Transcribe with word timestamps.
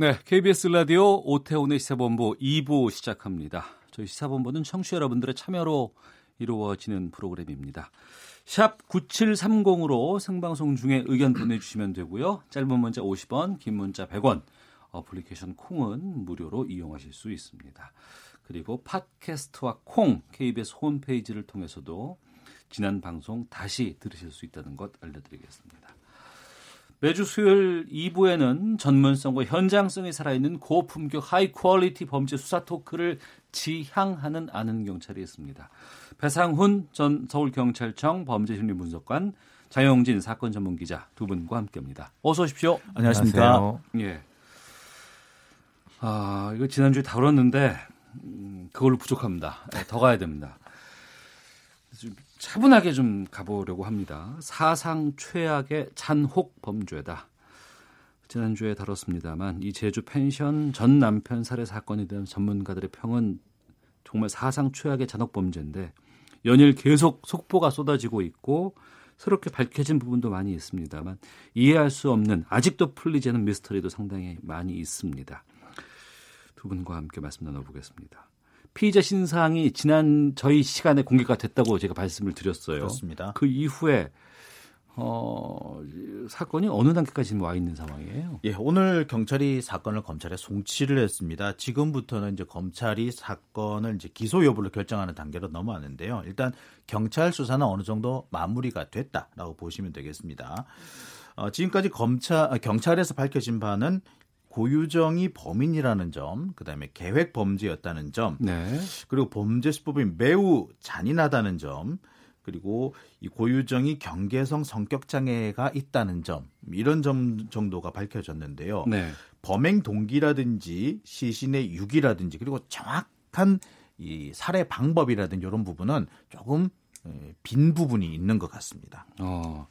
네, 0.00 0.18
KBS 0.24 0.68
라디오 0.68 1.20
오태훈의 1.26 1.78
시사본부 1.78 2.34
2부 2.40 2.90
시작합니다. 2.90 3.66
저희 3.90 4.06
시사본부는 4.06 4.62
청취자 4.62 4.96
여러분들의 4.96 5.34
참여로 5.34 5.94
이루어지는 6.38 7.10
프로그램입니다. 7.10 7.90
샵 8.46 8.78
9730으로 8.88 10.18
생방송 10.18 10.76
중에 10.76 11.04
의견 11.06 11.34
보내주시면 11.34 11.92
되고요. 11.92 12.42
짧은 12.48 12.80
문자 12.80 13.02
50원, 13.02 13.58
긴 13.58 13.74
문자 13.74 14.06
100원, 14.08 14.40
어플리케이션 14.90 15.54
콩은 15.54 16.24
무료로 16.24 16.64
이용하실 16.64 17.12
수 17.12 17.30
있습니다. 17.30 17.92
그리고 18.44 18.82
팟캐스트와 18.82 19.80
콩, 19.84 20.22
KBS 20.32 20.76
홈페이지를 20.80 21.42
통해서도 21.42 22.16
지난 22.70 23.02
방송 23.02 23.46
다시 23.50 23.98
들으실 24.00 24.30
수 24.30 24.46
있다는 24.46 24.78
것 24.78 24.92
알려드리겠습니다. 25.02 25.79
매주 27.00 27.24
수요일 27.24 27.86
2부에는 27.86 28.78
전문성과 28.78 29.44
현장성이 29.44 30.12
살아있는 30.12 30.60
고품격 30.60 31.32
high 31.32 31.50
quality 31.50 32.04
범죄 32.04 32.36
수사 32.36 32.64
talk를 32.64 33.18
지향하는 33.52 34.48
아는 34.52 34.84
경찰이 34.84 35.20
있습니다. 35.22 35.68
배상훈 36.18 36.88
전 36.92 37.26
서울경찰청 37.28 38.26
범죄심리분석관, 38.26 39.32
장영진 39.70 40.20
사건 40.20 40.52
전문 40.52 40.76
기자 40.76 41.06
두 41.14 41.26
분과 41.26 41.56
함께합니다. 41.56 42.12
어서 42.20 42.42
오십시오. 42.42 42.78
안녕하십니까. 42.94 43.80
예. 43.98 44.20
아 46.00 46.52
이거 46.54 46.66
지난주에 46.66 47.02
다뤘는데 47.02 47.76
음, 48.24 48.68
그걸로 48.72 48.98
부족합니다. 48.98 49.58
네, 49.72 49.84
더 49.86 49.98
가야 49.98 50.18
됩니다. 50.18 50.58
좀 52.40 52.52
차분하게 52.52 52.92
좀 52.92 53.26
가보려고 53.30 53.84
합니다. 53.84 54.34
사상 54.40 55.12
최악의 55.16 55.90
잔혹 55.94 56.60
범죄다. 56.62 57.28
지난주에 58.28 58.74
다뤘습니다만 58.74 59.62
이 59.62 59.72
제주 59.72 60.02
펜션 60.02 60.72
전 60.72 60.98
남편 60.98 61.44
살해 61.44 61.64
사건에 61.64 62.06
대한 62.06 62.24
전문가들의 62.24 62.90
평은 62.90 63.40
정말 64.04 64.30
사상 64.30 64.72
최악의 64.72 65.06
잔혹 65.06 65.32
범죄인데 65.32 65.92
연일 66.46 66.74
계속 66.74 67.22
속보가 67.26 67.70
쏟아지고 67.70 68.22
있고 68.22 68.74
새롭게 69.18 69.50
밝혀진 69.50 69.98
부분도 69.98 70.30
많이 70.30 70.52
있습니다만 70.54 71.18
이해할 71.54 71.90
수 71.90 72.10
없는 72.10 72.46
아직도 72.48 72.94
풀리지 72.94 73.28
않은 73.30 73.44
미스터리도 73.44 73.90
상당히 73.90 74.38
많이 74.40 74.74
있습니다. 74.78 75.44
두 76.56 76.68
분과 76.68 76.96
함께 76.96 77.20
말씀 77.20 77.44
나눠보겠습니다. 77.44 78.29
피의자 78.74 79.00
신상이 79.00 79.72
지난 79.72 80.32
저희 80.36 80.62
시간에 80.62 81.02
공개가 81.02 81.36
됐다고 81.36 81.78
제가 81.78 81.94
말씀을 81.96 82.32
드렸어요. 82.32 82.78
그렇습니다. 82.78 83.32
그 83.34 83.46
이후에 83.46 84.10
어, 84.96 85.82
사건이 86.28 86.68
어느 86.68 86.92
단계까지 86.92 87.36
와 87.36 87.54
있는 87.54 87.74
상황이에요? 87.74 88.40
예, 88.44 88.54
오늘 88.58 89.06
경찰이 89.06 89.62
사건을 89.62 90.02
검찰에 90.02 90.36
송치를 90.36 90.98
했습니다. 90.98 91.56
지금부터는 91.56 92.34
이제 92.34 92.44
검찰이 92.44 93.10
사건을 93.12 93.94
이제 93.94 94.08
기소 94.12 94.44
여부를 94.44 94.70
결정하는 94.70 95.14
단계로 95.14 95.48
넘어왔는데요. 95.48 96.22
일단 96.26 96.52
경찰 96.86 97.32
수사는 97.32 97.64
어느 97.64 97.82
정도 97.82 98.26
마무리가 98.30 98.90
됐다라고 98.90 99.56
보시면 99.56 99.92
되겠습니다. 99.92 100.66
어, 101.36 101.50
지금까지 101.50 101.88
검찰 101.88 102.58
경찰에서 102.58 103.14
밝혀진 103.14 103.60
바는 103.60 104.02
고유정이 104.50 105.28
범인이라는 105.30 106.10
점, 106.12 106.52
그다음에 106.54 106.90
계획 106.92 107.32
범죄였다는 107.32 108.12
점, 108.12 108.36
네. 108.40 108.80
그리고 109.06 109.30
범죄 109.30 109.70
수법이 109.70 110.04
매우 110.16 110.68
잔인하다는 110.80 111.58
점, 111.58 111.98
그리고 112.42 112.94
이 113.20 113.28
고유정이 113.28 114.00
경계성 114.00 114.64
성격 114.64 115.06
장애가 115.06 115.70
있다는 115.72 116.24
점 116.24 116.48
이런 116.72 117.00
점 117.02 117.48
정도가 117.50 117.92
밝혀졌는데요. 117.92 118.86
네. 118.88 119.10
범행 119.42 119.82
동기라든지 119.82 121.00
시신의 121.04 121.72
유기라든지 121.72 122.38
그리고 122.38 122.58
정확한 122.68 123.60
이 123.98 124.32
살해 124.34 124.64
방법이라든지 124.64 125.46
이런 125.46 125.62
부분은 125.62 126.06
조금 126.28 126.70
에, 127.06 127.34
빈 127.42 127.72
부분이 127.74 128.12
있는 128.12 128.38
것 128.38 128.50
같습니다. 128.50 129.06
어, 129.20 129.68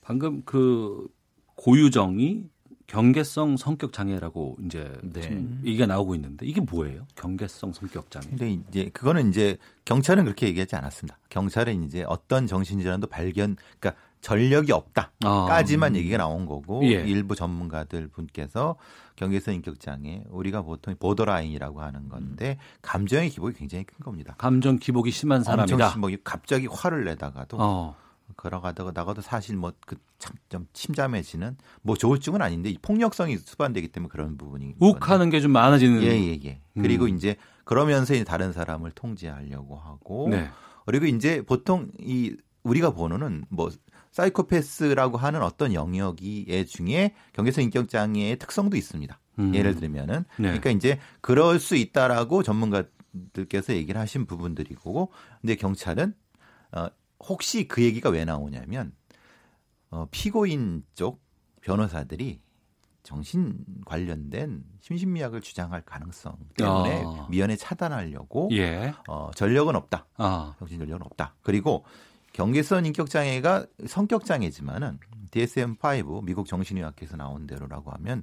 방금 0.00 0.42
그 0.44 1.08
고유정이 1.56 2.44
경계성 2.88 3.58
성격 3.58 3.92
장애라고 3.92 4.56
이제 4.64 4.90
네. 5.02 5.46
얘기가 5.62 5.86
나오고 5.86 6.14
있는데 6.14 6.46
이게 6.46 6.60
뭐예요? 6.60 7.06
경계성 7.16 7.74
성격 7.74 8.10
장애. 8.10 8.26
근데 8.28 8.50
이제 8.50 8.90
그거는 8.92 9.28
이제 9.28 9.58
경찰은 9.84 10.24
그렇게 10.24 10.46
얘기하지 10.48 10.74
않았습니다. 10.74 11.18
경찰은 11.28 11.84
이제 11.84 12.04
어떤 12.08 12.46
정신질환도 12.46 13.08
발견, 13.08 13.56
그러니까 13.78 14.00
전력이 14.22 14.72
없다까지만 14.72 15.96
얘기가 15.96 16.16
나온 16.16 16.46
거고 16.46 16.82
예. 16.84 17.04
일부 17.06 17.36
전문가들 17.36 18.08
분께서 18.08 18.76
경계성 19.16 19.54
인격 19.54 19.80
장애 19.80 20.24
우리가 20.30 20.62
보통 20.62 20.96
보더라인이라고 20.98 21.82
하는 21.82 22.08
건데 22.08 22.58
감정의 22.80 23.28
기복이 23.28 23.52
굉장히 23.52 23.84
큰 23.84 23.98
겁니다. 23.98 24.34
감정 24.38 24.78
기복이 24.78 25.10
심한 25.10 25.44
사람이다. 25.44 25.90
심하게 25.90 26.16
갑자기 26.24 26.66
화를 26.66 27.04
내다가도 27.04 27.58
어. 27.60 27.96
걸어가다가 28.36 28.92
나가도 28.94 29.20
사실 29.22 29.56
뭐그참좀 29.56 30.68
침잠해지는 30.72 31.56
뭐 31.82 31.96
조울증은 31.96 32.42
아닌데 32.42 32.70
이 32.70 32.78
폭력성이 32.80 33.36
수반되기 33.38 33.88
때문에 33.88 34.08
그런 34.10 34.36
부분이 34.36 34.74
욱하는 34.78 35.30
게 35.30 35.40
좀 35.40 35.52
많아지는. 35.52 36.02
예예 36.02 36.40
예, 36.44 36.60
음. 36.76 36.82
그리고 36.82 37.08
이제 37.08 37.36
그러면서 37.64 38.14
이제 38.14 38.24
다른 38.24 38.52
사람을 38.52 38.92
통제하려고 38.92 39.76
하고 39.76 40.28
네. 40.30 40.48
그리고 40.86 41.06
이제 41.06 41.42
보통 41.42 41.90
이 41.98 42.36
우리가 42.62 42.90
보는 42.90 43.44
뭐 43.50 43.70
사이코패스라고 44.12 45.16
하는 45.16 45.42
어떤 45.42 45.74
영역이 45.74 46.66
중에 46.66 47.14
경계성 47.34 47.64
인격 47.64 47.88
장애의 47.88 48.38
특성도 48.38 48.76
있습니다. 48.76 49.18
음. 49.38 49.54
예를 49.54 49.76
들면은 49.76 50.24
네. 50.36 50.48
그러니까 50.48 50.70
이제 50.70 50.98
그럴 51.20 51.60
수 51.60 51.76
있다라고 51.76 52.42
전문가들께서 52.42 53.74
얘기를 53.74 54.00
하신 54.00 54.26
부분들이고 54.26 55.12
근데 55.40 55.54
경찰은 55.56 56.14
어 56.72 56.88
혹시 57.20 57.66
그 57.66 57.82
얘기가 57.82 58.10
왜 58.10 58.24
나오냐면 58.24 58.92
어 59.90 60.06
피고인 60.10 60.84
쪽 60.94 61.20
변호사들이 61.62 62.40
정신 63.02 63.64
관련된 63.86 64.62
심신미약을 64.80 65.40
주장할 65.40 65.82
가능성 65.82 66.36
때문에 66.56 67.02
아. 67.06 67.26
미연에 67.30 67.56
차단하려고 67.56 68.50
예. 68.52 68.92
어 69.08 69.30
전력은 69.34 69.76
없다. 69.76 70.06
아. 70.16 70.54
정신 70.58 70.78
전력은 70.78 71.04
없다. 71.06 71.34
그리고 71.42 71.84
경계성 72.34 72.84
인격 72.84 73.08
장애가 73.08 73.66
성격 73.86 74.24
장애지만은 74.24 74.98
DSM-5 75.30 76.24
미국 76.24 76.46
정신의학회에서 76.46 77.16
나온 77.16 77.46
대로라고 77.46 77.90
하면 77.92 78.22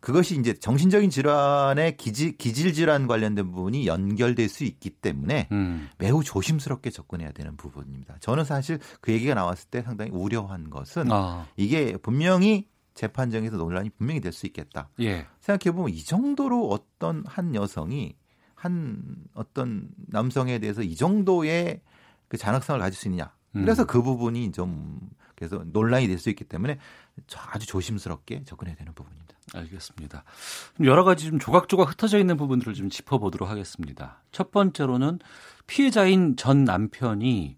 그것이 0.00 0.38
이제 0.38 0.52
정신적인 0.52 1.08
질환의 1.10 1.96
기질, 1.96 2.36
기질 2.36 2.74
질환 2.74 3.06
관련된 3.06 3.50
부분이 3.50 3.86
연결될 3.86 4.48
수 4.48 4.64
있기 4.64 4.90
때문에 4.90 5.48
음. 5.52 5.88
매우 5.98 6.22
조심스럽게 6.22 6.90
접근해야 6.90 7.32
되는 7.32 7.56
부분입니다. 7.56 8.16
저는 8.20 8.44
사실 8.44 8.78
그 9.00 9.12
얘기가 9.12 9.34
나왔을 9.34 9.70
때 9.70 9.82
상당히 9.82 10.10
우려한 10.10 10.68
것은 10.68 11.10
아. 11.10 11.46
이게 11.56 11.96
분명히 11.96 12.68
재판정에서 12.94 13.56
논란이 13.56 13.90
분명히 13.96 14.20
될 14.20 14.32
수 14.32 14.46
있겠다. 14.46 14.88
예. 15.00 15.26
생각해 15.40 15.74
보면 15.74 15.90
이 15.90 16.04
정도로 16.04 16.68
어떤 16.68 17.24
한 17.26 17.54
여성이 17.54 18.14
한 18.54 19.16
어떤 19.34 19.88
남성에 20.08 20.58
대해서 20.58 20.82
이 20.82 20.94
정도의 20.96 21.80
그 22.28 22.36
잔혹성을 22.36 22.80
가질 22.80 22.98
수 22.98 23.08
있느냐. 23.08 23.32
그래서 23.52 23.84
음. 23.84 23.86
그 23.86 24.02
부분이 24.02 24.52
좀 24.52 24.98
그래서 25.48 25.64
논란이 25.66 26.08
될 26.08 26.18
수 26.18 26.30
있기 26.30 26.44
때문에 26.44 26.78
아주 27.50 27.66
조심스럽게 27.66 28.44
접근해야 28.44 28.76
되는 28.76 28.92
부분입니다. 28.94 29.34
알겠습니다. 29.52 30.24
좀 30.76 30.86
여러 30.86 31.04
가지 31.04 31.26
좀 31.26 31.38
조각조각 31.38 31.90
흩어져 31.90 32.18
있는 32.18 32.36
부분들을 32.36 32.74
좀 32.74 32.88
짚어보도록 32.88 33.48
하겠습니다. 33.48 34.22
첫 34.32 34.50
번째로는 34.50 35.18
피해자인 35.66 36.36
전 36.36 36.64
남편이 36.64 37.56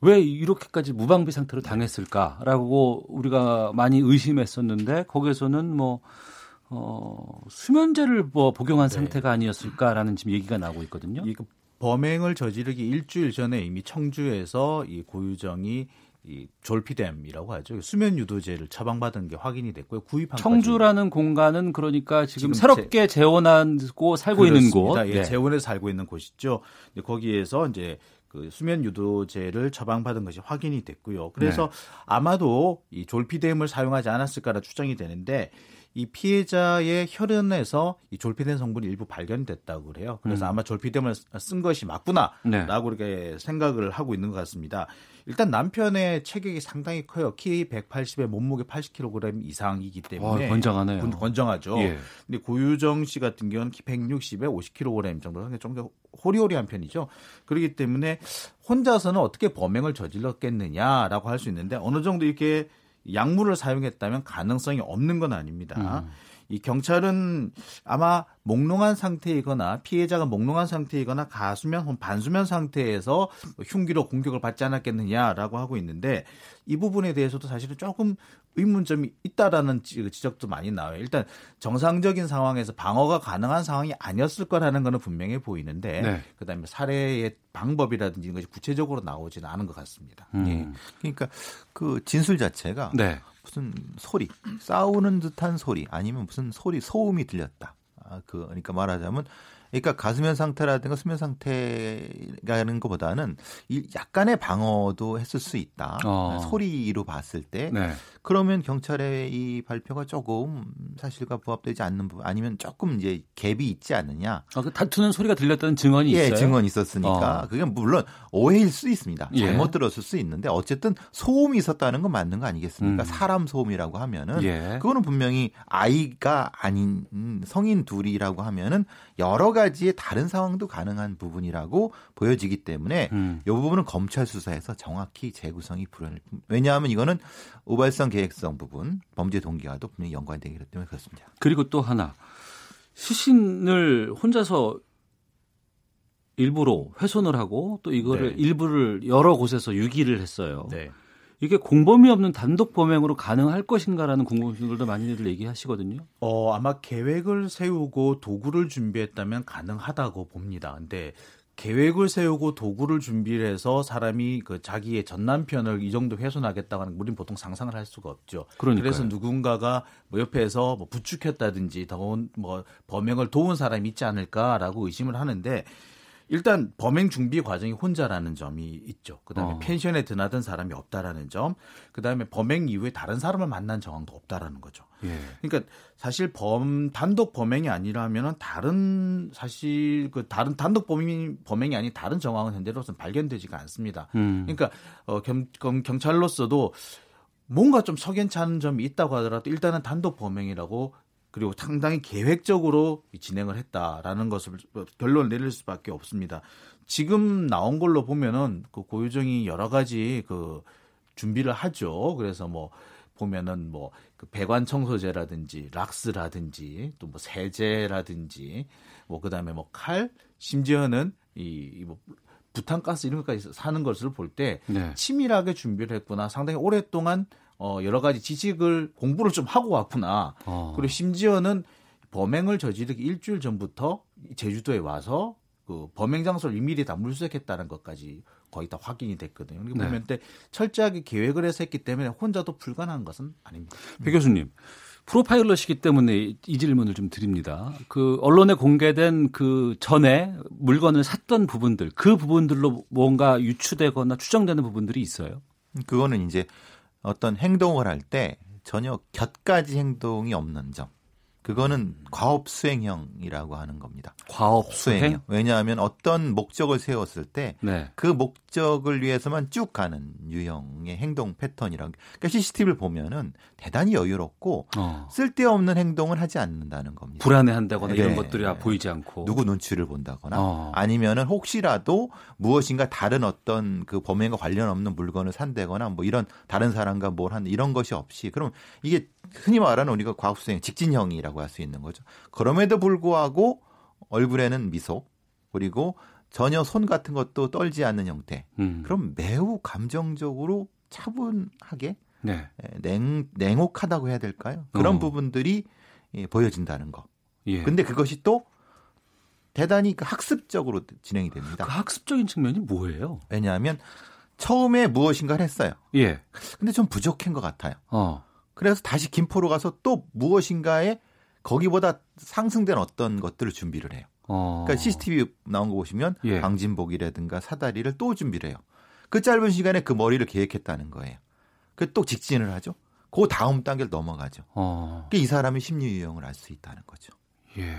왜 0.00 0.20
이렇게까지 0.20 0.92
무방비 0.92 1.32
상태로 1.32 1.62
당했을까라고 1.62 3.06
우리가 3.08 3.72
많이 3.74 3.98
의심했었는데 3.98 5.04
거기에서는 5.04 5.76
뭐 5.76 6.00
어, 6.70 7.40
수면제를 7.48 8.24
뭐 8.32 8.52
복용한 8.52 8.88
네. 8.88 8.94
상태가 8.94 9.30
아니었을까라는 9.30 10.16
지금 10.16 10.32
얘기가 10.32 10.58
나오고 10.58 10.82
있거든요. 10.84 11.22
이 11.24 11.34
범행을 11.78 12.34
저지르기 12.34 12.86
일주일 12.86 13.32
전에 13.32 13.60
이미 13.60 13.82
청주에서 13.82 14.84
이 14.84 15.02
고유정이 15.02 15.86
이 16.28 16.46
졸피뎀이라고 16.62 17.54
하죠. 17.54 17.80
수면 17.80 18.18
유도제를 18.18 18.68
처방받은 18.68 19.28
게 19.28 19.36
확인이 19.36 19.72
됐고요. 19.72 20.00
구입한 20.02 20.36
청주라는 20.36 21.08
공간은 21.08 21.72
그러니까 21.72 22.26
지금, 22.26 22.52
지금 22.52 22.54
새롭게 22.54 23.06
재원하고 23.06 24.16
살고 24.16 24.44
있는 24.44 24.70
곳. 24.70 24.92
그렇습니다. 24.92 25.08
예, 25.08 25.22
네. 25.22 25.24
재원에 25.24 25.58
살고 25.58 25.88
있는 25.88 26.04
곳이죠. 26.04 26.60
근데 26.92 27.06
거기에서 27.06 27.66
이제 27.68 27.98
그 28.28 28.50
수면 28.52 28.84
유도제를 28.84 29.70
처방받은 29.70 30.26
것이 30.26 30.40
확인이 30.44 30.82
됐고요. 30.82 31.32
그래서 31.32 31.70
네. 31.70 31.72
아마도 32.04 32.82
이 32.90 33.06
졸피뎀을 33.06 33.66
사용하지 33.66 34.10
않았을까라 34.10 34.60
추정이 34.60 34.96
되는데 34.96 35.50
이 35.98 36.06
피해자의 36.06 37.08
혈흔에서 37.10 37.98
이 38.12 38.18
졸피뎀 38.18 38.56
성분이 38.56 38.86
일부 38.86 39.04
발견됐다고 39.04 39.92
그래요. 39.92 40.20
그래서 40.22 40.46
음. 40.46 40.50
아마 40.50 40.62
졸피뎀을 40.62 41.12
쓴 41.40 41.60
것이 41.60 41.86
맞구나라고 41.86 42.40
네. 42.44 43.04
이렇게 43.04 43.36
생각을 43.40 43.90
하고 43.90 44.14
있는 44.14 44.30
것 44.30 44.36
같습니다. 44.36 44.86
일단 45.26 45.50
남편의 45.50 46.22
체격이 46.22 46.60
상당히 46.60 47.04
커요. 47.04 47.34
키 47.34 47.68
180에 47.68 48.26
몸무게 48.28 48.62
80kg 48.62 49.44
이상이기 49.44 50.02
때문에 50.02 50.44
와, 50.44 50.48
건장하네요. 50.48 51.00
건- 51.00 51.10
건장하죠. 51.10 51.76
예. 51.80 51.98
근데 52.28 52.38
고유정 52.38 53.04
씨 53.04 53.18
같은 53.18 53.48
경우는 53.50 53.72
키 53.72 53.82
160에 53.82 54.42
50kg 54.42 55.20
정도 55.20 55.40
그러니까 55.40 55.58
좀더 55.58 55.90
호리호리한 56.24 56.66
편이죠. 56.66 57.08
그렇기 57.44 57.74
때문에 57.74 58.20
혼자서는 58.68 59.20
어떻게 59.20 59.48
범행을 59.48 59.94
저질렀겠느냐라고 59.94 61.28
할 61.28 61.40
수 61.40 61.48
있는데 61.48 61.74
어느 61.76 62.02
정도 62.02 62.24
이렇게 62.24 62.68
약물을 63.12 63.56
사용했다면 63.56 64.24
가능성이 64.24 64.80
없는 64.80 65.18
건 65.18 65.32
아닙니다. 65.32 66.02
음. 66.04 66.10
이 66.50 66.58
경찰은 66.58 67.52
아마 67.84 68.24
몽롱한 68.44 68.94
상태이거나 68.94 69.82
피해자가 69.82 70.24
몽롱한 70.24 70.66
상태이거나 70.66 71.28
가수면 71.28 71.82
혹은 71.82 71.98
반수면 71.98 72.46
상태에서 72.46 73.28
흉기로 73.66 74.08
공격을 74.08 74.40
받지 74.40 74.64
않았겠느냐라고 74.64 75.58
하고 75.58 75.76
있는데 75.76 76.24
이 76.64 76.76
부분에 76.78 77.12
대해서도 77.12 77.48
사실은 77.48 77.76
조금 77.76 78.16
의문점이 78.56 79.12
있다라는 79.24 79.82
지- 79.82 80.10
지적도 80.10 80.48
많이 80.48 80.70
나와요. 80.70 80.96
일단 80.98 81.24
정상적인 81.60 82.26
상황에서 82.26 82.72
방어가 82.72 83.20
가능한 83.20 83.62
상황이 83.62 83.92
아니었을 83.98 84.46
거라는 84.46 84.82
거는 84.82 84.98
분명해 85.00 85.40
보이는데 85.40 86.00
네. 86.00 86.22
그다음에 86.38 86.64
살해의 86.66 87.36
방법이라든지 87.52 88.26
이런 88.26 88.34
것이 88.34 88.46
구체적으로 88.46 89.02
나오지는 89.02 89.48
않은 89.48 89.66
것 89.66 89.76
같습니다. 89.76 90.26
음. 90.34 90.46
예. 90.48 90.68
그러니까 91.00 91.28
그 91.74 92.00
진술 92.06 92.38
자체가 92.38 92.92
네. 92.94 93.20
무슨 93.48 93.72
소리, 93.96 94.28
싸우는 94.60 95.20
듯한 95.20 95.56
소리, 95.56 95.86
아니면 95.90 96.26
무슨 96.26 96.52
소리, 96.52 96.80
소음이 96.80 97.24
들렸다. 97.26 97.74
아, 98.04 98.20
그, 98.26 98.44
그러니까 98.44 98.74
말하자면, 98.74 99.24
그러니까 99.70 99.96
가수면 99.96 100.34
상태라든가 100.34 100.96
수면 100.96 101.16
상태라는 101.18 102.80
것보다는 102.80 103.36
이 103.68 103.88
약간의 103.94 104.38
방어도 104.38 105.18
했을 105.18 105.40
수 105.40 105.56
있다. 105.56 105.98
어. 106.04 106.46
소리로 106.48 107.04
봤을 107.04 107.42
때. 107.42 107.70
네. 107.72 107.92
그러면 108.28 108.60
경찰의 108.60 109.32
이 109.32 109.62
발표가 109.62 110.04
조금 110.04 110.66
사실과 110.98 111.38
부합되지 111.38 111.82
않는 111.82 112.08
부분, 112.08 112.26
아니면 112.26 112.58
조금 112.58 112.98
이제 112.98 113.22
갭이 113.34 113.62
있지 113.62 113.94
않느냐. 113.94 114.44
아, 114.54 114.60
그 114.60 114.70
다투는 114.70 115.12
소리가 115.12 115.34
들렸다는 115.34 115.76
증언이 115.76 116.12
예, 116.12 116.26
있어요. 116.26 116.36
증언이 116.36 116.66
있었으니까 116.66 117.44
어. 117.44 117.48
그게 117.48 117.64
물론 117.64 118.04
오해일 118.30 118.70
수 118.70 118.90
있습니다. 118.90 119.30
예. 119.32 119.46
잘못 119.46 119.70
들었을 119.70 120.02
수 120.02 120.18
있는데 120.18 120.50
어쨌든 120.50 120.94
소음이 121.10 121.56
있었다는 121.56 122.02
건 122.02 122.12
맞는 122.12 122.40
거 122.40 122.44
아니겠습니까? 122.44 123.02
음. 123.02 123.06
사람 123.06 123.46
소음이라고 123.46 123.96
하면은 123.96 124.42
예. 124.42 124.78
그거는 124.78 125.00
분명히 125.00 125.52
아이가 125.64 126.52
아닌 126.52 127.06
음, 127.14 127.40
성인 127.46 127.86
둘이라고 127.86 128.42
하면은 128.42 128.84
여러 129.18 129.54
가지의 129.54 129.94
다른 129.96 130.28
상황도 130.28 130.66
가능한 130.66 131.16
부분이라고 131.16 131.94
보여지기 132.14 132.58
때문에 132.58 133.08
음. 133.12 133.40
이 133.46 133.50
부분은 133.50 133.86
검찰 133.86 134.26
수사에서 134.26 134.74
정확히 134.74 135.32
재구성이 135.32 135.86
불안할 135.86 136.20
뿐. 136.28 136.42
왜냐하면 136.48 136.90
이거는 136.90 137.18
우발성 137.64 138.10
계획성 138.18 138.58
부분, 138.58 139.00
범죄 139.14 139.38
동기와도 139.38 139.88
분명히 139.88 140.12
연관되기 140.12 140.58
때문에 140.70 140.88
그렇습니다. 140.88 141.28
그리고 141.38 141.64
또 141.70 141.80
하나 141.80 142.14
시신을 142.94 144.12
혼자서 144.12 144.80
일부러 146.36 146.88
훼손을 147.00 147.36
하고 147.36 147.78
또 147.82 147.92
이거를 147.92 148.30
네. 148.30 148.42
일부를 148.42 149.06
여러 149.06 149.36
곳에서 149.36 149.74
유기를 149.74 150.20
했어요. 150.20 150.66
네. 150.70 150.90
이게 151.40 151.56
공범이 151.56 152.10
없는 152.10 152.32
단독 152.32 152.72
범행으로 152.72 153.14
가능할 153.14 153.62
것인가라는 153.62 154.24
궁금증들도 154.24 154.86
많이들 154.86 155.26
얘기하시거든요. 155.28 156.04
어, 156.18 156.52
아마 156.52 156.80
계획을 156.80 157.48
세우고 157.48 158.18
도구를 158.18 158.68
준비했다면 158.68 159.44
가능하다고 159.44 160.28
봅니다. 160.28 160.74
근데 160.76 161.12
계획을 161.58 162.08
세우고 162.08 162.54
도구를 162.54 163.00
준비를 163.00 163.44
해서 163.44 163.82
사람이 163.82 164.42
그 164.44 164.62
자기의 164.62 165.04
전 165.04 165.26
남편을 165.26 165.82
이 165.82 165.90
정도 165.90 166.16
훼손하겠다고 166.16 166.82
하는 166.82 166.92
건 166.94 167.00
우리는 167.00 167.16
보통 167.16 167.36
상상을 167.36 167.74
할 167.74 167.84
수가 167.84 168.10
없죠. 168.10 168.46
그러니까요. 168.58 168.82
그래서 168.82 169.04
누군가가 169.04 169.84
뭐 170.06 170.20
옆에서 170.20 170.76
뭐 170.76 170.86
부축했다든지 170.88 171.88
더운 171.88 172.30
뭐 172.36 172.62
범행을 172.86 173.32
도운 173.32 173.56
사람이 173.56 173.88
있지 173.88 174.04
않을까라고 174.04 174.86
의심을 174.86 175.16
하는데 175.16 175.64
일단 176.28 176.72
범행 176.76 177.10
준비 177.10 177.42
과정이 177.42 177.72
혼자라는 177.72 178.36
점이 178.36 178.80
있죠. 178.86 179.18
그다음에 179.24 179.54
어. 179.54 179.58
펜션에 179.58 180.04
드나든 180.04 180.42
사람이 180.42 180.72
없다라는 180.74 181.28
점, 181.28 181.56
그다음에 181.90 182.28
범행 182.28 182.68
이후에 182.68 182.90
다른 182.90 183.18
사람을 183.18 183.48
만난 183.48 183.80
정황도 183.80 184.14
없다라는 184.14 184.60
거죠. 184.60 184.84
예. 185.04 185.18
그러니까 185.40 185.70
사실 185.96 186.32
범 186.32 186.90
단독 186.90 187.32
범행이 187.32 187.68
아니라면은 187.68 188.34
다른 188.38 189.30
사실 189.32 190.10
그 190.10 190.26
다른 190.28 190.56
단독 190.56 190.86
범행 190.86 191.38
범행이 191.44 191.76
아닌 191.76 191.92
다른 191.92 192.18
정황은 192.18 192.54
현재로서는 192.54 192.96
발견되지가 192.98 193.58
않습니다. 193.60 194.08
음. 194.14 194.46
그러니까 194.46 194.70
어, 195.06 195.20
겸, 195.22 195.46
겸, 195.58 195.82
경찰로서도 195.82 196.72
뭔가 197.46 197.82
좀 197.82 197.96
석연치 197.96 198.38
않은 198.38 198.60
점이 198.60 198.84
있다고 198.84 199.16
하더라도 199.16 199.50
일단은 199.50 199.82
단독 199.82 200.16
범행이라고 200.16 200.94
그리고 201.30 201.52
상당히 201.56 202.00
계획적으로 202.00 203.02
진행을 203.18 203.56
했다라는 203.56 204.28
것을 204.28 204.54
결론을 204.98 205.28
내릴 205.28 205.50
수밖에 205.50 205.90
없습니다. 205.90 206.40
지금 206.86 207.46
나온 207.46 207.78
걸로 207.78 208.04
보면은 208.04 208.64
그 208.72 208.82
고유정이 208.82 209.46
여러 209.46 209.68
가지 209.68 210.24
그 210.26 210.62
준비를 211.16 211.52
하죠. 211.52 212.16
그래서 212.16 212.48
뭐 212.48 212.70
보면은 213.18 213.70
뭐 213.70 213.90
그 214.16 214.26
배관 214.26 214.66
청소제라든지 214.66 215.70
락스라든지 215.72 216.92
또 216.98 217.06
뭐 217.08 217.18
세제라든지 217.18 218.66
뭐 219.06 219.20
그다음에 219.20 219.52
뭐 219.52 219.68
칼 219.72 220.10
심지어는 220.38 221.12
이뭐 221.34 221.98
부탄가스 222.52 223.06
이런 223.06 223.20
것까지 223.20 223.52
사는 223.52 223.82
것을 223.82 224.12
볼때 224.12 224.60
네. 224.66 224.92
치밀하게 224.94 225.54
준비를 225.54 225.96
했구나. 225.96 226.28
상당히 226.28 226.58
오랫동안 226.58 227.26
어 227.58 227.78
여러 227.82 228.00
가지 228.00 228.20
지식을 228.20 228.92
공부를 228.96 229.30
좀 229.32 229.44
하고 229.44 229.70
왔구나. 229.70 230.34
어. 230.46 230.72
그리고 230.74 230.88
심지어는 230.88 231.64
범행을 232.10 232.58
저지르기 232.58 233.02
일주일 233.02 233.40
전부터 233.40 234.02
제주도에 234.36 234.78
와서 234.78 235.36
그 235.66 235.88
범행 235.94 236.24
장소를 236.24 236.56
일일이 236.56 236.84
다 236.84 236.96
물색했다는 236.96 237.68
것까지 237.68 238.22
거의 238.50 238.68
다 238.68 238.78
확인이 238.80 239.16
됐거든요. 239.18 239.60
그러니까 239.60 239.84
네. 239.84 239.88
보면 239.90 240.04
때 240.06 240.18
철저하게 240.50 241.02
계획을 241.02 241.44
해서 241.44 241.58
했기 241.64 241.78
때문에 241.78 242.08
혼자도 242.08 242.58
불가능한 242.58 243.04
것은 243.04 243.34
아닙니다. 243.44 243.76
배 244.02 244.10
교수님. 244.10 244.50
프로파일러시기 245.06 245.76
때문에 245.80 246.16
이- 246.16 246.38
이 246.46 246.58
질문을 246.58 246.92
좀 246.94 247.08
드립니다. 247.08 247.72
그 247.88 248.18
언론에 248.20 248.52
공개된 248.54 249.32
그 249.32 249.74
전에 249.80 250.34
물건을 250.50 251.02
샀던 251.02 251.46
부분들, 251.46 251.92
그 251.94 252.16
부분들로 252.18 252.84
뭔가 252.90 253.40
유추되거나 253.40 254.16
추정되는 254.16 254.62
부분들이 254.62 255.00
있어요. 255.00 255.40
그거는 255.86 256.26
이제 256.26 256.46
어떤 257.02 257.36
행동을 257.36 257.86
할 257.86 258.00
때 258.10 258.38
전혀 258.64 258.98
곁가지 259.12 259.78
행동이 259.78 260.34
없는 260.34 260.72
점. 260.72 260.88
그거는 261.48 261.94
과업 262.10 262.46
수행형이라고 262.46 263.56
하는 263.56 263.78
겁니다. 263.78 264.12
과업 264.28 264.74
수행. 264.74 264.98
수행형. 264.98 265.22
왜냐하면 265.28 265.78
어떤 265.78 266.34
목적을 266.34 266.78
세웠을 266.78 267.24
때 267.24 267.56
네. 267.62 267.90
그 267.94 268.06
목적을 268.06 269.00
위해서만 269.00 269.48
쭉 269.48 269.72
가는 269.72 270.12
유형의 270.28 270.98
행동 270.98 271.32
패턴이라고. 271.32 271.92
그러니까 271.92 272.28
CCTV를 272.28 272.76
보면은 272.76 273.32
대단히 273.56 273.94
여유롭고 273.94 274.68
어. 274.76 275.08
쓸데없는 275.10 275.78
행동을 275.78 276.20
하지 276.20 276.38
않는다는 276.38 276.94
겁니다. 276.94 277.24
불안해한다거나 277.24 277.94
이런 277.94 278.10
네. 278.10 278.16
것들이 278.16 278.44
보이지 278.58 278.90
않고. 278.90 279.24
누구 279.24 279.44
눈치를 279.44 279.86
본다거나 279.86 280.36
어. 280.38 280.72
아니면은 280.74 281.24
혹시라도 281.24 282.10
무엇인가 282.36 282.90
다른 282.90 283.24
어떤 283.24 283.86
그 283.86 284.00
범행과 284.00 284.36
관련 284.36 284.68
없는 284.68 284.94
물건을 284.96 285.32
산다거나 285.32 285.88
뭐 285.88 286.04
이런 286.04 286.26
다른 286.46 286.72
사람과 286.72 287.08
뭘 287.08 287.32
하는 287.32 287.50
이런 287.50 287.72
것이 287.72 287.94
없이 287.94 288.28
그럼 288.28 288.50
이게 288.82 289.08
흔히 289.34 289.60
말하는 289.60 289.92
우리가 289.92 290.14
과학수행 290.14 290.60
직진형이라고 290.60 291.37
할 291.40 291.48
수 291.48 291.62
있는 291.62 291.82
거죠. 291.82 292.02
그럼에도 292.30 292.78
불구하고 292.78 293.62
얼굴에는 294.08 294.70
미소 294.70 295.04
그리고 295.52 295.96
전혀 296.30 296.62
손 296.62 296.86
같은 296.86 297.14
것도 297.14 297.50
떨지 297.50 297.84
않는 297.84 298.06
형태. 298.06 298.44
음. 298.58 298.82
그럼 298.84 299.14
매우 299.16 299.58
감정적으로 299.62 300.68
차분하게 300.90 301.96
네. 302.22 302.32
에, 302.62 302.78
냉, 302.80 303.28
냉혹하다고 303.34 304.08
해야 304.08 304.18
될까요? 304.18 304.66
그런 304.72 304.96
어. 304.96 304.98
부분들이 304.98 305.64
예, 306.14 306.26
보여진다는 306.26 306.92
거. 306.92 307.04
예. 307.46 307.62
근데 307.62 307.82
그것이 307.82 308.22
또 308.22 308.44
대단히 309.54 309.94
그 309.94 310.04
학습적으로 310.06 310.82
진행이 311.02 311.30
됩니다. 311.30 311.64
그 311.64 311.70
학습적인 311.70 312.26
측면이 312.26 312.60
뭐예요? 312.60 313.20
왜냐하면 313.28 313.78
처음에 314.36 314.86
무엇인가를 314.86 315.42
했어요. 315.42 315.72
예. 315.94 316.20
근데 316.58 316.72
좀 316.72 316.86
부족한 316.86 317.32
것 317.32 317.40
같아요. 317.40 317.74
어. 317.88 318.24
그래서 318.54 318.80
다시 318.82 319.10
김포로 319.10 319.48
가서 319.48 319.78
또 319.82 320.06
무엇인가에 320.12 321.00
거기보다 321.42 322.00
상승된 322.16 322.76
어떤 322.78 323.20
것들을 323.20 323.52
준비를 323.52 323.92
해요. 323.92 324.04
어. 324.28 324.64
그러니까 324.66 324.82
CCTV 324.82 325.24
나온 325.44 325.68
거 325.70 325.74
보시면 325.76 326.16
예. 326.24 326.40
방진복이라든가 326.40 327.40
사다리를 327.40 327.96
또 327.96 328.14
준비를 328.14 328.50
해요. 328.50 328.58
그 329.08 329.22
짧은 329.22 329.50
시간에 329.50 329.80
그 329.80 329.92
머리를 329.94 330.24
계획했다는 330.26 330.90
거예요. 330.90 331.16
그 331.74 331.92
또 331.94 332.04
직진을 332.04 332.52
하죠. 332.54 332.74
그 333.10 333.26
다음 333.28 333.62
단계를 333.62 333.88
넘어가죠. 333.88 334.42
어. 334.54 335.06
그이 335.10 335.24
사람의 335.26 335.60
심리 335.62 335.86
유형을 335.86 336.24
알 336.26 336.34
수 336.34 336.52
있다는 336.52 336.82
거죠. 336.86 337.12
예. 337.56 337.74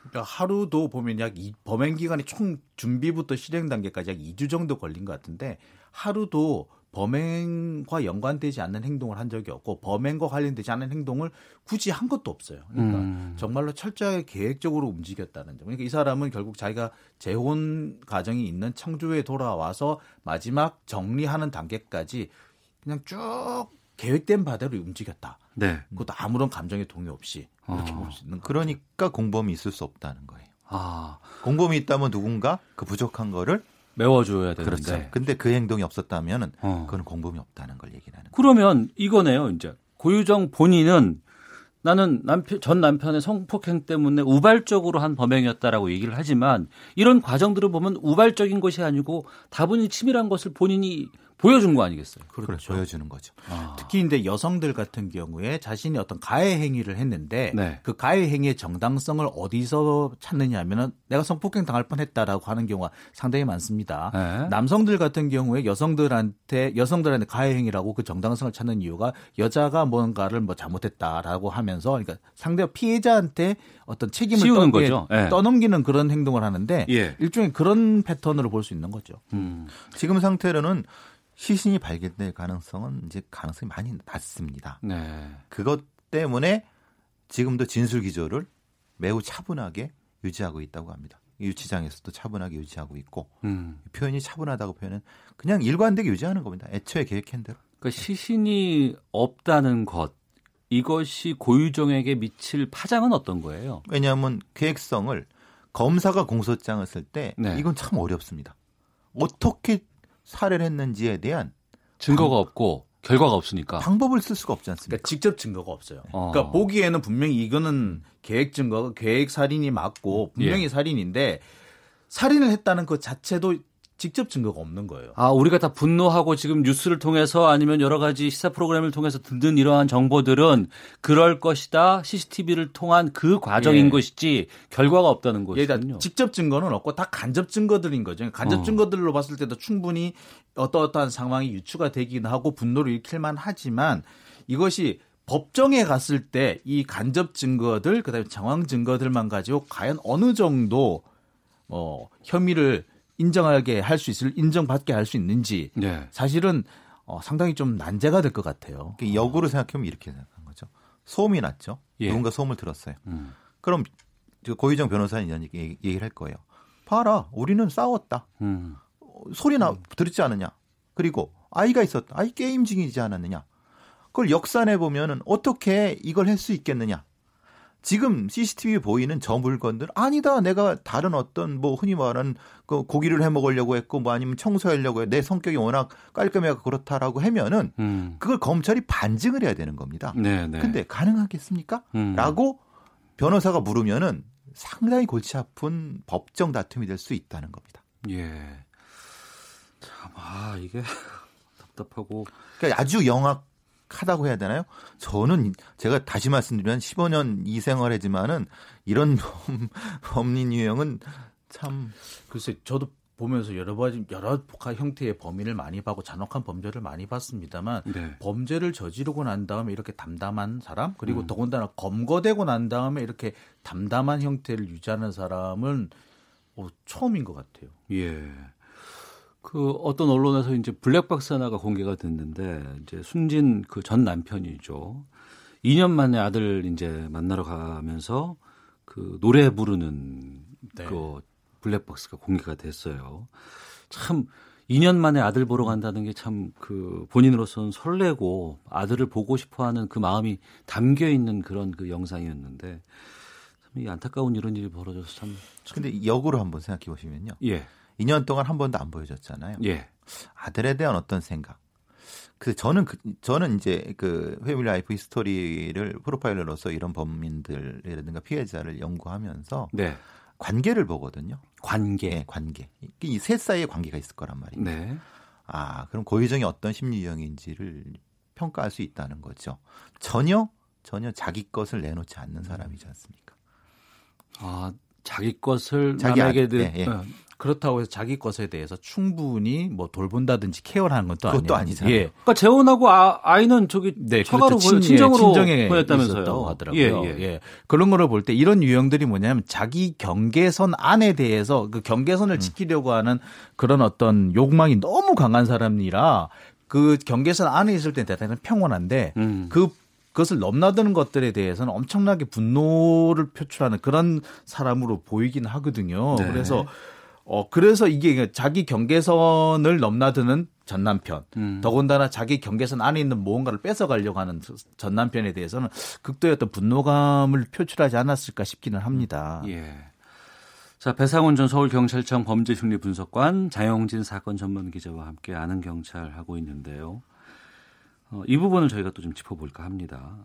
그러니까 0.00 0.22
하루도 0.22 0.88
보면 0.90 1.20
약 1.20 1.38
이, 1.38 1.54
범행 1.64 1.94
기간이 1.96 2.24
총 2.24 2.58
준비부터 2.76 3.36
실행 3.36 3.68
단계까지 3.68 4.10
약 4.10 4.18
2주 4.18 4.50
정도 4.50 4.76
걸린 4.76 5.04
것 5.04 5.12
같은데 5.12 5.58
하루도 5.92 6.68
범행과 6.92 8.04
연관되지 8.04 8.60
않는 8.60 8.84
행동을 8.84 9.18
한 9.18 9.30
적이 9.30 9.50
없고 9.50 9.80
범행과 9.80 10.28
관련되지 10.28 10.70
않은 10.70 10.90
행동을 10.92 11.30
굳이 11.64 11.90
한 11.90 12.08
것도 12.08 12.30
없어요. 12.30 12.62
그러니까 12.70 12.98
음. 12.98 13.34
정말로 13.36 13.72
철저하게 13.72 14.24
계획적으로 14.24 14.88
움직였다는 14.88 15.58
점. 15.58 15.66
그러니까 15.66 15.84
이 15.84 15.88
사람은 15.88 16.30
결국 16.30 16.58
자기가 16.58 16.90
재혼 17.18 17.98
가정이 18.06 18.46
있는 18.46 18.74
청주에 18.74 19.22
돌아와서 19.22 20.00
마지막 20.22 20.82
정리하는 20.86 21.50
단계까지 21.50 22.28
그냥 22.82 23.00
쭉 23.06 23.68
계획된 23.96 24.44
바대로 24.44 24.76
움직였다. 24.78 25.38
네. 25.54 25.80
그것도 25.90 26.12
아무런 26.16 26.50
감정의 26.50 26.88
동의 26.88 27.10
없이 27.10 27.48
이렇게 27.68 27.92
아. 27.92 27.94
볼수 27.96 28.24
있는 28.24 28.40
거. 28.40 28.46
그러니까 28.46 29.08
공범이 29.08 29.52
있을 29.52 29.72
수 29.72 29.84
없다는 29.84 30.26
거예요. 30.26 30.46
아. 30.64 31.18
공범이 31.42 31.76
있다면 31.78 32.10
누군가 32.10 32.58
그 32.76 32.84
부족한 32.84 33.30
거를 33.30 33.64
메워줘야 33.94 34.54
되는데. 34.54 34.64
그렇죠. 34.64 35.08
근데 35.10 35.34
그 35.34 35.50
행동이 35.50 35.82
없었다면은 35.82 36.52
어. 36.60 36.84
그건 36.86 37.04
공범이 37.04 37.38
없다는 37.38 37.78
걸 37.78 37.94
얘기를 37.94 38.18
하는 38.18 38.30
거예요. 38.30 38.32
그러면 38.34 38.88
이거네요, 38.96 39.50
이제. 39.50 39.74
고유정 39.98 40.50
본인은 40.50 41.20
나는 41.82 42.20
남편, 42.24 42.60
전 42.60 42.80
남편의 42.80 43.20
성폭행 43.20 43.86
때문에 43.86 44.22
우발적으로 44.22 45.00
한 45.00 45.16
범행이었다라고 45.16 45.90
얘기를 45.90 46.16
하지만 46.16 46.68
이런 46.94 47.20
과정들을 47.20 47.70
보면 47.72 47.96
우발적인 48.00 48.60
것이 48.60 48.82
아니고 48.82 49.26
다분히 49.50 49.88
치밀한 49.88 50.28
것을 50.28 50.52
본인이 50.54 51.08
보여준 51.42 51.74
거 51.74 51.82
아니겠어요? 51.82 52.24
그걸 52.28 52.56
보여주는 52.56 53.08
거죠. 53.08 53.34
아. 53.50 53.76
특히 53.78 54.00
이제 54.00 54.24
여성들 54.24 54.72
같은 54.72 55.10
경우에 55.10 55.58
자신이 55.58 55.98
어떤 55.98 56.18
가해 56.20 56.58
행위를 56.58 56.96
했는데 56.96 57.52
네. 57.54 57.80
그 57.82 57.94
가해 57.96 58.28
행위의 58.28 58.56
정당성을 58.56 59.28
어디서 59.36 60.12
찾느냐 60.20 60.58
하면은 60.60 60.92
내가 61.08 61.22
성폭행 61.22 61.64
당할 61.64 61.82
뻔했다라고 61.88 62.44
하는 62.44 62.66
경우가 62.66 62.90
상당히 63.12 63.44
많습니다. 63.44 64.10
네. 64.14 64.48
남성들 64.48 64.98
같은 64.98 65.28
경우에 65.28 65.64
여성들한테 65.64 66.74
여성들한테 66.76 67.26
가해 67.26 67.54
행위라고 67.54 67.92
그 67.94 68.04
정당성을 68.04 68.52
찾는 68.52 68.80
이유가 68.80 69.12
여자가 69.38 69.84
뭔가를 69.84 70.40
뭐 70.40 70.54
잘못했다라고 70.54 71.50
하면서 71.50 71.90
그러니까 71.90 72.14
상대 72.34 72.64
피해자한테 72.66 73.56
어떤 73.84 74.10
책임을 74.10 74.46
떠, 74.54 74.70
거죠. 74.70 75.08
예. 75.10 75.28
떠넘기는 75.28 75.82
그런 75.82 76.10
행동을 76.10 76.44
하는데 76.44 76.86
예. 76.88 77.16
일종의 77.18 77.52
그런 77.52 78.02
패턴으로 78.02 78.48
볼 78.48 78.62
수 78.62 78.74
있는 78.74 78.92
거죠. 78.92 79.14
음. 79.32 79.66
지금 79.96 80.20
상태로는 80.20 80.84
시신이 81.42 81.80
발견될 81.80 82.34
가능성은 82.34 83.02
이제 83.06 83.20
가능성이 83.28 83.68
많이 83.68 83.92
낮습니다. 84.04 84.78
네. 84.80 85.28
그것 85.48 85.82
때문에 86.12 86.64
지금도 87.26 87.66
진술 87.66 88.02
기조를 88.02 88.46
매우 88.96 89.20
차분하게 89.20 89.90
유지하고 90.22 90.60
있다고 90.60 90.92
합니다. 90.92 91.18
유치장에서도 91.40 92.12
차분하게 92.12 92.54
유지하고 92.58 92.96
있고 92.98 93.28
음. 93.42 93.80
표현이 93.92 94.20
차분하다고 94.20 94.74
표현은 94.74 95.00
그냥 95.36 95.62
일관되게 95.62 96.08
유지하는 96.10 96.44
겁니다. 96.44 96.68
애초에 96.70 97.04
계획한 97.04 97.42
대로. 97.42 97.58
그러니까 97.80 98.00
시신이 98.00 98.94
없다는 99.10 99.84
것 99.84 100.14
이것이 100.70 101.34
고유정에게 101.36 102.14
미칠 102.14 102.70
파장은 102.70 103.12
어떤 103.12 103.40
거예요? 103.40 103.82
왜냐하면 103.90 104.40
계획성을 104.54 105.26
검사가 105.72 106.24
공소장을 106.26 106.86
쓸때 106.86 107.34
네. 107.36 107.56
이건 107.58 107.74
참 107.74 107.98
어렵습니다. 107.98 108.54
어떻게 109.12 109.80
살해를 110.24 110.64
했는지에 110.64 111.18
대한 111.18 111.52
증거가 111.98 112.38
없고 112.38 112.86
결과가 113.02 113.32
없으니까. 113.32 113.80
방법을 113.80 114.20
쓸 114.20 114.36
수가 114.36 114.52
없지 114.52 114.70
않습니까? 114.70 114.90
그러니까 114.90 115.08
직접 115.08 115.36
증거가 115.36 115.72
없어요. 115.72 116.02
어. 116.12 116.30
그러니까 116.30 116.52
보기에는 116.52 117.00
분명히 117.00 117.36
이거는 117.44 118.02
계획 118.22 118.52
증거, 118.52 118.92
계획 118.92 119.30
살인이 119.30 119.70
맞고 119.70 120.32
분명히 120.34 120.64
예. 120.64 120.68
살인인데 120.68 121.40
살인을 122.08 122.50
했다는 122.50 122.86
그 122.86 123.00
자체도 123.00 123.56
직접 124.02 124.28
증거가 124.28 124.60
없는 124.60 124.88
거예요. 124.88 125.12
아, 125.14 125.30
우리가 125.30 125.58
다 125.58 125.72
분노하고 125.72 126.34
지금 126.34 126.62
뉴스를 126.62 126.98
통해서 126.98 127.46
아니면 127.46 127.80
여러 127.80 128.00
가지 128.00 128.30
시사 128.30 128.48
프로그램을 128.48 128.90
통해서 128.90 129.20
듣는 129.20 129.58
이러한 129.58 129.86
정보들은 129.86 130.66
그럴 131.00 131.38
것이다. 131.38 132.02
CCTV를 132.02 132.72
통한 132.72 133.12
그 133.12 133.38
과정인 133.38 133.86
예. 133.86 133.90
것이지 133.90 134.48
결과가 134.70 135.08
없다는 135.08 135.46
얘가 135.56 135.74
것이군요. 135.76 135.98
직접 135.98 136.32
증거는 136.32 136.72
없고 136.72 136.96
다 136.96 137.04
간접 137.12 137.48
증거들인 137.48 138.02
거죠. 138.02 138.28
간접 138.32 138.58
어. 138.58 138.62
증거들로 138.64 139.12
봤을 139.12 139.36
때도 139.36 139.54
충분히 139.54 140.14
어떠어떠한 140.56 141.10
상황이 141.10 141.52
유추가 141.52 141.92
되긴 141.92 142.26
하고 142.26 142.56
분노를 142.56 142.90
일으킬만 142.90 143.36
하지만 143.38 144.02
이것이 144.48 144.98
법정에 145.26 145.84
갔을 145.84 146.26
때 146.26 146.60
이 146.64 146.82
간접 146.82 147.34
증거들 147.34 148.02
그다음에 148.02 148.24
정황 148.26 148.66
증거들만 148.66 149.28
가지고 149.28 149.64
과연 149.70 149.98
어느 150.02 150.34
정도 150.34 151.04
어 151.68 152.08
혐의를 152.24 152.84
인정하게 153.26 153.80
할 153.80 153.98
수 153.98 154.10
있을 154.10 154.32
인정받게 154.36 154.92
할 154.92 155.06
수 155.06 155.16
있는지 155.16 155.70
네. 155.74 156.06
사실은 156.10 156.64
어, 157.04 157.20
상당히 157.22 157.54
좀 157.54 157.76
난제가 157.76 158.20
될 158.22 158.32
것 158.32 158.42
같아요. 158.42 158.94
그 158.98 159.14
역으로 159.14 159.48
생각하면 159.48 159.86
이렇게 159.86 160.10
생각한 160.10 160.44
거죠. 160.44 160.66
소음이 161.04 161.40
났죠. 161.40 161.78
예. 162.00 162.08
누군가 162.08 162.30
소음을 162.30 162.56
들었어요. 162.56 162.94
음. 163.06 163.32
그럼 163.60 163.84
저 164.44 164.54
고유정 164.54 164.88
변호사는 164.88 165.26
이런 165.26 165.42
얘기- 165.42 165.78
얘기를 165.84 166.02
할 166.02 166.10
거예요. 166.10 166.36
봐라, 166.84 167.28
우리는 167.32 167.68
싸웠다. 167.68 168.26
음. 168.40 168.76
어, 169.00 169.06
소리 169.34 169.58
나 169.58 169.74
들었지 169.96 170.20
않느냐. 170.22 170.50
그리고 170.94 171.32
아이가 171.50 171.82
있었다. 171.82 172.14
아이 172.18 172.30
게임 172.32 172.64
중이지 172.64 173.00
않았느냐. 173.00 173.44
그걸 174.06 174.30
역산해 174.30 174.78
보면은 174.78 175.20
어떻게 175.24 175.98
이걸 176.02 176.28
할 176.28 176.36
수 176.38 176.52
있겠느냐. 176.52 177.04
지금 177.82 178.28
CCTV 178.28 178.78
보이는 178.78 179.18
저 179.20 179.38
물건들 179.38 179.88
아니다. 179.94 180.40
내가 180.40 180.76
다른 180.82 181.14
어떤 181.14 181.60
뭐 181.60 181.74
흔히 181.74 181.94
말하는 181.94 182.36
그 182.66 182.84
고기를 182.84 183.22
해 183.22 183.28
먹으려고 183.28 183.76
했고 183.76 183.98
뭐 184.00 184.12
아니면 184.12 184.36
청소하려고 184.36 185.02
해. 185.02 185.06
내 185.06 185.20
성격이 185.20 185.56
워낙 185.56 185.88
깔끔해가 186.12 186.62
그렇다라고 186.62 187.20
하면은 187.20 187.72
음. 187.78 188.16
그걸 188.18 188.38
검찰이 188.38 188.82
반증을 188.86 189.42
해야 189.42 189.54
되는 189.54 189.74
겁니다. 189.76 190.12
네, 190.16 190.46
네. 190.46 190.60
근데 190.60 190.84
가능하겠습니까? 190.84 191.82
음. 191.96 192.14
라고 192.16 192.60
변호사가 193.16 193.60
물으면은 193.60 194.24
상당히 194.54 195.06
골치 195.06 195.36
아픈 195.36 196.02
법정 196.06 196.52
다툼이 196.52 196.86
될 196.86 196.98
수 196.98 197.14
있다는 197.14 197.50
겁니다. 197.52 197.82
예. 198.10 198.64
참, 199.80 200.10
아, 200.14 200.56
이게 200.58 200.82
답답하고. 201.58 202.26
그러니까 202.58 202.80
아주 202.80 203.06
영악 203.06 203.46
하다고 203.92 204.26
해야 204.26 204.36
되나요? 204.36 204.64
저는 204.98 205.52
제가 205.76 206.04
다시 206.04 206.30
말씀드리면 206.30 206.78
15년 206.78 207.42
이 207.46 207.60
생활이지만은 207.60 208.46
이런 208.84 209.16
범, 209.46 209.68
법린 210.02 210.52
유형은 210.52 211.00
참 211.48 211.92
글쎄 212.28 212.56
저도 212.64 212.88
보면서 213.16 213.56
여러 213.56 213.76
가지 213.76 214.04
여러 214.10 214.42
형태의 214.58 215.18
범인을 215.18 215.54
많이 215.54 215.80
봐고 215.80 216.02
잔혹한 216.02 216.42
범죄를 216.42 216.80
많이 216.80 217.06
봤습니다만 217.06 217.82
네. 217.84 218.16
범죄를 218.18 218.72
저지르고 218.72 219.22
난 219.22 219.46
다음에 219.46 219.72
이렇게 219.72 219.92
담담한 219.92 220.60
사람 220.60 220.94
그리고 220.98 221.20
음. 221.20 221.26
더군다나 221.26 221.68
검거되고 221.76 222.44
난 222.44 222.68
다음에 222.68 223.02
이렇게 223.02 223.32
담담한 223.62 224.22
형태를 224.22 224.68
유지하는 224.68 225.12
사람은 225.12 225.90
어, 226.56 226.66
처음인 226.84 227.24
것 227.24 227.34
같아요. 227.34 227.70
예. 227.92 228.30
그 229.42 229.70
어떤 229.72 230.08
언론에서 230.08 230.54
이제 230.54 230.70
블랙박스 230.72 231.32
하나가 231.32 231.56
공개가 231.58 231.94
됐는데 231.96 232.62
이제 232.82 233.02
순진 233.02 233.62
그 233.62 233.82
전 233.82 234.04
남편이죠. 234.04 235.04
2년 235.64 235.90
만에 235.90 236.18
아들 236.18 236.64
이제 236.66 237.06
만나러 237.10 237.42
가면서 237.42 238.36
그 238.84 239.18
노래 239.20 239.50
부르는 239.50 240.44
네. 240.76 240.84
그 240.86 241.20
블랙박스가 241.60 242.16
공개가 242.18 242.54
됐어요. 242.54 243.28
참 243.90 244.26
2년 244.70 244.96
만에 244.96 245.20
아들 245.20 245.44
보러 245.44 245.64
간다는 245.64 246.04
게 246.04 246.12
참 246.12 246.52
그 246.58 247.06
본인으로서는 247.10 247.72
설레고 247.72 248.58
아들을 248.70 249.06
보고 249.06 249.36
싶어 249.36 249.64
하는 249.66 249.88
그 249.88 249.98
마음이 249.98 250.38
담겨 250.66 251.08
있는 251.08 251.42
그런 251.42 251.72
그 251.72 251.90
영상이었는데 251.90 252.80
참 253.74 253.82
이 253.82 253.88
안타까운 253.88 254.36
이런 254.36 254.54
일이 254.56 254.68
벌어져서 254.70 255.08
참 255.14 255.34
근데 255.72 256.04
역으로 256.04 256.38
한번 256.38 256.60
생각해 256.60 256.84
보시면요. 256.86 257.32
예. 257.44 257.66
2년 258.04 258.26
동안 258.26 258.46
한 258.46 258.58
번도 258.58 258.78
안 258.78 258.90
보여줬잖아요. 258.90 259.56
예. 259.64 259.88
아들에 260.34 260.76
대한 260.76 260.96
어떤 260.96 261.20
생각. 261.20 261.58
그 262.38 262.54
저는 262.56 262.84
그 262.84 262.96
저는 263.20 263.56
이제 263.56 263.94
그 263.96 264.38
family 264.44 264.66
life 264.66 264.92
history를 264.94 266.00
프로파일러로서 266.04 266.72
이런 266.72 266.92
범인들이라든가 266.92 268.20
피해자를 268.20 268.80
연구하면서 268.80 269.68
네. 269.72 269.96
관계를 270.38 270.84
보거든요. 270.86 271.38
관계. 271.62 272.10
예, 272.10 272.24
관계. 272.26 272.68
이 273.00 273.18
셋 273.20 273.38
사이에 273.40 273.66
관계가 273.66 273.96
있을 273.96 274.16
거란 274.16 274.40
말이에요. 274.40 274.64
네. 274.64 274.96
아, 275.46 275.86
그럼 275.86 276.02
고유정이 276.04 276.42
어떤 276.42 276.72
심리 276.72 277.02
유형인지를 277.04 277.84
평가할 278.34 278.70
수 278.72 278.82
있다는 278.82 279.20
거죠. 279.20 279.58
전혀 280.00 280.48
전혀 280.82 281.12
자기 281.12 281.44
것을 281.52 281.80
내놓지 281.80 282.18
않는 282.18 282.42
사람이지 282.42 282.86
않습니까? 282.88 283.36
아, 284.40 284.72
자기 285.04 285.40
것을 285.40 285.96
자기 285.98 286.18
남에게 286.18 286.48
아- 286.50 286.72
예. 286.76 286.86
어, 286.86 287.04
그렇다고 287.42 287.80
해서 287.80 287.90
자기 287.90 288.20
것에 288.20 288.46
대해서 288.46 288.76
충분히 288.76 289.68
뭐 289.68 289.88
돌본다든지 289.90 290.62
케어를 290.62 290.94
하는 290.96 291.08
것도 291.08 291.32
그것도. 291.32 291.56
아니잖아요. 291.56 291.92
예. 291.92 291.98
그러니까 292.04 292.34
재혼하고 292.34 292.88
아, 292.88 293.18
아이는 293.24 293.66
저기 293.66 293.94
네, 293.96 294.22
처가로 294.22 294.58
그렇죠. 294.58 294.68
친- 294.68 294.76
예, 294.78 294.80
친정으로 294.82 295.18
친정에 295.24 295.66
보냈다면서요. 295.66 296.18
있었다고 296.22 296.48
하더라고요. 296.48 296.80
예, 296.80 296.92
예. 297.18 297.20
예. 297.20 297.40
그런 297.66 297.90
거를 297.90 298.06
볼 298.06 298.22
때 298.22 298.32
이런 298.32 298.62
유형들이 298.62 299.06
뭐냐면 299.06 299.42
자기 299.48 299.96
경계선 299.98 300.74
안에 300.78 301.14
대해서 301.14 301.66
그 301.68 301.78
음. 301.78 301.82
경계선을 301.82 302.38
지키려고 302.38 302.92
하는 302.92 303.18
그런 303.56 303.82
어떤 303.82 304.32
욕망이 304.36 304.76
너무 304.76 305.16
강한 305.16 305.44
사람이라 305.44 306.28
그 306.68 306.96
경계선 307.04 307.48
안에 307.48 307.74
있을 307.74 307.92
때 307.92 308.04
대단히 308.04 308.36
평온한데 308.40 309.14
음. 309.16 309.48
그 309.50 309.68
그것을 310.12 310.38
넘나드는 310.38 310.92
것들에 310.92 311.32
대해서는 311.32 311.72
엄청나게 311.72 312.26
분노를 312.26 313.30
표출하는 313.30 313.78
그런 313.80 314.20
사람으로 314.44 315.00
보이긴 315.06 315.46
하거든요. 315.46 316.16
네. 316.18 316.28
그래서 316.30 316.66
어 317.34 317.48
그래서 317.48 317.88
이게 317.88 318.30
자기 318.30 318.66
경계선을 318.66 319.78
넘나드는 319.78 320.48
전 320.66 320.84
남편, 320.84 321.24
음. 321.38 321.62
더군다나 321.62 322.10
자기 322.10 322.40
경계선 322.40 322.82
안에 322.82 323.00
있는 323.00 323.24
무언가를 323.24 323.62
뺏어가려고 323.62 324.20
하는 324.20 324.42
전 324.76 324.94
남편에 324.94 325.32
대해서는 325.32 325.68
극도의 326.02 326.34
어떤 326.34 326.50
분노감을 326.50 327.46
표출하지 327.50 327.96
않았을까 327.96 328.44
싶기는 328.44 328.78
합니다. 328.78 329.42
예. 329.46 329.74
자, 330.78 330.92
배상훈 330.92 331.34
전 331.34 331.48
서울경찰청 331.48 332.24
범죄심리분석관 332.24 333.48
장영진 333.48 334.02
사건 334.02 334.36
전문 334.36 334.70
기자와 334.70 335.06
함께 335.06 335.34
아는 335.34 335.62
경찰 335.62 336.10
하고 336.10 336.36
있는데요. 336.36 337.00
어, 338.10 338.22
이 338.26 338.36
부분을 338.36 338.68
저희가 338.68 338.90
또 338.90 339.00
좀 339.00 339.14
짚어볼까 339.14 339.64
합니다. 339.64 340.18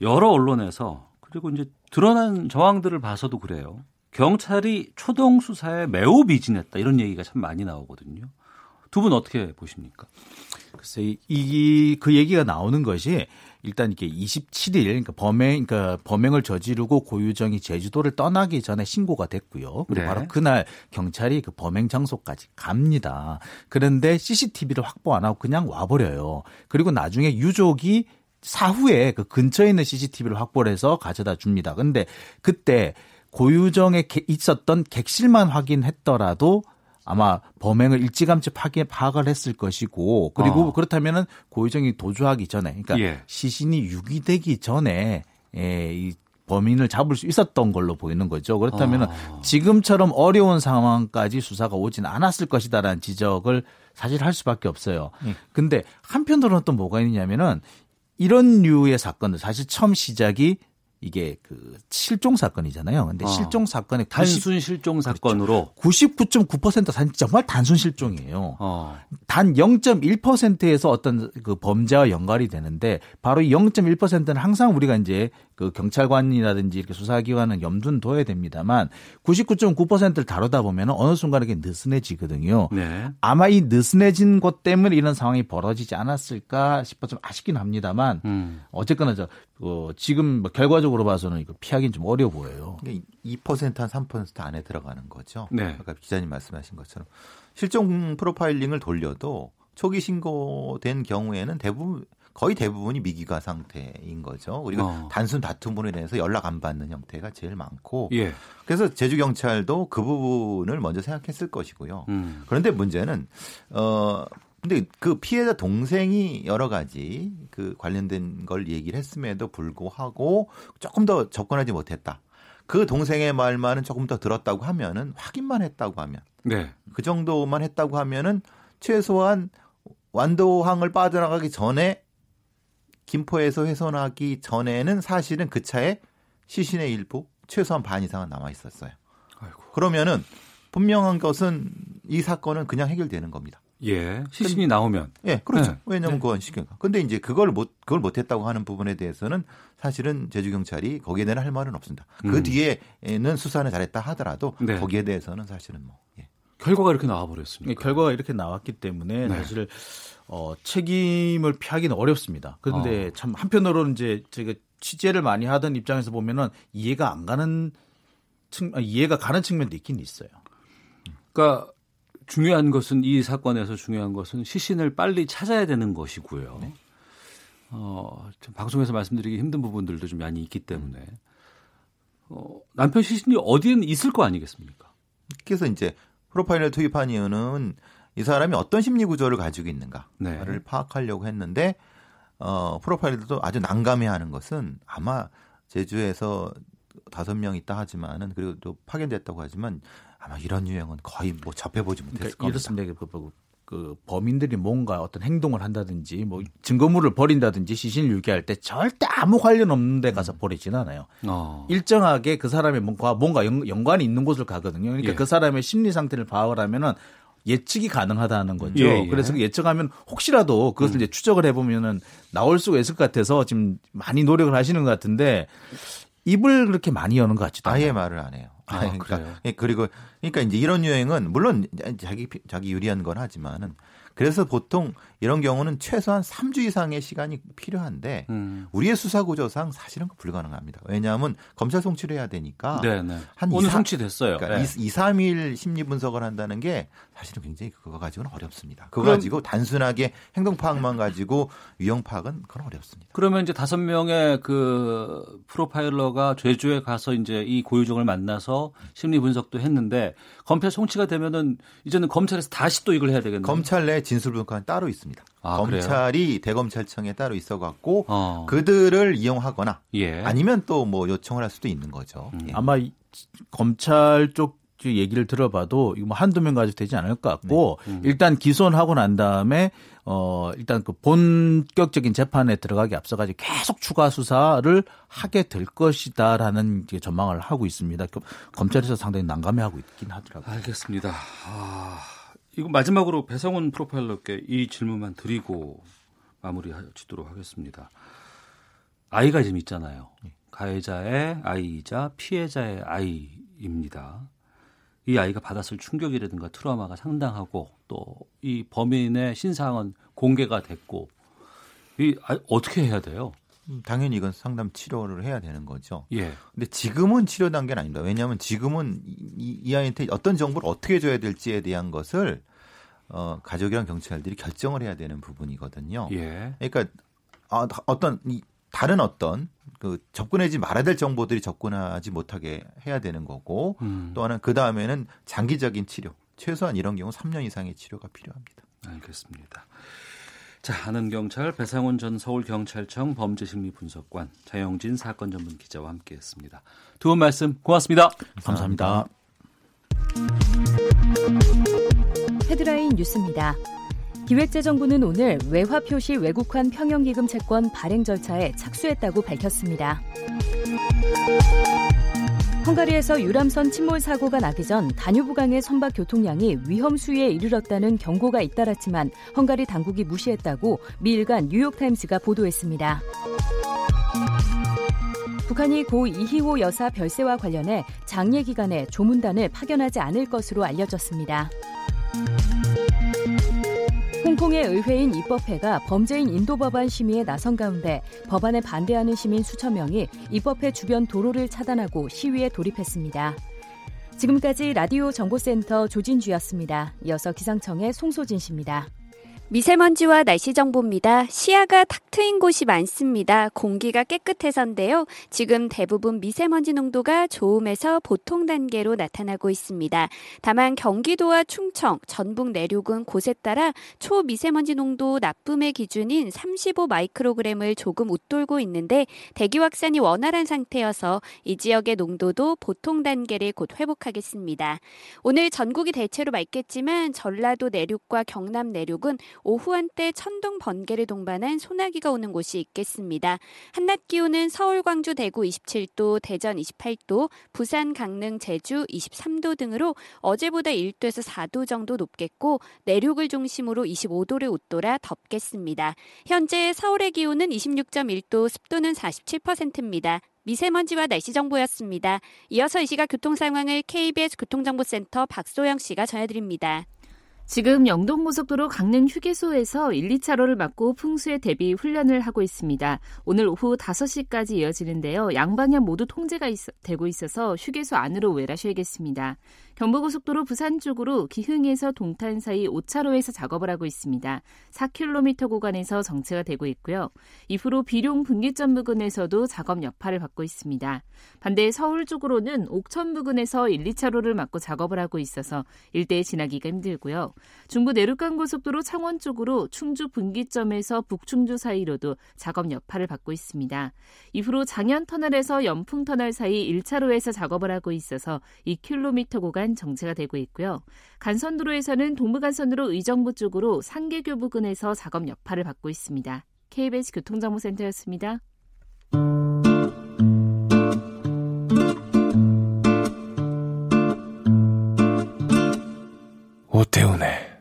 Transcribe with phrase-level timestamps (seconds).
[0.00, 3.82] 여러 언론에서 그리고 이제 드러난 정황들을 봐서도 그래요.
[4.12, 8.24] 경찰이 초동 수사에 매우 미진했다 이런 얘기가 참 많이 나오거든요.
[8.90, 10.06] 두 분 어떻게 보십니까?
[10.76, 13.26] 글쎄 이그 얘기가 나오는 것이
[13.62, 19.84] 일단 이게 27일 그러니까 범행 그러니까 범행을 저지르고 고유정이 제주도를 떠나기 전에 신고가 됐고요.
[19.84, 20.06] 그리고 네.
[20.06, 23.38] 바로 그날 경찰이 그 범행 장소까지 갑니다.
[23.70, 26.42] 그런데 CCTV를 확보 안 하고 그냥 와버려요.
[26.68, 28.04] 그리고 나중에 유족이
[28.42, 31.74] 사후에 그 근처에 있는 CCTV를 확보를 해서 가져다 줍니다.
[31.74, 32.04] 근데
[32.42, 32.92] 그때
[33.32, 36.62] 고유정에 게- 있었던 객실만 확인했더라도
[37.04, 40.72] 아마 범행을 일찌감치 파기, 파악을 했을 것이고 그리고 어.
[40.72, 43.20] 그렇다면은 고유정이 도주하기 전에 그러니까 예.
[43.26, 45.24] 시신이 유기되기 전에
[45.56, 46.12] 예, 이
[46.46, 48.58] 범인을 잡을 수 있었던 걸로 보이는 거죠.
[48.58, 49.40] 그렇다면은 어.
[49.42, 55.10] 지금처럼 어려운 상황까지 수사가 오진 않았을 것이다라는 지적을 사실 할 수밖에 없어요.
[55.52, 57.60] 근데 한편으로는 또 뭐가 있냐면은
[58.18, 60.58] 이런 류의 사건들 사실 처음 시작이
[61.02, 63.06] 이게 그 실종 사건이잖아요.
[63.06, 63.28] 근데 어.
[63.28, 68.56] 실종 사건의 90, 단순 실종 사건으로 99.9% 사실 정말 단순 실종이에요.
[68.60, 68.96] 어.
[69.26, 76.78] 단 0.1%에서 어떤 그 범죄와 연관이 되는데 바로 이 0.1%는 항상 우리가 이제 그 경찰관이라든지
[76.78, 78.88] 이렇게 수사기관은 염두는 둬야 됩니다만
[79.24, 82.68] 99.9%를 다루다 보면 어느 순간에 이게 느슨해지거든요.
[82.72, 83.10] 네.
[83.20, 88.62] 아마 이 느슨해진 것 때문에 이런 상황이 벌어지지 않았을까 싶어 좀 아쉽긴 합니다만 음.
[88.70, 89.28] 어쨌거나 저
[89.60, 92.78] 어, 지금 뭐 결과적으로 봐서는 이거 피하기는 좀 어려워 보여요.
[92.86, 95.48] 이게 2%한 3% 안에 들어가는 거죠.
[95.50, 95.76] 네.
[95.78, 97.06] 아까 기자님 말씀하신 것처럼
[97.54, 104.62] 실종 프로파일링을 돌려도 초기 신고된 경우에는 대부분 거의 대부분이 미기가 상태인 거죠.
[104.62, 105.08] 그리고 어.
[105.10, 108.32] 단순 다툼으로 인해서 연락 안 받는 형태가 제일 많고 예.
[108.64, 112.06] 그래서 제주 경찰도 그 부분을 먼저 생각했을 것이고요.
[112.08, 112.44] 음.
[112.46, 113.26] 그런데 문제는
[113.70, 114.24] 어
[114.62, 121.72] 근데 그 피해자 동생이 여러 가지 그 관련된 걸 얘기를 했음에도 불구하고 조금 더 접근하지
[121.72, 122.20] 못했다.
[122.66, 126.70] 그 동생의 말만은 조금 더 들었다고 하면은 확인만 했다고 하면 네.
[126.92, 128.40] 그 정도만 했다고 하면은
[128.80, 129.50] 최소한
[130.12, 132.02] 완도항을 빠져나가기 전에
[133.12, 136.00] 김포에서 훼손하기 전에는 사실은 그 차에
[136.46, 138.90] 시신의 일부 최소한 반 이상은 남아 있었어요.
[139.38, 139.62] 아이고.
[139.72, 140.24] 그러면은
[140.70, 141.72] 분명한 것은
[142.08, 143.60] 이 사건은 그냥 해결되는 겁니다.
[143.84, 144.24] 예.
[144.30, 145.72] 시신이 나오면 예, 그렇죠.
[145.72, 145.78] 네.
[145.84, 146.76] 왜냐하면 그건 시경가.
[146.78, 149.44] 근데 이제 그걸 못 그걸 못했다고 하는 부분에 대해서는
[149.76, 152.06] 사실은 제주 경찰이 거기에 대한 할 말은 없습니다.
[152.22, 152.42] 그 음.
[152.42, 154.80] 뒤에는 수사는 잘했다 하더라도 네.
[154.80, 156.28] 거기에 대해서는 사실은 뭐 예.
[156.62, 157.80] 결과가 이렇게 나와 버렸습니다.
[157.80, 159.36] 결과가 이렇게 나왔기 때문에 네.
[159.36, 159.68] 사실
[160.26, 162.58] 어, 책임을 피하기는 어렵습니다.
[162.60, 163.10] 그런데 어.
[163.14, 167.72] 참 한편으로는 이제 제가 취재를 많이 하던 입장에서 보면은 이해가 안 가는
[168.50, 170.28] 측 아, 이해가 가는 측면도 있긴 있어요.
[171.32, 171.70] 그러니까
[172.26, 176.60] 중요한 것은 이 사건에서 중요한 것은 시신을 빨리 찾아야 되는 것이고요.
[177.70, 181.04] 어, 좀 방송에서 말씀드리기 힘든 부분들도 좀 많이 있기 때문에
[182.28, 184.92] 어, 남편 시신이 어디에는 있을 거 아니겠습니까?
[185.44, 185.94] 그래서 이제
[186.32, 187.74] 프로파일을 투입한 이유는
[188.16, 189.70] 이 사람이 어떤 심리 구조를 가지고 네.
[189.70, 191.76] 있는가를 파악하려고 했는데
[192.38, 195.28] 어 프로파일도 아주 난감해하는 것은 아마
[195.68, 196.52] 제주에서
[197.10, 199.80] 다섯 명 있다 하지만은 그리고 또 파견됐다고 하지만
[200.18, 202.52] 아마 이런 유형은 거의 뭐 접해보지 못했을 그러니까 겁니다.
[202.52, 203.41] 이렇습니다.
[203.72, 209.70] 그, 범인들이 뭔가 어떤 행동을 한다든지 뭐 증거물을 버린다든지 시신을 유기할 때 절대 아무 관련
[209.70, 211.06] 없는 데 가서 버리진 않아요.
[211.26, 211.66] 어.
[211.70, 214.90] 일정하게 그 사람의 뭔가 뭔가 연, 연관이 있는 곳을 가거든요.
[214.90, 215.14] 그러니까 예.
[215.14, 216.92] 그 사람의 심리 상태를 파악을 하면은
[217.46, 218.84] 예측이 가능하다는 거죠.
[218.84, 219.08] 예, 예.
[219.08, 224.22] 그래서 그 예측하면 혹시라도 그것을 이제 추적을 해보면은 나올 수가 있을 것 같아서 지금 많이
[224.22, 225.46] 노력을 하시는 것 같은데
[226.26, 227.84] 입을 그렇게 많이 여는 것 같지도 않아요.
[227.84, 228.48] 아예 말을 안 해요.
[228.72, 229.34] 아, 그러니까 그래요?
[229.44, 229.86] 예, 그리고
[230.20, 231.66] 그러니까 이제 이런 유행은 물론
[231.98, 233.74] 자기 자기 유리한 건 하지만은
[234.14, 238.66] 그래서 보통 이런 경우는 최소한 3주 이상의 시간이 필요한데 음.
[238.72, 240.80] 우리의 수사 구조상 사실은 불가능합니다.
[240.86, 243.18] 왜냐하면 검찰 송치를 해야 되니까 네네.
[243.36, 244.38] 한 오늘 이, 사- 성취됐어요.
[244.38, 244.64] 그러니까 네.
[244.82, 248.86] 2, 3일 심리 분석을 한다는 게 사실은 굉장히 그거 가지고는 어렵습니다.
[248.90, 253.10] 그거 그럼- 가지고 단순하게 행동 파악만 가지고 유형 파악은 그건 어렵습니다.
[253.12, 260.14] 그러면 이제 다섯 명의 그 프로파일러가 제주에 가서 이제 이 고유정을 만나서 심리 분석도 했는데
[260.44, 263.42] 검찰 송치가 되면은 이제는 검찰에서 다시 또 이걸 해야 되겠네요.
[263.42, 265.22] 검찰 내 진술 분석은 따로 있습니다.
[265.42, 268.46] 아, 검찰이 대검찰청에 따로 있어 갖고 어.
[268.48, 270.22] 그들을 이용하거나 예.
[270.24, 272.30] 아니면 또 뭐 요청을 할 수도 있는 거죠.
[272.34, 272.48] 음.
[272.48, 272.52] 예.
[272.54, 272.92] 아마 이-
[273.50, 277.92] 검찰 쪽 얘기를 들어봐도 이거 뭐 한두 명 가지고 되지 않을 것 같고 네.
[277.92, 278.00] 음.
[278.04, 279.70] 일단 기소하고 난 다음에
[280.04, 286.98] 어 일단 그 본격적인 재판에 들어가기 앞서 가지고 계속 추가 수사를 하게 될 것이다라는 이제
[286.98, 288.06] 전망을 하고 있습니다.
[288.10, 288.18] 그
[288.50, 290.52] 검찰에서 상당히 난감해하고 있긴 하더라고요.
[290.52, 291.12] 알겠습니다.
[291.46, 291.98] 아,
[292.56, 295.82] 이거 마지막으로 배성훈 프로파일러께 이 질문만 드리고
[296.40, 297.90] 마무리 짓도록 하겠습니다.
[299.10, 300.10] 아이가 지금 있잖아요.
[300.50, 304.28] 가해자의 아이이자 피해자의 아이입니다.
[305.06, 311.08] 이 아이가 받았을 충격이라든가 트라우마가 상당하고 또 이 범인의 신상은 공개가 됐고
[311.98, 313.32] 이 아, 어떻게 해야 돼요?
[313.68, 316.06] 음, 당연히 이건 상담 치료를 해야 되는 거죠.
[316.12, 316.32] 예.
[316.54, 318.00] 근데 지금은 치료 단계는 아닙니다.
[318.00, 322.42] 왜냐하면 지금은 이, 이 아이한테 어떤 정보를 어떻게 줘야 될지에 대한 것을
[323.08, 326.08] 어, 가족이랑 경찰들이 결정을 해야 되는 부분이거든요.
[326.12, 326.54] 예.
[326.58, 326.86] 그러니까
[327.50, 329.48] 아, 어떤 이 다른 어떤
[329.78, 335.06] 그 접근하지 말아야 될 정보들이 접근하지 못하게 해야 되는 거고 음, 또 하나는 그 다음에는
[335.26, 338.62] 장기적인 치료 최소한 이런 경우 3년 이상의 치료가 필요합니다.
[338.86, 339.66] 알겠습니다.
[340.62, 346.62] 자, 아는 경찰 배상훈 전 서울 경찰청 범죄심리 분석관 자영진 사건 전문 기자와 함께했습니다.
[347.00, 348.10] 두 분 말씀 고맙습니다.
[348.44, 349.06] 감사합니다.
[352.48, 353.56] 헤드라인 뉴스입니다.
[354.28, 360.00] 기획재정부는 오늘 외화 표시 외국환 평형기금 채권 발행 절차에 착수했다고 밝혔습니다.
[362.64, 369.66] 헝가리에서 유람선 침몰 사고가 나기 전 다뉴브강의 선박 교통량이 위험 수위에 이르렀다는 경고가 잇따랐지만 헝가리
[369.66, 373.02] 당국이 무시했다고 미 일간 뉴욕타임스가 보도했습니다.
[375.48, 381.50] 북한이 고 이희호 여사 별세와 관련해 장례 기간에 조문단을 파견하지 않을 것으로 알려졌습니다.
[384.32, 390.70] 홍콩의 의회인 입법회가 범죄인 인도 법안 심의에 나선 가운데 법안에 반대하는 시민 수천 명이 입법회
[390.70, 393.36] 주변 도로를 차단하고 시위에 돌입했습니다.
[394.16, 396.94] 지금까지 라디오 정보센터 조진주였습니다.
[397.04, 398.86] 이어서 기상청의 송소진 씨입니다.
[399.52, 401.26] 미세먼지와 날씨 정보입니다.
[401.26, 403.50] 시야가 탁 트인 곳이 많습니다.
[403.50, 405.04] 공기가 깨끗해서인데요.
[405.28, 410.08] 지금 대부분 미세먼지 농도가 좋음에서 보통 단계로 나타나고 있습니다.
[410.40, 418.58] 다만 경기도와 충청, 전북 내륙은 곳에 따라 초미세먼지 농도 나쁨의 기준인 35 마이크로그램을 조금 웃돌고
[418.60, 424.78] 있는데 대기 확산이 원활한 상태여서 이 지역의 농도도 보통 단계를 곧 회복하겠습니다.
[425.22, 432.32] 오늘 전국이 대체로 맑겠지만 전라도 내륙과 경남 내륙은 오후 한때 천둥 번개를 동반한 소나기가 오는
[432.32, 433.38] 곳이 있겠습니다.
[433.72, 441.22] 한낮 기온은 서울, 광주, 대구 27도, 대전 28도, 부산, 강릉, 제주 23도 등으로 어제보다 1도에서
[441.22, 445.94] 4도 정도 높겠고 내륙을 중심으로 25도를 웃돌아 덥겠습니다.
[446.26, 450.20] 현재 서울의 기온은 26.1도, 습도는 47%입니다.
[450.44, 452.20] 미세먼지와 날씨 정보였습니다.
[452.50, 456.84] 이어서 이 시각 교통 상황을 KBS 교통정보센터 박소영 씨가 전해드립니다.
[457.52, 462.98] 지금 영동고속도로 강릉 휴게소에서 1, 2차로를 막고 풍수에 대비 훈련을 하고 있습니다.
[463.26, 465.34] 오늘 오후 5시까지 이어지는데요.
[465.34, 469.36] 양방향 모두 통제가 있, 되고 있어서 휴게소 안으로 외라셔야겠습니다.
[469.82, 474.40] 경부고속도로 부산 쪽으로 기흥에서 동탄 사이 5차로에서 작업을 하고 있습니다.
[474.70, 477.10] 4km 구간에서 정체가 되고 있고요.
[477.48, 481.02] 이후로 비룡 분기점 부근에서도 작업 여파를 받고 있습니다.
[481.40, 487.34] 반대 서울 쪽으로는 옥천 부근에서 1, 2차로를 막고 작업을 하고 있어서 일대에 지나기가 힘들고요.
[487.66, 493.92] 중부 내륙간 고속도로 창원 쪽으로 충주 분기점에서 북충주 사이로도 작업 여파를 받고 있습니다.
[494.32, 500.82] 이후로 장현 터널에서 연풍 터널 사이 1차로에서 작업을 하고 있어서 2km 구간 정체가 되고 있고요.
[501.18, 506.44] 간선도로에서는 동부간선으로 의정부 쪽으로 상계교 부근에서 작업 여파를 받고 있습니다.
[506.70, 508.38] KBS 교통정보센터였습니다.
[516.68, 517.52] 오태훈의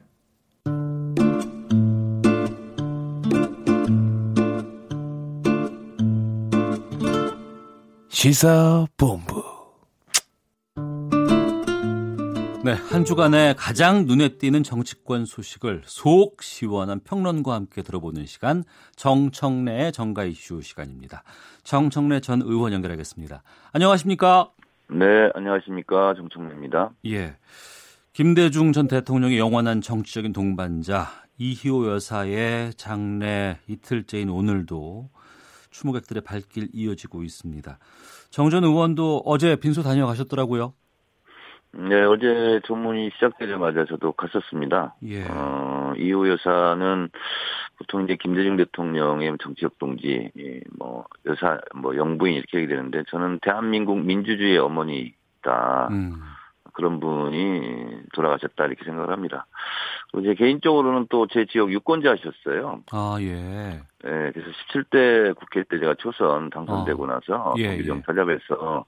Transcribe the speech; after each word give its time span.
시사본부. 8.22 9.51
네, 12.64 12.74
한 12.74 13.06
주간의 13.06 13.56
가장 13.58 14.06
눈에 14.06 14.38
띄는 14.38 14.62
정치권 14.62 15.26
소식을 15.26 15.82
속 15.86 16.44
시원한 16.44 17.00
평론과 17.00 17.56
함께 17.56 17.82
들어보는 17.82 18.28
시간 18.28 18.64
정청래의 18.96 19.92
정가 19.92 20.26
이슈 20.26 20.62
시간입니다. 20.62 21.24
정청래 21.64 22.20
전 22.20 22.42
의원 22.44 22.72
연결하겠습니다. 22.72 23.42
안녕하십니까? 23.74 24.52
네, 24.92 25.06
안녕하십니까. 25.34 26.14
정청래입니다. 26.16 26.92
예. 27.08 27.36
김대중 28.14 28.74
전 28.74 28.88
대통령의 28.88 29.40
영원한 29.40 29.82
정치적인 29.82 30.32
동반자 30.32 31.08
이희호 31.40 31.88
여사의 31.88 32.76
장례 32.76 33.58
이틀째인 33.68 34.30
오늘도 34.30 35.10
추모객들의 35.72 36.22
발길 36.24 36.70
이어지고 36.74 37.24
있습니다. 37.24 37.80
정 38.30 38.50
전 38.52 38.64
의원도 38.64 39.24
어제 39.26 39.56
빈소 39.56 39.82
다녀가셨더라고요. 39.82 40.74
네, 41.74 42.02
어제 42.04 42.60
조문이 42.66 43.12
시작되자마자 43.16 43.86
저도 43.86 44.12
갔었습니다. 44.12 44.96
예. 45.04 45.24
어, 45.30 45.94
이호 45.98 46.28
여사는 46.30 47.10
보통 47.78 48.04
이제 48.04 48.18
김대중 48.18 48.58
대통령의 48.58 49.38
정치적 49.42 49.80
동지, 49.80 50.30
예, 50.38 50.60
뭐, 50.78 51.06
여사, 51.26 51.60
뭐, 51.74 51.96
영부인 51.96 52.36
이렇게 52.36 52.58
얘기 52.60 52.68
되는데 52.68 53.04
저는 53.10 53.40
대한민국 53.42 54.00
민주주의의 54.00 54.58
어머니다. 54.58 55.88
음. 55.92 56.14
그런 56.74 57.00
분이 57.00 58.04
돌아가셨다 58.14 58.66
이렇게 58.66 58.86
생각을 58.86 59.12
합니다. 59.12 59.46
이제 60.20 60.34
개인적으로는 60.36 61.08
또 61.10 61.28
제 61.28 61.46
지역 61.46 61.72
유권자셨어요. 61.72 62.84
아, 62.92 63.18
예. 63.20 63.82
예, 64.06 64.32
그래서 64.34 64.50
17대 64.74 65.36
국회 65.36 65.64
때 65.64 65.80
제가 65.80 65.96
초선 65.96 66.50
당선되고 66.50 67.04
어. 67.04 67.08
나서 67.08 67.54
예, 67.58 67.68
경기정 67.68 67.98
예. 67.98 68.02
찾아뵈서 68.06 68.86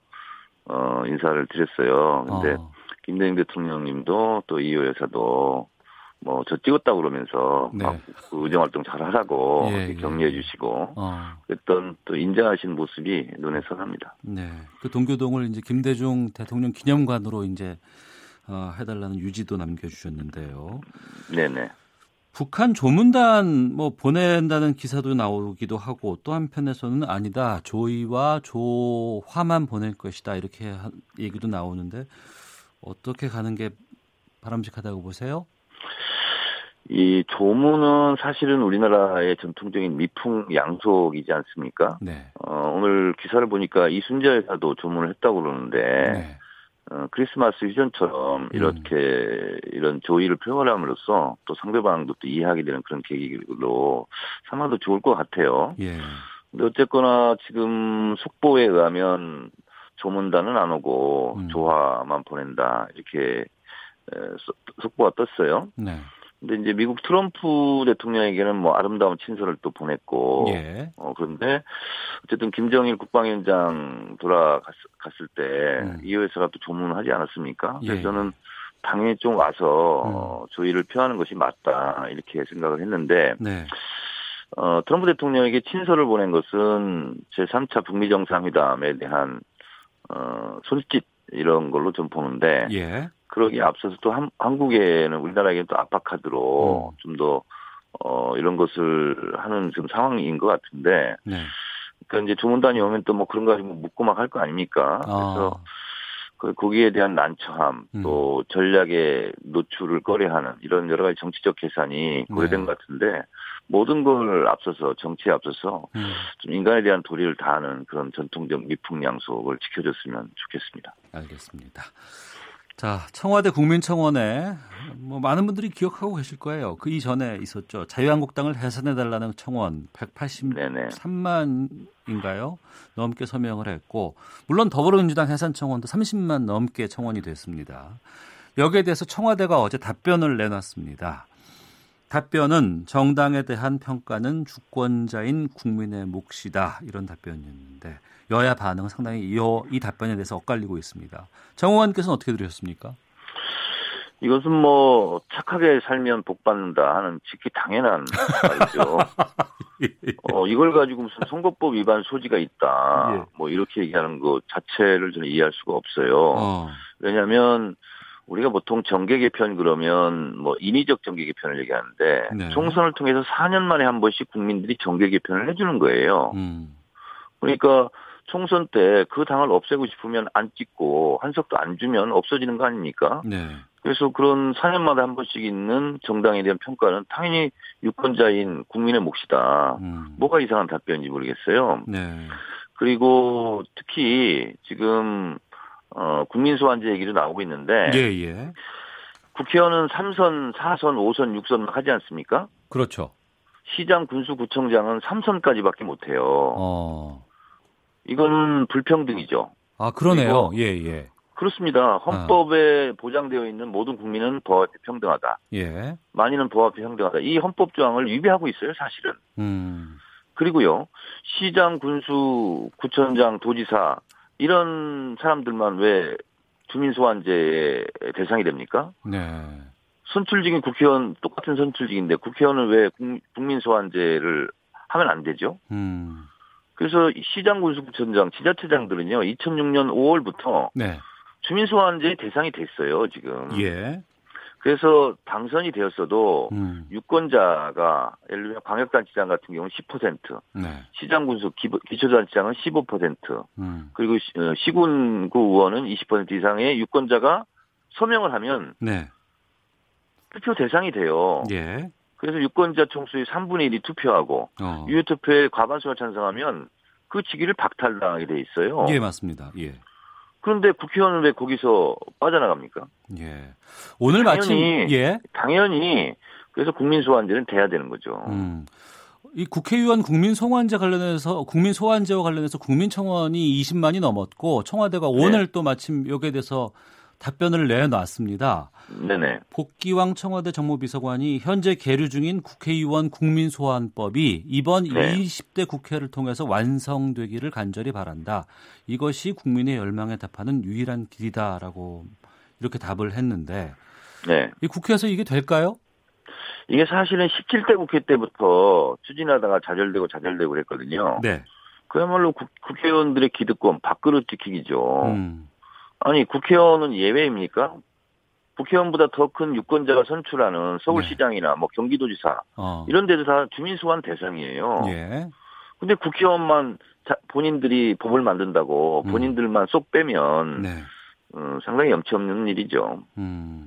어, 0.66 1.02
인사를 1.06 1.46
드렸어요. 1.48 2.24
근데 2.28 2.54
어. 2.58 2.72
김대중 3.04 3.36
대통령님도 3.36 4.44
또 4.46 4.60
이호 4.60 4.86
여사도 4.86 5.68
뭐 6.24 6.42
저 6.48 6.56
찍었다고 6.56 7.00
그러면서 7.00 7.70
네. 7.74 7.84
막그 7.84 8.44
의정 8.44 8.62
활동 8.62 8.82
잘 8.82 9.02
하라고 9.02 9.68
예, 9.70 9.88
예. 9.90 9.94
격려해 9.94 10.30
주시고 10.32 10.94
어. 10.96 11.36
그랬던 11.46 11.96
또 12.04 12.16
인정하신 12.16 12.74
모습이 12.74 13.28
눈에 13.38 13.60
선합니다. 13.68 14.16
네. 14.22 14.50
그 14.80 14.90
동교동을 14.90 15.44
이제 15.44 15.60
김대중 15.64 16.30
대통령 16.32 16.72
기념관으로 16.72 17.44
이제 17.44 17.78
어, 18.46 18.72
해달라는 18.78 19.18
유지도 19.18 19.56
남겨주셨는데요. 19.56 20.80
네네. 21.34 21.70
북한 22.34 22.74
조문단 22.74 23.74
뭐 23.74 23.90
보낸다는 23.94 24.74
기사도 24.74 25.14
나오기도 25.14 25.76
하고 25.76 26.16
또 26.24 26.32
한편에서는 26.32 27.08
아니다 27.08 27.60
조이와 27.62 28.40
조화만 28.42 29.66
보낼 29.66 29.94
것이다 29.94 30.34
이렇게 30.34 30.70
하- 30.70 30.90
얘기도 31.20 31.46
나오는데 31.46 32.06
어떻게 32.82 33.28
가는 33.28 33.54
게 33.54 33.70
바람직하다고 34.40 35.02
보세요? 35.02 35.46
이 36.90 37.24
조문은 37.28 38.16
사실은 38.20 38.60
우리나라의 38.62 39.36
전통적인 39.40 39.96
미풍 39.96 40.48
양속이지 40.52 41.32
않습니까? 41.32 41.98
네. 42.02 42.26
어, 42.46 42.72
오늘 42.74 43.14
기사를 43.22 43.46
보니까 43.48 43.88
이순재 43.88 44.26
여사도 44.28 44.74
조문을 44.74 45.08
했다고 45.10 45.40
그러는데 45.40 45.78
네. 45.78 46.38
어, 46.90 47.06
크리스마스 47.10 47.64
휴전처럼 47.64 48.50
이렇게 48.52 49.58
이런 49.72 50.00
조의를 50.02 50.36
표현함으로써 50.36 51.36
또 51.46 51.54
상대방도 51.54 52.14
또 52.20 52.28
이해하게 52.28 52.62
되는 52.62 52.82
그런 52.82 53.00
계기로 53.02 54.06
삼아 54.50 54.68
도 54.68 54.78
좋을 54.78 55.00
것 55.00 55.14
같아요. 55.14 55.74
예. 55.80 55.96
근데 56.50 56.64
어쨌거나 56.66 57.36
지금 57.46 58.14
속보에 58.18 58.64
의하면 58.64 59.50
조문단은 59.96 60.56
안 60.56 60.72
오고 60.72 61.36
음. 61.38 61.48
조화만 61.48 62.22
보낸다 62.24 62.88
이렇게 62.94 63.44
속보가 64.82 65.12
떴어요. 65.16 65.68
네. 65.76 65.96
근데 66.46 66.62
이제 66.62 66.72
미국 66.74 67.02
트럼프 67.02 67.84
대통령에게는 67.86 68.56
뭐 68.56 68.74
아름다운 68.74 69.16
친서를 69.18 69.56
또 69.62 69.70
보냈고 69.70 70.46
예. 70.48 70.90
어, 70.96 71.14
그런데, 71.16 71.62
어쨌든 72.24 72.50
김정일 72.50 72.96
국방위원장 72.96 74.16
돌아갔을 74.20 75.28
때, 75.34 75.42
음. 75.82 75.98
이 76.02 76.14
회사가 76.14 76.48
또 76.48 76.58
조문을 76.60 76.96
하지 76.96 77.10
않았습니까? 77.10 77.80
예. 77.82 77.86
그래서 77.86 78.02
저는 78.02 78.32
당연히 78.82 79.16
좀 79.16 79.36
와서, 79.36 80.02
음. 80.06 80.12
어, 80.14 80.44
조의를 80.50 80.84
표하는 80.84 81.16
것이 81.16 81.34
맞다, 81.34 82.06
이렇게 82.10 82.44
생각을 82.50 82.80
했는데, 82.80 83.34
네. 83.38 83.66
어, 84.56 84.82
트럼프 84.86 85.06
대통령에게 85.06 85.60
친서를 85.60 86.04
보낸 86.04 86.30
것은 86.30 87.16
제3차 87.36 87.84
북미 87.84 88.08
정상회담에 88.08 88.98
대한, 88.98 89.40
어, 90.10 90.58
손짓, 90.64 91.04
이런 91.32 91.70
걸로 91.70 91.90
좀 91.92 92.08
보는데, 92.08 92.68
예. 92.72 93.08
그러기에 93.34 93.62
앞서서 93.62 93.96
또 94.00 94.12
한, 94.12 94.30
한국에는 94.38 95.18
우리나라에게는 95.18 95.66
또 95.68 95.76
압박카드로 95.76 96.92
음. 96.92 96.96
좀 96.98 97.16
더, 97.16 97.42
어, 98.00 98.36
이런 98.36 98.56
것을 98.56 99.34
하는 99.36 99.72
지금 99.74 99.88
상황인 99.88 100.38
것 100.38 100.46
같은데, 100.46 101.16
네. 101.24 101.42
그러니까 102.06 102.32
이제 102.32 102.40
조문단이 102.40 102.80
오면 102.80 103.02
또 103.04 103.12
뭐 103.14 103.26
그런 103.26 103.44
거 103.44 103.52
가지고 103.52 103.74
묻고 103.74 104.04
막 104.04 104.18
할 104.18 104.28
거 104.28 104.38
아닙니까? 104.38 105.00
그래서 105.02 105.60
아, 105.60 105.64
그 106.36 106.52
거기에 106.54 106.90
대한 106.92 107.14
난처함, 107.16 107.86
음. 107.96 108.02
또 108.02 108.44
전략의 108.50 109.32
노출을 109.42 110.00
꺼려하는 110.02 110.54
이런 110.62 110.88
여러 110.90 111.02
가지 111.04 111.16
정치적 111.18 111.56
계산이 111.56 112.26
고려된 112.32 112.60
네. 112.60 112.66
것 112.66 112.78
같은데 112.78 113.22
모든 113.66 114.04
걸 114.04 114.46
앞서서 114.46 114.94
정치에 114.98 115.32
앞서서 115.32 115.86
음. 115.96 116.12
좀 116.38 116.52
인간에 116.52 116.82
대한 116.82 117.02
도리를 117.02 117.34
다하는 117.36 117.84
그런 117.86 118.12
전통적 118.14 118.66
미풍양속을 118.66 119.58
지켜줬으면 119.58 120.30
좋겠습니다. 120.36 120.94
알겠습니다. 121.12 121.82
자, 122.76 123.06
청와대 123.12 123.50
국민청원에 123.50 124.56
뭐 124.96 125.20
많은 125.20 125.46
분들이 125.46 125.68
기억하고 125.70 126.16
계실 126.16 126.38
거예요. 126.38 126.76
그 126.76 126.90
이전에 126.90 127.38
있었죠. 127.40 127.86
자유한국당을 127.86 128.56
해산해달라는 128.56 129.34
청원 129.36 129.88
네네. 129.92 130.88
183만인가요? 130.88 132.58
넘게 132.94 133.26
서명을 133.26 133.68
했고, 133.68 134.16
물론 134.46 134.70
더불어민주당 134.70 135.30
해산 135.30 135.54
청원도 135.54 135.86
30만 135.86 136.44
넘게 136.44 136.88
청원이 136.88 137.22
됐습니다. 137.22 138.00
여기에 138.58 138.82
대해서 138.82 139.04
청와대가 139.04 139.60
어제 139.60 139.78
답변을 139.78 140.36
내놨습니다. 140.36 141.26
답변은 142.14 142.84
정당에 142.86 143.42
대한 143.42 143.80
평가는 143.80 144.44
주권자인 144.44 145.48
국민의 145.48 146.06
몫이다. 146.06 146.78
이런 146.86 147.06
답변이었는데 147.06 147.98
여야 148.30 148.54
반응은 148.54 148.88
상당히 148.88 149.22
이, 149.22 149.36
이 149.72 149.80
답변에 149.80 150.14
대해서 150.14 150.36
엇갈리고 150.36 150.78
있습니다. 150.78 151.26
정 151.56 151.72
의원께서는 151.72 152.14
어떻게 152.14 152.30
들으셨습니까? 152.30 152.94
이것은 154.20 154.52
뭐 154.52 155.22
착하게 155.34 155.80
살면 155.88 156.22
복 156.22 156.44
받는다 156.44 156.94
하는 156.94 157.18
지극히 157.24 157.50
당연한 157.52 158.04
말이죠. 158.48 158.98
어, 160.32 160.46
이걸 160.46 160.72
가지고 160.72 161.02
무슨 161.02 161.16
선거법 161.26 161.74
위반 161.74 162.04
소지가 162.04 162.38
있다. 162.38 163.16
예. 163.16 163.24
뭐 163.36 163.48
이렇게 163.48 163.80
얘기하는 163.80 164.20
것 164.20 164.44
자체를 164.46 165.10
저는 165.10 165.26
이해할 165.26 165.50
수가 165.52 165.72
없어요. 165.72 166.16
어, 166.16 166.68
왜냐하면 167.00 167.74
우리가 168.26 168.48
보통 168.48 168.82
정계 168.82 169.18
개편 169.18 169.56
그러면 169.56 170.36
뭐 170.38 170.56
인위적 170.58 171.02
정계 171.02 171.24
개편을 171.26 171.60
얘기하는데 171.60 172.28
네. 172.36 172.48
총선을 172.50 172.92
통해서 172.94 173.22
4년 173.22 173.62
만에 173.62 173.84
한 173.84 174.00
번씩 174.00 174.30
국민들이 174.30 174.76
정계 174.80 175.10
개편을 175.10 175.50
해주는 175.50 175.78
거예요. 175.78 176.32
음, 176.34 176.74
그러니까 177.40 177.90
총선 178.26 178.66
때 178.68 179.04
그 179.10 179.24
당을 179.24 179.50
없애고 179.50 179.86
싶으면 179.86 180.26
안 180.32 180.50
찍고 180.56 181.18
한석도 181.22 181.58
안 181.58 181.78
주면 181.78 182.12
없어지는 182.12 182.56
거 182.56 182.64
아닙니까? 182.64 183.20
네, 183.24 183.48
그래서 183.82 184.08
그런 184.08 184.54
4년마다 184.54 184.98
한 184.98 185.14
번씩 185.14 185.44
있는 185.44 185.98
정당에 186.02 186.42
대한 186.42 186.58
평가는 186.58 187.04
당연히 187.10 187.50
유권자인 187.82 188.64
국민의 188.68 189.02
몫이다. 189.02 189.76
음, 189.80 190.16
뭐가 190.18 190.40
이상한 190.40 190.66
답변인지 190.66 191.10
모르겠어요. 191.10 191.82
네, 191.86 192.26
그리고 192.74 193.62
특히 193.74 194.54
지금 194.66 195.38
어 195.94 196.24
국민 196.28 196.56
소환제 196.56 196.88
얘기도 196.88 197.12
나오고 197.12 197.40
있는데 197.42 197.90
예, 197.94 197.98
예, 197.98 198.52
국회의원은 199.34 199.88
3선, 199.88 200.54
4선, 200.54 200.96
5선, 200.96 201.40
6선 201.40 201.70
하지 201.70 201.90
않습니까? 201.90 202.48
그렇죠. 202.68 203.12
시장, 203.76 204.06
군수, 204.06 204.36
구청장은 204.36 205.00
3선까지밖에 205.00 205.84
못 205.84 206.06
해요. 206.08 206.22
어, 206.56 207.24
이거는 208.06 208.66
불평등이죠. 208.66 209.50
아 209.78 209.90
그러네요. 209.90 210.50
예, 210.54 210.62
예, 210.84 211.08
그렇습니다. 211.34 211.96
헌법에 211.98 212.92
보장되어 212.92 213.46
있는 213.46 213.68
모든 213.68 213.96
국민은 213.96 214.40
법 214.44 214.62
앞에 214.62 214.72
평등하다. 214.82 215.38
예, 215.54 215.96
법 216.48 216.66
앞에 216.66 216.82
평등하다. 216.82 217.20
이 217.20 217.38
헌법 217.38 217.74
조항을 217.74 218.06
위배하고 218.06 218.48
있어요, 218.48 218.72
사실은. 218.78 219.14
음, 219.38 219.98
그리고요, 220.34 220.86
시장, 221.38 221.78
군수, 221.78 222.70
구청장, 222.76 223.40
도지사, 223.40 223.96
이런 224.38 225.16
사람들만 225.20 225.78
왜 225.78 226.16
주민소환제의 226.68 227.86
대상이 228.14 228.44
됩니까? 228.44 228.92
네, 229.04 229.18
선출직인 230.06 230.60
국회의원, 230.60 231.14
똑같은 231.20 231.56
선출직인데 231.56 232.16
국회의원은 232.16 232.68
왜 232.68 232.88
국- 232.90 233.20
국민소환제를 233.34 234.48
하면 234.88 235.08
안 235.10 235.22
되죠? 235.22 235.58
음, 235.70 236.24
그래서 236.74 237.10
시장 237.34 237.60
군수구청장, 237.60 238.30
지자체장들은요, 238.32 239.20
2006년 239.20 239.90
5월부터 239.92 240.70
네. 240.74 240.98
주민소환제 241.42 242.16
대상이 242.18 242.50
됐어요, 242.50 243.06
지금. 243.08 243.48
예. 243.60 244.02
그래서 244.64 245.14
당선이 245.26 245.72
되었어도 245.72 246.48
음. 246.52 246.86
유권자가 246.90 248.16
예를 248.30 248.44
들면 248.44 248.60
광역단체장 248.64 249.28
같은 249.28 249.46
경우는 249.54 249.68
10%, 249.68 250.40
네. 250.54 250.82
시장 250.92 251.26
군수 251.26 251.52
기초단체장은 251.86 252.54
15%, 252.54 253.44
음. 253.58 253.90
그리고 253.92 254.16
시- 254.18 254.32
어, 254.38 254.54
시군구 254.56 255.38
의원은 255.38 255.82
20% 255.84 256.32
이상의 256.32 256.80
유권자가 256.80 257.44
서명을 257.90 258.32
하면 258.32 258.72
네. 258.80 259.06
투표 260.32 260.54
대상이 260.54 260.92
돼요. 260.92 261.42
예. 261.52 261.90
그래서 262.16 262.40
유권자 262.40 262.86
총수의 262.86 263.26
3분의 263.26 263.70
1이 263.70 263.82
투표하고 263.82 264.48
어. 264.62 264.86
유효투표에 264.88 265.48
과반수가 265.48 265.96
찬성하면 265.98 266.70
그 267.08 267.22
직위를 267.22 267.52
박탈당하게 267.52 268.24
돼 268.24 268.40
있어요. 268.40 268.86
예, 268.88 268.98
맞습니다. 268.98 269.52
예. 269.58 269.74
그런데 270.44 270.72
국회의원은 270.72 271.22
왜 271.22 271.32
거기서 271.32 271.96
빠져나갑니까? 272.20 272.82
예. 273.18 273.54
오늘 273.98 274.24
마침 274.24 274.50
당연히 274.50 274.94
예. 274.94 275.18
당연히 275.32 276.14
그래서 276.52 276.70
국민 276.70 277.00
소환제는 277.00 277.46
돼야 277.46 277.66
되는 277.66 277.88
거죠. 277.88 278.22
음. 278.28 278.66
이 279.34 279.46
국회의원 279.46 280.02
국민 280.02 280.34
소환제 280.34 280.76
관련해서 280.76 281.44
국민 281.44 281.72
소환제와 281.72 282.22
관련해서 282.22 282.58
국민청원이 282.58 283.38
20만이 283.62 284.00
넘었고 284.00 284.64
청와대가 284.64 285.06
네. 285.06 285.12
오늘 285.14 285.46
또 285.46 285.62
마침 285.62 286.06
여기에 286.06 286.32
대해서 286.32 286.72
답변을 287.24 287.68
내놨습니다. 287.68 288.70
네네. 289.08 289.40
복기왕 289.48 290.14
청와대 290.14 290.52
정무비서관이 290.52 291.38
현재 291.38 291.74
계류 291.74 292.10
중인 292.10 292.42
국회의원 292.42 293.08
국민소환법이 293.08 294.44
이번 294.46 294.84
네. 294.84 295.14
20대 295.14 295.66
국회를 295.66 296.10
통해서 296.10 296.44
완성되기를 296.44 297.50
간절히 297.50 297.92
바란다. 297.92 298.44
이것이 298.86 299.32
국민의 299.32 299.76
열망에 299.78 300.16
답하는 300.16 300.64
유일한 300.64 301.06
길이다라고 301.06 302.04
이렇게 302.60 302.78
답을 302.78 303.12
했는데 303.12 303.72
네. 304.28 304.50
이 304.60 304.66
국회에서 304.66 305.06
이게 305.06 305.24
될까요? 305.24 305.76
이게 306.68 306.84
사실은 306.84 307.26
17대 307.28 307.76
국회 307.76 308.00
때부터 308.00 308.98
추진하다가 309.02 309.60
좌절되고 309.64 310.08
좌절되고 310.08 310.50
그랬거든요. 310.50 311.20
네. 311.22 311.42
그야말로 311.88 312.32
국, 312.32 312.50
국회의원들의 312.60 313.30
기득권 313.30 313.80
밥그릇 313.80 314.28
지키기죠. 314.28 315.04
음. 315.06 315.48
아니 316.04 316.24
국회의원은 316.24 316.94
예외입니까? 316.94 317.74
국회의원보다 318.56 319.08
더 319.12 319.28
큰 319.28 319.56
유권자가 319.56 320.04
선출하는 320.06 320.78
서울시장이나 320.84 321.56
뭐 321.56 321.68
경기도지사 321.74 322.40
어. 322.56 322.86
이런 322.88 323.06
데도 323.06 323.24
다 323.24 323.46
주민소환 323.56 324.00
대상이에요. 324.02 324.82
예. 324.88 325.28
근데 325.78 325.94
국회의원만 325.96 326.78
자- 327.08 327.16
본인들이 327.28 327.96
법을 327.96 328.22
만든다고 328.22 329.02
음. 329.06 329.10
본인들만 329.10 329.66
쏙 329.70 329.90
빼면 329.90 330.62
네. 330.62 330.82
어, 331.34 331.58
상당히 331.64 331.90
염치 331.90 332.14
없는 332.14 332.46
일이죠. 332.48 333.02
음. 333.18 333.66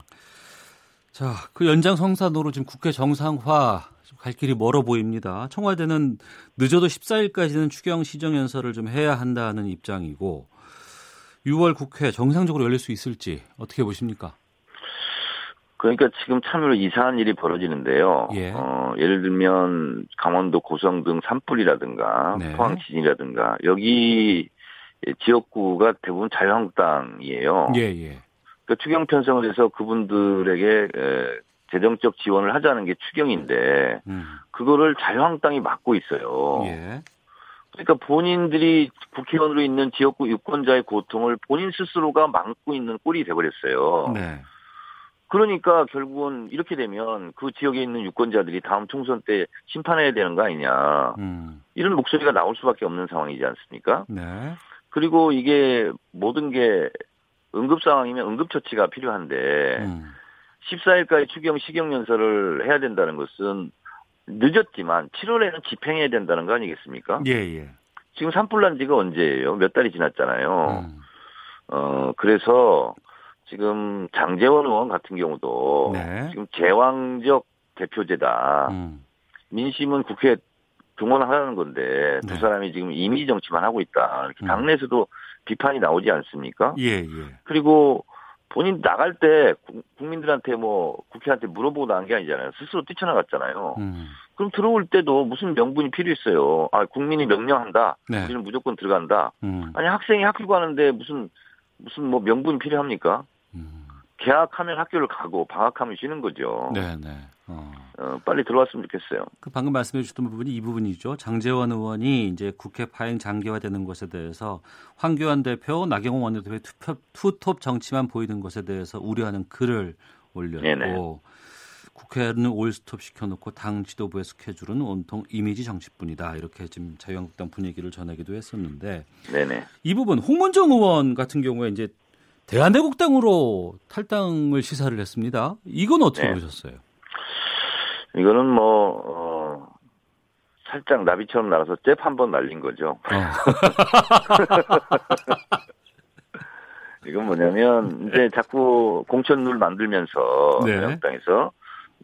자, 1.11 1.33
그 1.53 1.67
연장성산으로 1.67 2.51
지금 2.51 2.65
국회 2.65 2.91
정상화 2.91 3.81
갈 4.19 4.33
길이 4.33 4.53
멀어 4.55 4.83
보입니다. 4.83 5.47
청와대는 5.49 6.17
늦어도 6.55 6.87
14일까지는 6.87 7.69
추경 7.69 8.03
시정 8.03 8.35
연설을 8.35 8.71
좀 8.73 8.87
해야 8.87 9.15
한다는 9.15 9.65
입장이고 9.65 10.47
6월 11.45 11.75
국회 11.75 12.11
정상적으로 12.11 12.63
열릴 12.65 12.79
수 12.79 12.91
있을지 12.91 13.41
어떻게 13.57 13.83
보십니까? 13.83 14.35
그러니까 15.77 16.09
지금 16.23 16.41
참으로 16.41 16.73
이상한 16.73 17.19
일이 17.19 17.33
벌어지는데요. 17.33 18.29
예. 18.33 18.51
어, 18.51 18.95
예를 18.97 19.21
들면 19.21 20.07
강원도 20.17 20.59
고성 20.59 21.03
등 21.03 21.21
산불이라든가 21.23 22.37
네. 22.39 22.53
포항 22.53 22.77
지진이라든가 22.79 23.57
여기 23.63 24.49
지역구가 25.23 25.93
대부분 26.01 26.29
자유한국당이에요. 26.33 27.67
예, 27.75 27.81
예. 27.81 28.17
그러니까 28.65 28.83
추경 28.83 29.05
편성을 29.05 29.47
해서 29.47 29.67
그분들에게 29.69 30.87
에, 30.95 31.39
재정적 31.71 32.17
지원을 32.17 32.55
하자는 32.55 32.85
게 32.85 32.95
추경인데 33.09 34.01
음. 34.07 34.25
그거를 34.51 34.95
자유한국당이 34.99 35.59
막고 35.59 35.95
있어요. 35.95 36.63
예. 36.65 37.01
그러니까 37.71 37.93
본인들이 38.05 38.89
국회의원으로 39.15 39.61
있는 39.61 39.91
지역구 39.95 40.29
유권자의 40.29 40.83
고통을 40.83 41.37
본인 41.47 41.71
스스로가 41.71 42.27
막고 42.27 42.73
있는 42.73 42.97
꼴이 43.03 43.23
돼버렸어요. 43.23 44.11
네. 44.13 44.41
그러니까 45.27 45.85
결국은 45.85 46.47
이렇게 46.51 46.75
되면 46.75 47.33
그 47.35 47.51
지역에 47.51 47.81
있는 47.81 48.01
유권자들이 48.01 48.61
다음 48.61 48.87
총선 48.87 49.21
때 49.21 49.45
심판해야 49.67 50.13
되는 50.13 50.35
거 50.35 50.43
아니냐. 50.43 51.15
음. 51.19 51.61
이런 51.75 51.95
목소리가 51.95 52.31
나올 52.31 52.55
수밖에 52.55 52.85
없는 52.85 53.07
상황이지 53.07 53.43
않습니까? 53.43 54.05
네. 54.07 54.55
그리고 54.89 55.31
이게 55.31 55.91
모든 56.11 56.49
게 56.49 56.89
응급 57.53 57.83
상황이면 57.83 58.25
응급 58.25 58.49
처치가 58.51 58.87
필요한데 58.87 59.77
음. 59.81 60.13
14일까지 60.69 61.29
추경 61.29 61.57
시경연설을 61.57 62.65
해야 62.65 62.79
된다는 62.79 63.15
것은 63.15 63.71
늦었지만 64.27 65.09
7월에는 65.09 65.63
집행해야 65.65 66.09
된다는 66.09 66.45
거 66.45 66.53
아니겠습니까? 66.53 67.21
예, 67.27 67.31
예. 67.31 67.69
지금 68.15 68.31
산불 68.31 68.61
난 68.61 68.77
지가 68.77 68.95
언제예요? 68.95 69.55
몇 69.55 69.73
달이 69.73 69.91
지났잖아요. 69.91 70.85
음. 70.85 70.99
어, 71.69 72.13
그래서 72.17 72.95
지금 73.49 74.07
장재원 74.15 74.65
의원 74.65 74.89
같은 74.89 75.17
경우도 75.17 75.91
네. 75.93 76.27
지금 76.31 76.47
제왕적 76.51 77.45
대표제다. 77.75 78.67
음. 78.71 79.05
민심은 79.49 80.03
국회에 80.03 80.35
등원하라는 80.97 81.55
건데 81.55 82.19
두 82.27 82.33
네. 82.33 82.39
사람이 82.39 82.73
지금 82.73 82.91
이미지 82.91 83.27
정치만 83.27 83.63
하고 83.63 83.79
있다. 83.81 84.23
이렇게 84.25 84.45
음. 84.45 84.47
당내에서도 84.47 85.07
비판이 85.45 85.79
나오지 85.79 86.11
않습니까? 86.11 86.73
예, 86.79 86.99
예. 86.99 87.07
그리고 87.43 88.03
본인 88.49 88.81
나갈 88.81 89.13
때 89.15 89.53
국- 89.65 89.83
국민들한테 89.97 90.55
뭐 90.55 90.97
국회한테 91.09 91.47
물어보고 91.47 91.85
나간 91.87 92.05
게 92.07 92.15
아니잖아요. 92.15 92.51
스스로 92.59 92.83
뛰쳐나갔잖아요. 92.85 93.75
음. 93.77 94.07
그럼 94.35 94.51
들어올 94.53 94.85
때도 94.85 95.25
무슨 95.25 95.53
명분이 95.53 95.91
필요했어요. 95.91 96.69
아, 96.71 96.85
국민이 96.85 97.25
명령한다. 97.25 97.97
네. 98.09 98.23
우리는 98.25 98.43
무조건 98.43 98.75
들어간다. 98.75 99.31
음. 99.43 99.71
아니 99.75 99.87
학생이 99.87 100.23
학교 100.23 100.47
가는데 100.47 100.91
무슨 100.91 101.29
무슨 101.77 102.05
뭐 102.05 102.19
명분이 102.21 102.59
필요합니까? 102.59 103.23
음. 103.55 103.87
개학하면 104.17 104.79
학교를 104.79 105.07
가고 105.07 105.45
방학하면 105.45 105.95
쉬는 105.99 106.21
거죠. 106.21 106.71
네, 106.73 106.95
네. 106.97 107.09
어. 107.47 107.71
어, 107.97 108.19
빨리 108.25 108.43
들어왔으면 108.43 108.87
좋겠어요. 108.87 109.25
그 109.39 109.49
방금 109.49 109.73
말씀해 109.73 110.03
주셨던 110.03 110.29
부분이 110.29 110.53
이 110.53 110.61
부분이죠. 110.61 111.15
장재원 111.17 111.71
의원이 111.71 112.27
이제 112.27 112.51
국회 112.57 112.85
파행 112.85 113.17
장기화되는 113.17 113.85
것에 113.85 114.07
대해서 114.07 114.61
황교안 114.95 115.43
대표, 115.43 115.85
나경원 115.85 116.21
원내대표의 116.23 116.59
투표, 116.59 116.97
투톱 117.13 117.61
정치만 117.61 118.07
보이는 118.07 118.41
것에 118.41 118.63
대해서 118.63 118.99
우려하는 118.99 119.45
글을 119.49 119.95
올렸고 120.33 120.61
네네. 120.61 120.95
국회는 121.93 122.45
올스톱 122.47 123.01
시켜놓고 123.01 123.51
당 123.51 123.83
지도부의 123.83 124.23
스케줄은 124.23 124.81
온통 124.81 125.23
이미지 125.31 125.63
정치뿐이다. 125.63 126.35
이렇게 126.35 126.67
지금 126.67 126.95
자유한국당 126.99 127.49
분위기를 127.49 127.89
전하기도 127.89 128.35
했었는데 128.35 129.05
네네. 129.31 129.63
이 129.83 129.93
부분 129.95 130.19
홍문정 130.19 130.71
의원 130.71 131.15
같은 131.15 131.41
경우에 131.41 131.69
이제 131.69 131.87
대한애국당으로 132.45 133.79
탈당을 133.87 134.61
시사를 134.61 134.97
했습니다. 134.99 135.55
이건 135.65 136.03
어떻게 136.03 136.27
네. 136.27 136.33
보셨어요? 136.33 136.73
이거는 138.17 138.45
뭐 138.45 139.01
어, 139.05 139.67
살짝 140.69 141.03
나비처럼 141.03 141.49
날아서 141.49 141.77
잽 141.85 142.05
한 142.05 142.15
번 142.15 142.31
날린 142.31 142.59
거죠. 142.59 142.89
어. 142.89 142.99
이건 147.05 147.25
뭐냐면 147.27 148.09
이제 148.11 148.29
자꾸 148.35 149.05
공천룰 149.07 149.57
만들면서 149.57 150.59
네. 150.65 150.73
자유한국당에서 150.73 151.51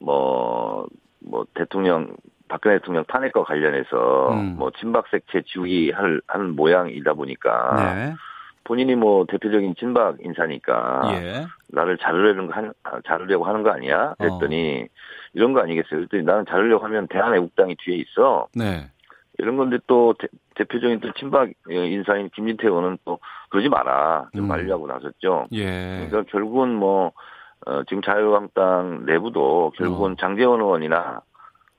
뭐, 0.02 0.88
뭐 1.20 1.46
대통령 1.54 2.16
박근혜 2.48 2.78
대통령 2.78 3.04
탄핵과 3.06 3.44
관련해서 3.44 4.32
음. 4.34 4.56
뭐 4.58 4.72
친박색 4.80 5.26
재지휘할 5.32 6.22
하는 6.28 6.56
모양이다 6.56 7.14
보니까 7.14 7.76
네. 7.96 8.14
본인이 8.64 8.96
뭐 8.96 9.26
대표적인 9.28 9.76
친박 9.78 10.18
인사니까 10.24 11.02
예. 11.16 11.46
나를 11.68 11.98
자르려는 11.98 12.48
거 12.48 12.54
한, 12.54 12.72
아, 12.84 13.00
자르려고 13.06 13.44
하는 13.46 13.64
거 13.64 13.72
아니야? 13.72 14.14
그랬더니 14.20 14.88
이런 15.34 15.54
거 15.54 15.62
아니겠어요? 15.62 16.00
그랬더니 16.00 16.24
나는 16.24 16.46
자르려고 16.48 16.86
하면 16.86 17.08
대한 17.08 17.34
애국당이 17.36 17.76
뒤에 17.80 17.98
있어. 17.98 18.48
네. 18.56 18.88
이런 19.40 19.58
건데 19.58 19.80
또 19.88 20.14
대, 20.56 20.64
표적인또 20.64 21.14
친박 21.14 21.50
어, 21.50 21.72
인사인 21.72 22.30
김진태 22.30 22.68
의원은 22.68 23.00
또 23.04 23.20
그러지 23.50 23.70
마라 23.70 24.30
좀 24.36 24.46
음. 24.46 24.48
말려고 24.48 24.88
나섰죠. 24.88 25.48
예. 25.54 26.08
그러니까 26.10 26.32
결국은 26.32 26.74
뭐 26.76 27.12
어, 27.66 27.84
지금 27.84 28.02
자유한국당 28.04 29.06
내부도 29.06 29.72
결국은 29.76 30.12
어. 30.12 30.16
장재원 30.20 30.62
의원이나 30.62 31.22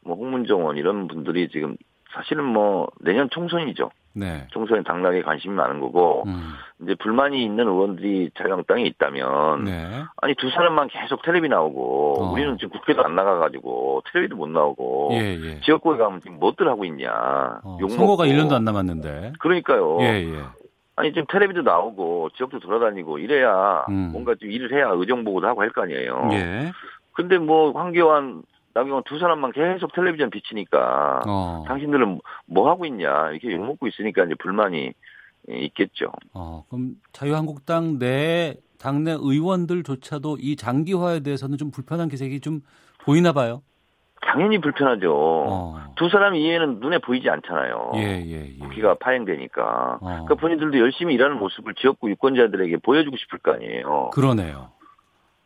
뭐 0.00 0.16
홍문정 0.16 0.60
의원 0.60 0.76
이런 0.76 1.06
분들이 1.06 1.48
지금 1.48 1.76
사실은 2.12 2.44
뭐 2.44 2.88
내년 3.00 3.28
총선이죠. 3.30 3.90
네. 4.16 4.46
총선에 4.50 4.82
당락에 4.82 5.22
관심이 5.22 5.54
많은 5.54 5.80
거고 5.80 6.22
음. 6.26 6.52
이제 6.82 6.94
불만이 7.00 7.42
있는 7.44 7.66
의원들이 7.66 8.30
자유한국당에 8.38 8.82
있다면 8.84 9.64
네. 9.64 10.04
아니 10.22 10.34
두 10.36 10.48
사람만 10.50 10.88
계속 10.88 11.22
텔레비 11.22 11.48
나오고 11.48 12.22
어. 12.22 12.32
우리는 12.32 12.56
지금 12.58 12.70
국회도 12.78 13.04
안 13.04 13.16
나가가지고 13.16 14.02
텔레비도 14.12 14.36
못 14.36 14.48
나오고 14.48 15.10
예, 15.14 15.36
예. 15.40 15.60
지역구에 15.60 15.96
가면 15.98 16.20
지금 16.20 16.38
뭐들 16.38 16.68
하고 16.68 16.84
있냐 16.84 17.10
어, 17.64 17.78
욕 17.80 17.90
선거가 17.90 18.24
먹고. 18.24 18.36
1년도 18.36 18.52
안 18.54 18.64
남았는데. 18.64 19.32
그러니까요 19.40 19.98
예, 20.02 20.06
예. 20.22 20.42
아니 20.96 21.12
지금 21.12 21.26
텔레비도 21.28 21.62
나오고 21.62 22.30
지역도 22.36 22.60
돌아다니고 22.60 23.18
이래야 23.18 23.84
음. 23.88 24.10
뭔가 24.12 24.34
좀 24.36 24.48
일을 24.50 24.72
해야 24.72 24.90
의정 24.92 25.24
보고도 25.24 25.46
하고 25.48 25.62
할 25.62 25.70
거 25.70 25.82
아니에요 25.82 26.28
예. 26.32 26.70
근데 27.14 27.38
뭐 27.38 27.72
황교안 27.72 28.42
나경원 28.74 29.04
두 29.04 29.18
사람만 29.18 29.52
계속 29.52 29.92
텔레비전 29.94 30.30
비치니까 30.30 31.22
어. 31.26 31.64
당신들은 31.66 32.20
뭐 32.46 32.68
하고 32.68 32.84
있냐 32.86 33.30
이렇게 33.30 33.52
욕 33.52 33.64
먹고 33.64 33.86
있으니까 33.86 34.24
이제 34.24 34.34
불만이 34.34 34.92
예, 35.50 35.58
있겠죠. 35.58 36.10
어, 36.32 36.64
그럼 36.68 36.96
자유한국당 37.12 37.98
내 37.98 38.56
당내 38.78 39.12
의원들조차도 39.12 40.38
이 40.40 40.56
장기화에 40.56 41.20
대해서는 41.20 41.56
좀 41.56 41.70
불편한 41.70 42.08
기색이 42.08 42.40
좀 42.40 42.60
보이나 43.04 43.32
봐요. 43.32 43.62
당연히 44.20 44.58
불편하죠. 44.58 45.14
어. 45.14 45.94
두 45.96 46.08
사람 46.08 46.34
이해는 46.34 46.80
눈에 46.80 46.98
보이지 46.98 47.28
않잖아요. 47.28 47.92
예, 47.96 48.22
예, 48.26 48.54
예. 48.54 48.58
국기가 48.58 48.94
파행되니까. 48.94 49.98
어. 50.00 50.06
그러니까 50.06 50.34
본인들도 50.34 50.78
열심히 50.78 51.14
일하는 51.14 51.38
모습을 51.38 51.74
지역구 51.74 52.10
유권자들에게 52.10 52.78
보여주고 52.78 53.16
싶을 53.16 53.38
거 53.40 53.52
아니에요. 53.52 54.10
그러네요. 54.12 54.70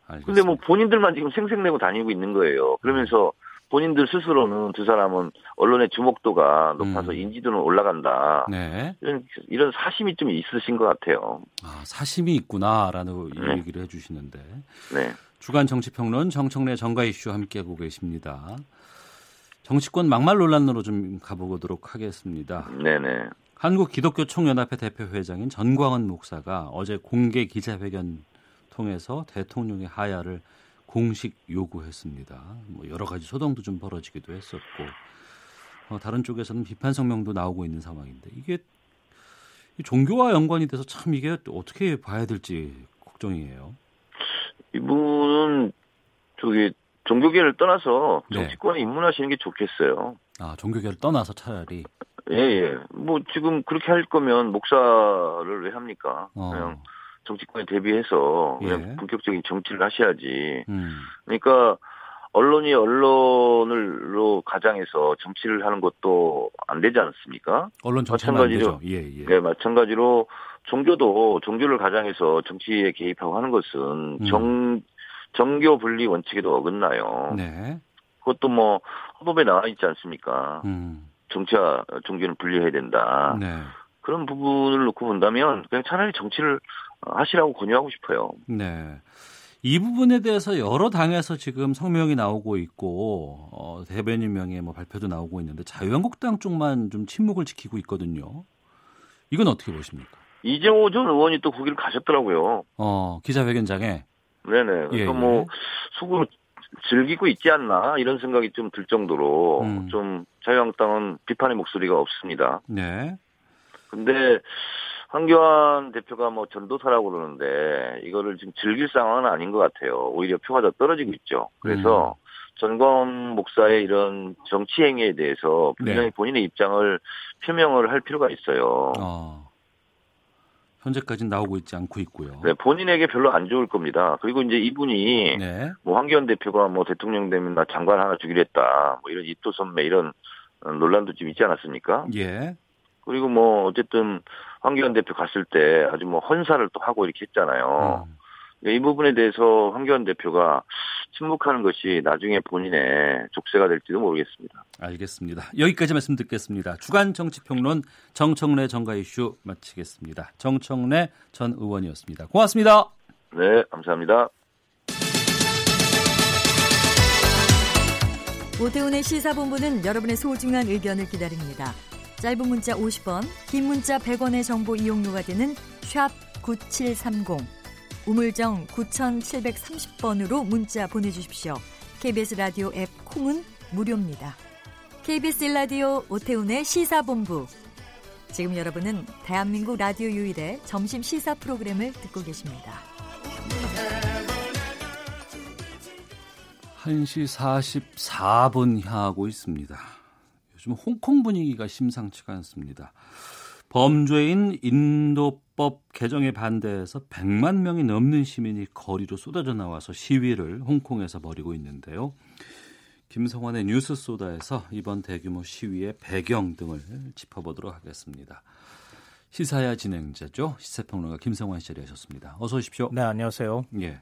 알겠습니다. 0.09 0.25
근데 0.25 0.41
뭐 0.43 0.55
본인들만 0.55 1.13
지금 1.15 1.29
생색내고 1.31 1.77
다니고 1.77 2.11
있는 2.11 2.33
거예요. 2.33 2.77
그러면서 2.77 3.31
본인들 3.69 4.07
스스로는 4.07 4.71
두 4.73 4.83
사람은 4.83 5.31
언론의 5.55 5.89
주목도가 5.89 6.75
높아서 6.79 7.11
음. 7.11 7.17
인지도는 7.17 7.59
올라간다. 7.59 8.47
네. 8.49 8.95
이런 9.01 9.23
이런 9.47 9.71
사심이 9.71 10.15
좀 10.15 10.31
있으신 10.31 10.77
것 10.77 10.85
같아요. 10.85 11.41
아, 11.63 11.81
사심이 11.85 12.35
있구나라는 12.35 13.29
네. 13.29 13.57
얘기를 13.57 13.83
해주시는데 13.83 14.39
네. 14.95 15.11
주간 15.37 15.67
정치평론 15.67 16.31
정청래 16.31 16.75
정가 16.75 17.03
이슈 17.03 17.31
함께하고 17.31 17.75
계십니다. 17.75 18.57
정치권 19.61 20.09
막말 20.09 20.37
논란으로 20.37 20.81
좀 20.81 21.19
가보도록 21.19 21.93
하겠습니다. 21.93 22.67
네네. 22.81 23.29
한국 23.53 23.91
기독교 23.91 24.25
총연합회 24.25 24.77
대표 24.77 25.03
회장인 25.03 25.49
전광훈 25.49 26.07
목사가 26.07 26.69
어제 26.71 26.97
공개 26.97 27.45
기자회견 27.45 28.23
통해서 28.79 29.25
대통령의 29.27 29.87
하야를 29.87 30.41
공식 30.85 31.35
요구했습니다. 31.49 32.41
뭐 32.67 32.87
여러 32.89 33.05
가지 33.05 33.25
소동도 33.25 33.61
좀 33.61 33.77
벌어지기도 33.77 34.31
했었고 34.31 34.83
어, 35.89 35.99
다른 35.99 36.23
쪽에서는 36.23 36.63
비판 36.63 36.93
성명도 36.93 37.33
나오고 37.33 37.65
있는 37.65 37.81
상황인데 37.81 38.29
이게 38.37 38.57
이 39.77 39.83
종교와 39.83 40.31
연관이 40.31 40.67
돼서 40.67 40.83
참 40.83 41.13
이게 41.13 41.37
어떻게 41.49 41.99
봐야 41.99 42.25
될지 42.25 42.73
걱정이에요. 43.01 43.75
이분은 44.73 45.73
저기 46.39 46.71
종교계를 47.03 47.57
떠나서 47.57 48.23
네. 48.31 48.37
정치권에 48.37 48.79
입문하시는 48.79 49.29
게 49.29 49.35
좋겠어요. 49.37 50.15
아 50.39 50.55
종교계를 50.57 50.99
떠나서 50.99 51.33
차라리 51.33 51.83
예, 52.31 52.37
예. 52.37 52.77
뭐 52.91 53.19
지금 53.33 53.61
그렇게 53.63 53.91
할 53.91 54.05
거면 54.05 54.51
목사를 54.53 55.63
왜 55.63 55.71
합니까? 55.71 56.29
어, 56.35 56.51
그냥 56.51 56.81
정치권에 57.29 57.65
대비해서 57.65 58.57
그냥 58.59 58.81
예. 58.81 58.95
본격적인 58.95 59.43
정치를 59.45 59.81
하셔야지. 59.83 60.65
음, 60.67 60.89
그러니까 61.25 61.77
언론이 62.31 62.73
언론을로 62.73 64.41
가장해서 64.41 65.15
정치를 65.19 65.65
하는 65.65 65.79
것도 65.79 66.49
안 66.67 66.81
되지 66.81 66.99
않습니까? 66.99 67.69
언론. 67.83 68.03
마찬가지로 68.09 68.79
예, 68.85 68.95
예. 68.95 69.25
네, 69.25 69.39
마찬가지로 69.39 70.27
종교도 70.63 71.41
종교를 71.43 71.77
가장해서 71.77 72.41
정치에 72.47 72.91
개입하고 72.91 73.37
하는 73.37 73.51
것은 73.51 74.17
음. 74.21 74.25
정 74.25 74.81
정교 75.33 75.77
분리 75.77 76.07
원칙에도 76.07 76.55
어긋나요. 76.55 77.33
네. 77.37 77.79
그것도 78.19 78.49
뭐 78.49 78.81
헌법에 79.19 79.43
나와 79.43 79.67
있지 79.67 79.85
않습니까? 79.85 80.61
음, 80.65 81.07
정치와 81.29 81.85
종교는 82.05 82.35
분리해야 82.35 82.71
된다. 82.71 83.37
네. 83.39 83.47
그런 84.01 84.25
부분을 84.25 84.85
놓고 84.85 85.05
본다면 85.05 85.65
그냥 85.69 85.83
차라리 85.87 86.11
정치를 86.13 86.59
하시라고 87.01 87.53
권유하고 87.53 87.89
싶어요. 87.89 88.31
네. 88.47 88.99
이 89.61 89.77
부분에 89.79 90.21
대해서 90.21 90.57
여러 90.57 90.89
당에서 90.89 91.35
지금 91.35 91.73
성명이 91.73 92.15
나오고 92.15 92.57
있고 92.57 93.49
어, 93.51 93.83
대변인 93.87 94.31
명의 94.33 94.61
뭐 94.61 94.73
발표도 94.73 95.07
나오고 95.07 95.41
있는데 95.41 95.63
자유한국당 95.63 96.39
쪽만 96.39 96.89
좀 96.91 97.05
침묵을 97.05 97.43
지키고 97.45 97.77
있거든요. 97.79 98.45
이건 99.31 99.47
어떻게 99.47 99.73
보십니까? 99.73 100.09
이재호 100.43 100.91
전 100.91 101.07
의원이 101.07 101.39
또 101.39 101.51
거기를 101.51 101.75
가셨더라고요. 101.75 102.63
어, 102.77 103.19
기자회견장에 103.25 104.05
네네. 104.45 104.71
예, 104.83 104.87
그래서 104.87 105.11
예. 105.13 105.13
뭐 105.13 105.45
수고를 105.99 106.27
즐기고 106.89 107.27
있지 107.27 107.51
않나 107.51 107.95
이런 107.97 108.19
생각이 108.19 108.51
좀 108.53 108.69
들 108.71 108.85
정도로 108.85 109.61
음. 109.63 109.87
좀 109.89 110.25
자유한국당은 110.45 111.17
비판의 111.25 111.57
목소리가 111.57 111.99
없습니다. 111.99 112.61
네. 112.67 113.17
근데 113.89 114.39
황교안 115.09 115.91
대표가 115.91 116.29
뭐 116.29 116.45
전도사라고 116.45 117.09
그러는데 117.09 118.01
이거를 118.03 118.37
지금 118.37 118.53
즐길 118.61 118.87
상황은 118.89 119.29
아닌 119.29 119.51
것 119.51 119.57
같아요. 119.57 120.09
오히려 120.13 120.37
표가 120.37 120.61
더 120.61 120.71
떨어지고 120.71 121.11
있죠. 121.13 121.49
그래서 121.59 122.15
음. 122.17 122.29
전광훈 122.59 123.35
목사의 123.35 123.83
이런 123.83 124.35
정치 124.45 124.83
행위에 124.83 125.13
대해서 125.13 125.73
분명히 125.77 126.07
네. 126.07 126.09
본인의 126.11 126.43
입장을 126.43 126.99
표명을 127.45 127.89
할 127.89 128.01
필요가 128.01 128.29
있어요. 128.29 128.93
어. 128.99 129.49
현재까지는 130.81 131.29
나오고 131.29 131.57
있지 131.57 131.75
않고 131.75 131.99
있고요. 132.01 132.41
네, 132.43 132.53
본인에게 132.53 133.07
별로 133.07 133.31
안 133.33 133.49
좋을 133.49 133.67
겁니다. 133.67 134.17
그리고 134.21 134.41
이제 134.41 134.57
이분이 134.57 135.37
네. 135.37 135.71
뭐 135.83 135.97
황교안 135.97 136.25
대표가 136.25 136.67
뭐 136.67 136.85
대통령 136.85 137.29
되면 137.29 137.53
나 137.53 137.65
장관 137.69 137.99
하나 137.99 138.15
주기로 138.17 138.39
했다. 138.41 138.99
뭐 139.01 139.11
이런 139.11 139.25
입도 139.25 139.51
선매 139.51 139.83
이런 139.83 140.13
어, 140.61 140.71
논란도 140.71 141.13
좀 141.13 141.29
있지 141.29 141.43
않았습니까? 141.43 142.07
예. 142.15 142.55
그리고 143.09 143.27
뭐 143.27 143.65
어쨌든 143.65 144.21
황교안 144.59 144.93
대표 144.93 145.15
갔을 145.15 145.43
때 145.43 145.87
아주 145.91 146.05
뭐 146.05 146.19
헌사를 146.19 146.69
또 146.71 146.79
하고 146.79 147.05
이렇게 147.05 147.25
했잖아요. 147.25 148.05
음. 148.07 148.69
이 148.69 148.79
부분에 148.79 149.15
대해서 149.15 149.71
황교안 149.71 150.03
대표가 150.03 150.61
침묵하는 151.17 151.63
것이 151.63 152.01
나중에 152.03 152.39
본인의 152.41 153.29
족쇄가 153.31 153.67
될지도 153.67 153.99
모르겠습니다. 153.99 154.63
알겠습니다. 154.79 155.41
여기까지 155.57 155.93
말씀 155.93 156.15
듣겠습니다. 156.17 156.75
주간 156.75 157.15
정치평론 157.15 157.81
정청래 158.13 158.67
정가 158.67 158.93
이슈 158.93 159.37
마치겠습니다. 159.41 160.33
정청래 160.37 161.09
전 161.31 161.55
의원이었습니다. 161.57 162.27
고맙습니다. 162.27 162.91
네, 163.33 163.63
감사합니다. 163.71 164.29
오태훈의 168.61 169.01
시사본부는 169.01 169.83
여러분의 169.83 170.15
소중한 170.15 170.67
의견을 170.67 171.05
기다립니다. 171.05 171.73
짧은 172.21 172.49
문자 172.49 172.73
50원, 172.75 173.25
긴 173.47 173.65
문자 173.65 173.97
100원의 173.97 174.43
정보 174.43 174.75
이용료가 174.75 175.21
되는 175.21 175.55
샵 175.81 176.09
9730, 176.41 177.37
우물정 178.05 178.67
9730번으로 178.67 180.45
문자 180.45 180.85
보내주십시오. 180.87 181.55
KBS 182.01 182.35
라디오 182.35 182.71
앱 182.75 182.89
콩은 183.05 183.43
무료입니다. 183.71 184.35
KBS 185.03 185.45
라디오 185.45 186.03
오태훈의 186.09 186.65
시사본부. 186.65 187.47
지금 188.33 188.55
여러분은 188.55 189.05
대한민국 189.23 189.77
라디오 189.77 190.09
유일의 190.09 190.59
점심 190.65 191.01
시사 191.01 191.35
프로그램을 191.35 191.93
듣고 191.93 192.21
계십니다. 192.21 192.79
1시 196.83 197.27
44분 197.95 198.83
향하고 198.85 199.27
있습니다. 199.27 199.98
요즘 200.59 200.73
홍콩 200.73 201.23
분위기가 201.23 201.67
심상치가 201.67 202.33
않습니다. 202.33 202.91
범죄인 203.69 204.57
인도법 204.61 205.93
개정에 205.93 206.31
반대해서 206.31 206.99
100만 207.05 207.61
명이 207.61 207.83
넘는 207.83 208.23
시민이 208.23 208.67
거리로 208.73 209.15
쏟아져 209.15 209.53
나와서 209.53 209.93
시위를 209.93 210.61
홍콩에서 210.61 211.19
벌이고 211.19 211.53
있는데요. 211.53 212.13
김성환의 213.09 213.65
뉴스 213.65 213.95
소다에서 213.95 214.65
이번 214.71 215.01
대규모 215.01 215.43
시위의 215.43 215.95
배경 215.99 216.55
등을 216.55 216.81
짚어보도록 217.15 217.73
하겠습니다. 217.73 218.43
시사야 219.29 219.75
진행자죠. 219.75 220.57
시사평론가 220.59 221.17
김성환 221.17 221.59
씨 221.59 221.67
자리하셨습니다. 221.67 222.37
어서 222.39 222.57
오십시오. 222.57 222.89
네, 222.91 223.01
안녕하세요. 223.01 223.65
예. 223.81 224.01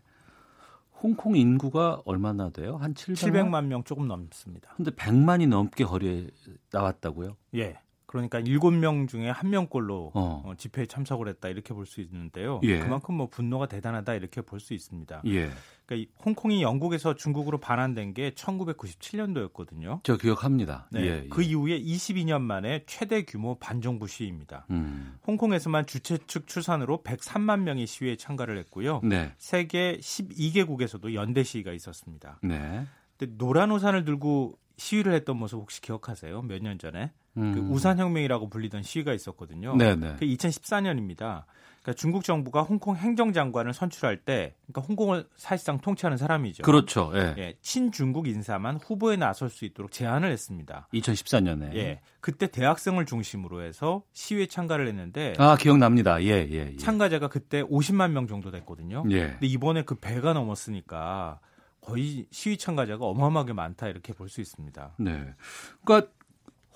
홍콩 1.02 1.36
인구가 1.36 2.02
얼마나 2.06 2.50
돼요? 2.50 2.78
한 2.78 2.94
700만? 2.94 3.16
700만 3.16 3.66
명 3.66 3.84
조금 3.84 4.08
넘습니다. 4.08 4.74
근데 4.76 4.92
100만이 4.92 5.48
넘게 5.48 5.84
거리에 5.86 6.28
나왔다고요? 6.72 7.38
예. 7.56 7.80
그러니까 8.08 8.40
7명 8.40 9.08
중에 9.10 9.32
1명꼴로 9.34 10.12
어. 10.14 10.42
어, 10.46 10.54
집회에 10.58 10.86
참석을 10.86 11.28
했다 11.28 11.50
이렇게 11.50 11.74
볼 11.74 11.86
수 11.86 12.00
있는데요. 12.02 12.62
예. 12.64 12.80
그만큼 12.80 13.16
뭐 13.16 13.28
분노가 13.28 13.68
대단하다 13.68 14.14
이렇게 14.16 14.42
볼 14.42 14.60
수 14.62 14.74
있습니다. 14.74 15.22
예. 15.26 15.50
그러니까 15.86 15.96
이 15.96 16.08
홍콩이 16.26 16.62
영국에서 16.62 17.16
중국으로 17.16 17.60
반환된 17.60 18.14
게 18.14 18.32
1997년도였거든요. 18.32 20.00
저 20.04 20.18
기억합니다. 20.18 20.88
네. 20.92 21.02
예, 21.02 21.06
예. 21.24 21.28
그 21.30 21.42
이후에 21.42 21.80
22년 21.80 22.42
만에 22.42 22.84
최대 22.88 23.24
규모 23.24 23.56
반정부 23.60 24.08
시위입니다. 24.08 24.66
음. 24.70 25.18
홍콩에서만 25.28 25.86
주최 25.86 26.18
측 26.28 26.48
추산으로 26.48 27.04
103만 27.04 27.60
명이 27.62 27.88
시위에 27.88 28.16
참가를 28.16 28.58
했고요. 28.60 29.02
네. 29.04 29.34
세계 29.38 29.98
12개국에서도 30.00 31.14
연대 31.14 31.44
시위가 31.44 31.72
있었습니다. 31.74 32.40
네. 32.44 32.86
근데 33.18 33.36
노란 33.38 33.72
우산을 33.72 34.06
들고 34.06 34.58
시위를 34.78 35.14
했던 35.14 35.38
모습 35.38 35.58
혹시 35.60 35.82
기억하세요? 35.82 36.42
몇 36.44 36.62
년 36.62 36.78
전에 36.80 37.12
음. 37.38 37.54
그 37.54 37.60
우산혁명이라고 37.74 38.50
불리던 38.50 38.82
시위가 38.84 39.14
있었거든요. 39.14 39.76
네, 39.76 39.96
네. 39.96 40.16
그 40.18 40.26
2014년입니다. 40.26 41.44
그러니까 41.84 42.02
중국 42.02 42.24
정부가 42.26 42.64
홍콩 42.64 42.98
행정장관을 42.98 43.74
선출할 43.74 44.18
때, 44.18 44.56
그러니까 44.66 44.82
홍콩을 44.90 45.26
사실상 45.38 45.80
통치하는 45.80 46.18
사람이죠. 46.18 46.64
그렇죠. 46.64 47.12
예. 47.16 47.34
예, 47.38 47.58
친중국 47.62 48.28
인사만 48.28 48.76
후보에 48.78 49.16
나설 49.16 49.50
수 49.50 49.64
있도록 49.64 49.92
제안을 49.92 50.30
했습니다. 50.32 50.90
2014년에. 50.94 51.76
예, 51.76 52.02
그때 52.20 52.48
대학생을 52.48 53.06
중심으로 53.06 53.62
해서 53.62 54.04
시위에 54.12 54.48
참가를 54.48 54.88
했는데 54.88 55.34
아, 55.38 55.56
기억납니다. 55.56 56.22
예, 56.24 56.46
예. 56.50 56.72
예. 56.74 56.76
참가자가 56.76 57.30
그때 57.30 57.64
50만 57.64 58.12
명 58.12 58.28
정도 58.28 58.52
됐거든요. 58.52 59.06
예. 59.12 59.28
근데 59.30 59.48
이번에 59.48 59.84
그 59.84 59.96
배가 59.96 60.34
넘었으니까 60.34 61.40
거의 61.88 62.26
시위 62.32 62.58
참가자가 62.58 63.06
어마어마하게 63.06 63.54
많다 63.54 63.88
이렇게 63.88 64.14
볼 64.14 64.28
수 64.28 64.42
있습니다. 64.42 64.96
네. 65.00 65.34
그러니까 65.86 66.12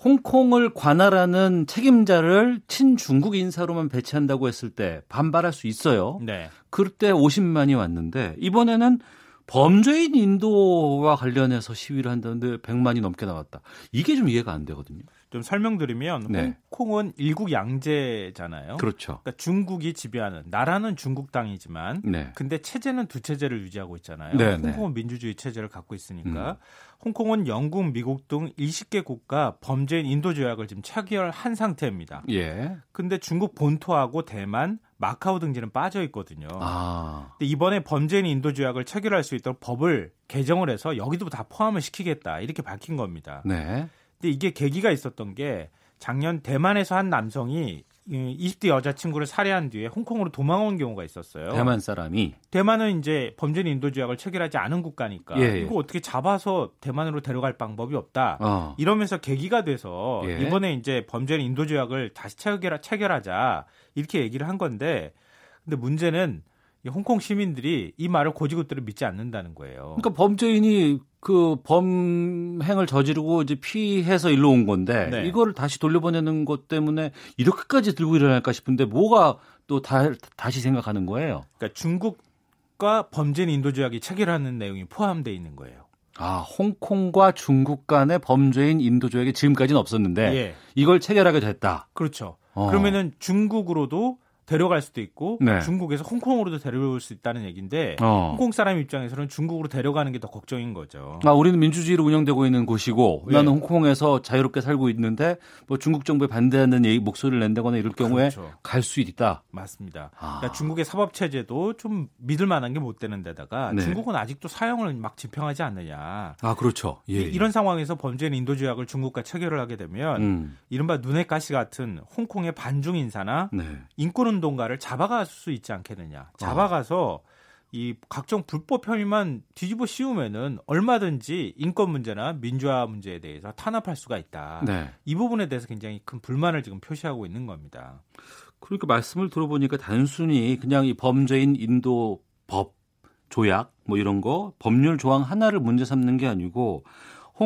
홍콩을 0.02 0.72
관할하는 0.74 1.66
책임자를 1.66 2.62
친중국 2.66 3.36
인사로만 3.36 3.88
배치한다고 3.88 4.48
했을 4.48 4.70
때 4.70 5.02
반발할 5.08 5.52
수 5.52 5.66
있어요. 5.66 6.18
네. 6.22 6.48
그때 6.70 7.12
50만이 7.12 7.76
왔는데 7.76 8.36
이번에는 8.38 9.00
범죄인 9.46 10.14
인도와 10.14 11.14
관련해서 11.16 11.74
시위를 11.74 12.10
한다는데 12.10 12.56
100만이 12.58 13.00
넘게 13.00 13.26
나왔다. 13.26 13.60
이게 13.92 14.16
좀 14.16 14.28
이해가 14.28 14.52
안 14.52 14.64
되거든요. 14.64 15.02
좀 15.32 15.40
설명드리면 15.40 16.26
네. 16.28 16.56
홍콩은 16.70 17.14
일국 17.16 17.52
양제잖아요. 17.52 18.76
그렇죠. 18.76 19.20
그러니까 19.22 19.32
중국이 19.38 19.94
지배하는 19.94 20.42
나라는 20.46 20.94
중국 20.94 21.32
땅이지만 21.32 22.02
네. 22.04 22.30
근데 22.34 22.58
체제는 22.58 23.06
두 23.06 23.20
체제를 23.20 23.62
유지하고 23.62 23.96
있잖아요. 23.96 24.36
네, 24.36 24.58
네. 24.58 24.68
홍콩은 24.68 24.92
민주주의 24.92 25.34
체제를 25.34 25.70
갖고 25.70 25.94
있으니까 25.94 26.50
음. 26.50 26.56
홍콩은 27.04 27.48
영국, 27.48 27.92
미국 27.92 28.28
등 28.28 28.52
20개 28.58 29.04
국가 29.04 29.56
범죄인 29.60 30.04
인도 30.04 30.34
조약을 30.34 30.68
지금 30.68 30.82
체결한 30.82 31.54
상태입니다. 31.54 32.22
예. 32.30 32.76
근데 32.92 33.18
중국 33.18 33.54
본토하고 33.54 34.24
대만, 34.24 34.78
마카오 34.98 35.40
등지는 35.40 35.70
빠져 35.70 36.02
있거든요. 36.04 36.46
아. 36.60 37.32
근데 37.38 37.46
이번에 37.46 37.80
범죄인 37.80 38.24
인도 38.24 38.52
조약을 38.52 38.84
체결할 38.84 39.24
수 39.24 39.34
있도록 39.34 39.58
법을 39.58 40.12
개정을 40.28 40.70
해서 40.70 40.96
여기도 40.96 41.28
다 41.28 41.44
포함을 41.48 41.80
시키겠다 41.80 42.38
이렇게 42.38 42.62
밝힌 42.62 42.96
겁니다. 42.96 43.42
네. 43.44 43.88
근데 44.22 44.32
이게 44.32 44.52
계기가 44.52 44.92
있었던 44.92 45.34
게 45.34 45.68
작년 45.98 46.40
대만에서 46.40 46.96
한 46.96 47.10
남성이 47.10 47.84
이 48.08 48.36
20대 48.48 48.68
여자친구를 48.68 49.26
살해한 49.26 49.70
뒤에 49.70 49.86
홍콩으로 49.86 50.30
도망온 50.30 50.76
경우가 50.76 51.04
있었어요. 51.04 51.50
대만 51.50 51.78
사람이 51.78 52.34
대만은 52.50 52.98
이제 52.98 53.34
범죄인 53.36 53.66
인도 53.66 53.92
조약을 53.92 54.16
체결하지 54.16 54.58
않은 54.58 54.82
국가니까 54.82 55.38
예, 55.38 55.42
예. 55.42 55.60
이거 55.60 55.76
어떻게 55.76 56.00
잡아서 56.00 56.72
대만으로 56.80 57.20
데려갈 57.20 57.56
방법이 57.58 57.94
없다. 57.94 58.38
어. 58.40 58.74
이러면서 58.78 59.18
계기가 59.18 59.62
돼서 59.62 60.22
예. 60.26 60.40
이번에 60.40 60.72
이제 60.74 61.06
범죄인 61.06 61.40
인도 61.40 61.66
조약을 61.66 62.14
다시 62.14 62.36
체결, 62.36 62.80
체결하자 62.80 63.66
이렇게 63.94 64.20
얘기를 64.20 64.48
한 64.48 64.58
건데 64.58 65.12
근데 65.64 65.76
문제는 65.76 66.42
이 66.42 66.51
홍콩 66.88 67.20
시민들이 67.20 67.92
이 67.96 68.08
말을 68.08 68.32
고지고대로 68.32 68.82
믿지 68.82 69.04
않는다는 69.04 69.54
거예요. 69.54 69.96
그러니까 69.96 70.10
범죄인이 70.10 70.98
그 71.20 71.56
범행을 71.62 72.86
저지르고 72.86 73.42
이제 73.42 73.54
피해서 73.54 74.30
일로 74.30 74.50
온 74.50 74.66
건데 74.66 75.08
네. 75.10 75.26
이거를 75.26 75.52
다시 75.54 75.78
돌려보내는 75.78 76.44
것 76.44 76.66
때문에 76.66 77.12
이렇게까지 77.36 77.94
들고 77.94 78.16
일어날까 78.16 78.52
싶은데 78.52 78.86
뭐가 78.86 79.38
또 79.68 79.80
다, 79.80 80.10
다시 80.36 80.60
생각하는 80.60 81.06
거예요. 81.06 81.44
그러니까 81.58 81.74
중국과 81.78 83.10
범죄인 83.10 83.48
인도 83.48 83.72
조약이 83.72 84.00
체결하는 84.00 84.58
내용이 84.58 84.84
포함되어 84.86 85.32
있는 85.32 85.54
거예요. 85.54 85.82
아, 86.18 86.38
홍콩과 86.40 87.32
중국 87.32 87.86
간의 87.86 88.18
범죄인 88.18 88.80
인도 88.80 89.08
조약이 89.08 89.32
지금까지는 89.32 89.80
없었는데 89.80 90.34
예. 90.34 90.54
이걸 90.74 91.00
체결하게 91.00 91.40
됐다. 91.40 91.88
그렇죠. 91.94 92.36
어. 92.54 92.68
그러면은 92.68 93.12
중국으로도 93.18 94.18
데려갈 94.46 94.80
수도 94.82 95.00
있고 95.00 95.38
네. 95.40 95.60
중국에서 95.60 96.04
홍콩으로도 96.04 96.58
데려올 96.58 97.00
수 97.00 97.12
있다는 97.12 97.44
얘기인데 97.44 97.96
어. 98.00 98.28
홍콩 98.30 98.52
사람 98.52 98.78
입장에서는 98.78 99.28
중국으로 99.28 99.68
데려가는 99.68 100.10
게 100.12 100.22
더 100.22 100.28
걱정인 100.28 100.72
거죠. 100.72 101.18
아, 101.24 101.32
우리는 101.32 101.58
민주주의로 101.58 102.04
운영되고 102.04 102.46
있는 102.46 102.64
곳이고 102.64 103.24
예. 103.30 103.32
나는 103.32 103.48
홍콩에서 103.52 104.22
자유롭게 104.22 104.60
살고 104.60 104.88
있는데 104.90 105.36
뭐 105.66 105.78
중국 105.78 106.04
정부에 106.04 106.28
반대하는 106.28 106.84
얘기, 106.84 107.00
목소리를 107.00 107.40
낸다거나 107.40 107.76
이럴 107.78 107.92
경우에 107.92 108.28
그렇죠. 108.30 108.52
갈수 108.62 109.00
있다. 109.00 109.42
맞습니다. 109.50 110.10
아. 110.18 110.36
그러니까 110.38 110.52
중국의 110.52 110.84
사법 110.84 111.12
체제도 111.12 111.72
좀 111.72 112.08
믿을 112.18 112.46
만한 112.46 112.72
게 112.72 112.78
못 112.78 112.98
되는 112.98 113.22
데다가 113.22 113.72
네. 113.72 113.82
중국은 113.82 114.14
아직도 114.14 114.46
사형을 114.48 114.94
막 114.94 115.16
집행하지 115.16 115.62
않느냐. 115.64 116.34
아, 116.40 116.54
그렇죠. 116.54 117.00
예. 117.08 117.14
예. 117.16 117.20
이런 117.22 117.50
상황에서 117.50 117.96
범죄인 117.96 118.34
인도 118.34 118.54
조약을 118.56 118.86
중국과 118.86 119.22
체결을 119.22 119.58
하게 119.58 119.76
되면 119.76 120.22
음. 120.22 120.58
이른바 120.70 120.98
눈의 120.98 121.26
가시 121.26 121.52
같은 121.52 121.98
홍콩의 122.16 122.52
반중 122.52 122.96
인사나 122.96 123.50
네. 123.52 123.64
인권 123.96 124.26
운동가를 124.34 124.78
잡아갈 124.78 125.26
수 125.26 125.50
있지 125.50 125.72
않겠느냐. 125.72 126.30
잡아가서 126.38 127.22
이 127.72 127.94
각종 128.10 128.44
불법 128.46 128.86
혐의만 128.86 129.42
뒤집어 129.54 129.86
씌우면은 129.86 130.58
얼마든지 130.66 131.54
인권 131.56 131.90
문제나 131.90 132.34
민주화 132.34 132.86
문제에 132.86 133.18
대해서 133.18 133.50
탄압할 133.52 133.96
수가 133.96 134.18
있다. 134.18 134.62
네. 134.66 134.90
이 135.06 135.14
부분에 135.14 135.48
대해서 135.48 135.66
굉장히 135.66 136.00
큰 136.04 136.20
불만을 136.20 136.62
지금 136.62 136.80
표시하고 136.80 137.24
있는 137.24 137.46
겁니다. 137.46 138.02
그러니까 138.60 138.86
말씀을 138.86 139.30
들어보니까 139.30 139.78
단순히 139.78 140.58
그냥 140.60 140.84
이 140.84 140.94
범죄인 140.94 141.56
인도 141.56 142.22
법 142.46 142.74
조약 143.30 143.72
뭐 143.86 143.96
이런 143.96 144.20
거 144.20 144.52
법률 144.58 144.98
조항 144.98 145.22
하나를 145.22 145.58
문제 145.58 145.86
삼는 145.86 146.18
게 146.18 146.26
아니고 146.26 146.84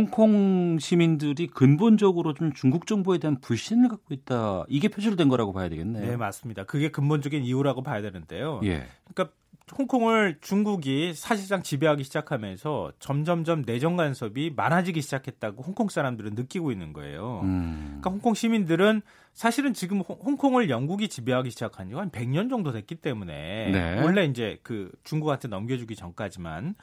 홍콩 0.01 0.79
시민들이 0.79 1.47
근본적으로 1.47 2.35
좀 2.35 2.53
중국 2.53 2.87
정부에 2.87 3.17
대한 3.17 3.41
불신을 3.41 3.89
갖고 3.89 4.13
있다. 4.13 4.65
이게 4.69 4.89
표출된 4.89 5.29
거라고 5.29 5.55
봐야 5.55 5.71
되겠네요. 5.71 6.05
네, 6.07 6.17
맞습니다. 6.19 6.65
그게 6.65 6.91
근본적인 6.91 7.43
이유라고 7.45 7.83
봐야 7.83 8.03
되는데요. 8.03 8.61
예. 8.65 8.87
그러니까 9.11 9.35
홍콩을 9.79 10.39
중국이 10.43 11.15
사실상 11.15 11.63
지배하기 11.63 12.05
시작하면서 12.05 12.93
점점점 13.01 13.63
내정 13.67 13.97
간섭이 13.97 14.53
많아지기 14.55 15.01
시작했다고 15.01 15.63
홍콩 15.63 15.89
사람들은 15.89 16.35
느끼고 16.35 16.71
있는 16.73 16.93
거예요. 16.93 17.41
음. 17.43 17.85
그러니까 18.01 18.11
홍콩 18.11 18.35
시민들은 18.35 19.01
사실은 19.33 19.73
지금 19.75 20.01
홍- 20.03 20.19
홍콩을 20.23 20.69
영국이 20.71 21.09
지배하기 21.09 21.51
시작한 21.51 21.89
지가 21.89 22.01
한 22.03 22.11
100년 22.11 22.49
정도 22.51 22.71
됐기 22.71 22.97
때문에 22.97 23.71
네. 23.73 24.03
원래 24.03 24.25
이제 24.27 24.61
그 24.63 24.93
중국한테 25.05 25.49
넘겨주기 25.49 25.97
전까지만 25.97 26.75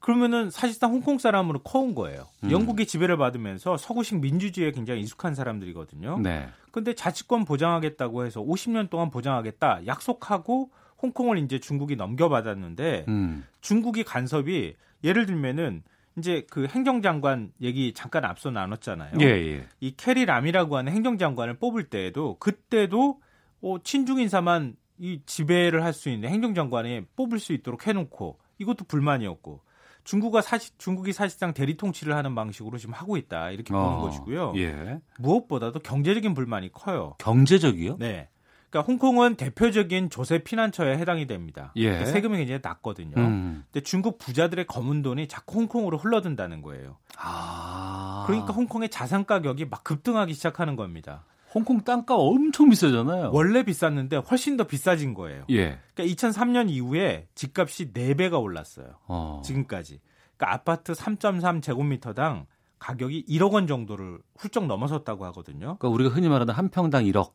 그러면은 0.00 0.50
사실상 0.50 0.92
홍콩 0.92 1.18
사람으로 1.18 1.60
커온 1.60 1.94
거예요. 1.94 2.26
음. 2.44 2.50
영국이 2.50 2.86
지배를 2.86 3.16
받으면서 3.18 3.76
서구식 3.76 4.20
민주주의에 4.20 4.72
굉장히 4.72 5.02
익숙한 5.02 5.34
사람들이거든요. 5.34 6.18
네. 6.20 6.48
근데 6.72 6.94
자치권 6.94 7.44
보장하겠다고 7.44 8.24
해서 8.24 8.40
50년 8.40 8.88
동안 8.90 9.10
보장하겠다 9.10 9.86
약속하고 9.86 10.70
홍콩을 11.02 11.38
이제 11.38 11.58
중국이 11.58 11.96
넘겨받았는데 11.96 13.04
음. 13.08 13.44
중국이 13.60 14.04
간섭이 14.04 14.74
예를 15.04 15.26
들면은 15.26 15.82
이제 16.18 16.44
그 16.50 16.66
행정장관 16.66 17.52
얘기 17.60 17.92
잠깐 17.94 18.24
앞서 18.24 18.50
나눴잖아요. 18.50 19.12
예, 19.20 19.26
예. 19.26 19.66
이 19.80 19.94
캐리 19.96 20.24
람이라고 20.26 20.76
하는 20.76 20.92
행정장관을 20.92 21.54
뽑을 21.58 21.84
때에도 21.84 22.36
그때도 22.38 23.20
어, 23.62 23.76
친중 23.82 24.18
인사만 24.18 24.76
이 24.98 25.20
지배를 25.24 25.84
할 25.84 25.92
수 25.92 26.08
있는 26.10 26.28
행정장관에 26.30 27.06
뽑을 27.16 27.38
수 27.38 27.52
있도록 27.52 27.86
해놓고 27.86 28.38
이것도 28.58 28.84
불만이었고 28.86 29.60
중국가 30.04 30.40
사실 30.40 30.74
중국이 30.78 31.12
사실상 31.12 31.52
대리 31.54 31.76
통치를 31.76 32.14
하는 32.14 32.34
방식으로 32.34 32.78
지금 32.78 32.94
하고 32.94 33.16
있다 33.16 33.50
이렇게 33.50 33.72
보는 33.72 33.86
어, 33.86 34.00
것이고요. 34.00 34.54
예. 34.56 35.00
무엇보다도 35.18 35.80
경제적인 35.80 36.34
불만이 36.34 36.72
커요. 36.72 37.14
경제적이요? 37.18 37.96
네. 37.98 38.28
그러니까 38.70 38.86
홍콩은 38.86 39.34
대표적인 39.34 40.10
조세 40.10 40.38
피난처에 40.38 40.96
해당이 40.96 41.26
됩니다. 41.26 41.72
예. 41.76 41.88
그러니까 41.88 42.10
세금이 42.12 42.38
굉장히 42.38 42.60
낮거든요. 42.62 43.14
음. 43.16 43.64
근데 43.72 43.82
중국 43.82 44.18
부자들의 44.18 44.66
검은 44.66 45.02
돈이 45.02 45.26
자꾸 45.28 45.58
홍콩으로 45.58 45.98
흘러든다는 45.98 46.62
거예요. 46.62 46.96
아. 47.18 48.24
그러니까 48.26 48.52
홍콩의 48.52 48.88
자산 48.88 49.26
가격이 49.26 49.66
막 49.66 49.82
급등하기 49.82 50.34
시작하는 50.34 50.76
겁니다. 50.76 51.24
홍콩 51.54 51.80
땅값 51.80 52.16
엄청 52.18 52.68
비싸잖아요. 52.70 53.30
원래 53.32 53.62
비쌌는데 53.62 54.16
훨씬 54.16 54.56
더 54.56 54.64
비싸진 54.64 55.14
거예요. 55.14 55.44
예. 55.50 55.78
그러니까 55.94 56.14
2003년 56.14 56.70
이후에 56.70 57.28
집값이 57.34 57.92
4배가 57.92 58.40
올랐어요. 58.40 58.98
어. 59.06 59.42
지금까지. 59.44 60.00
그러니까 60.36 60.54
아파트 60.54 60.92
3.3 60.92 61.62
제곱미터당 61.62 62.46
가격이 62.78 63.26
1억 63.28 63.52
원 63.52 63.66
정도를 63.66 64.20
훌쩍 64.36 64.66
넘어섰다고 64.66 65.24
하거든요. 65.26 65.76
그러니까 65.78 65.88
우리가 65.88 66.10
흔히 66.10 66.28
말하는 66.28 66.54
한 66.54 66.68
평당 66.70 67.04
1억. 67.04 67.32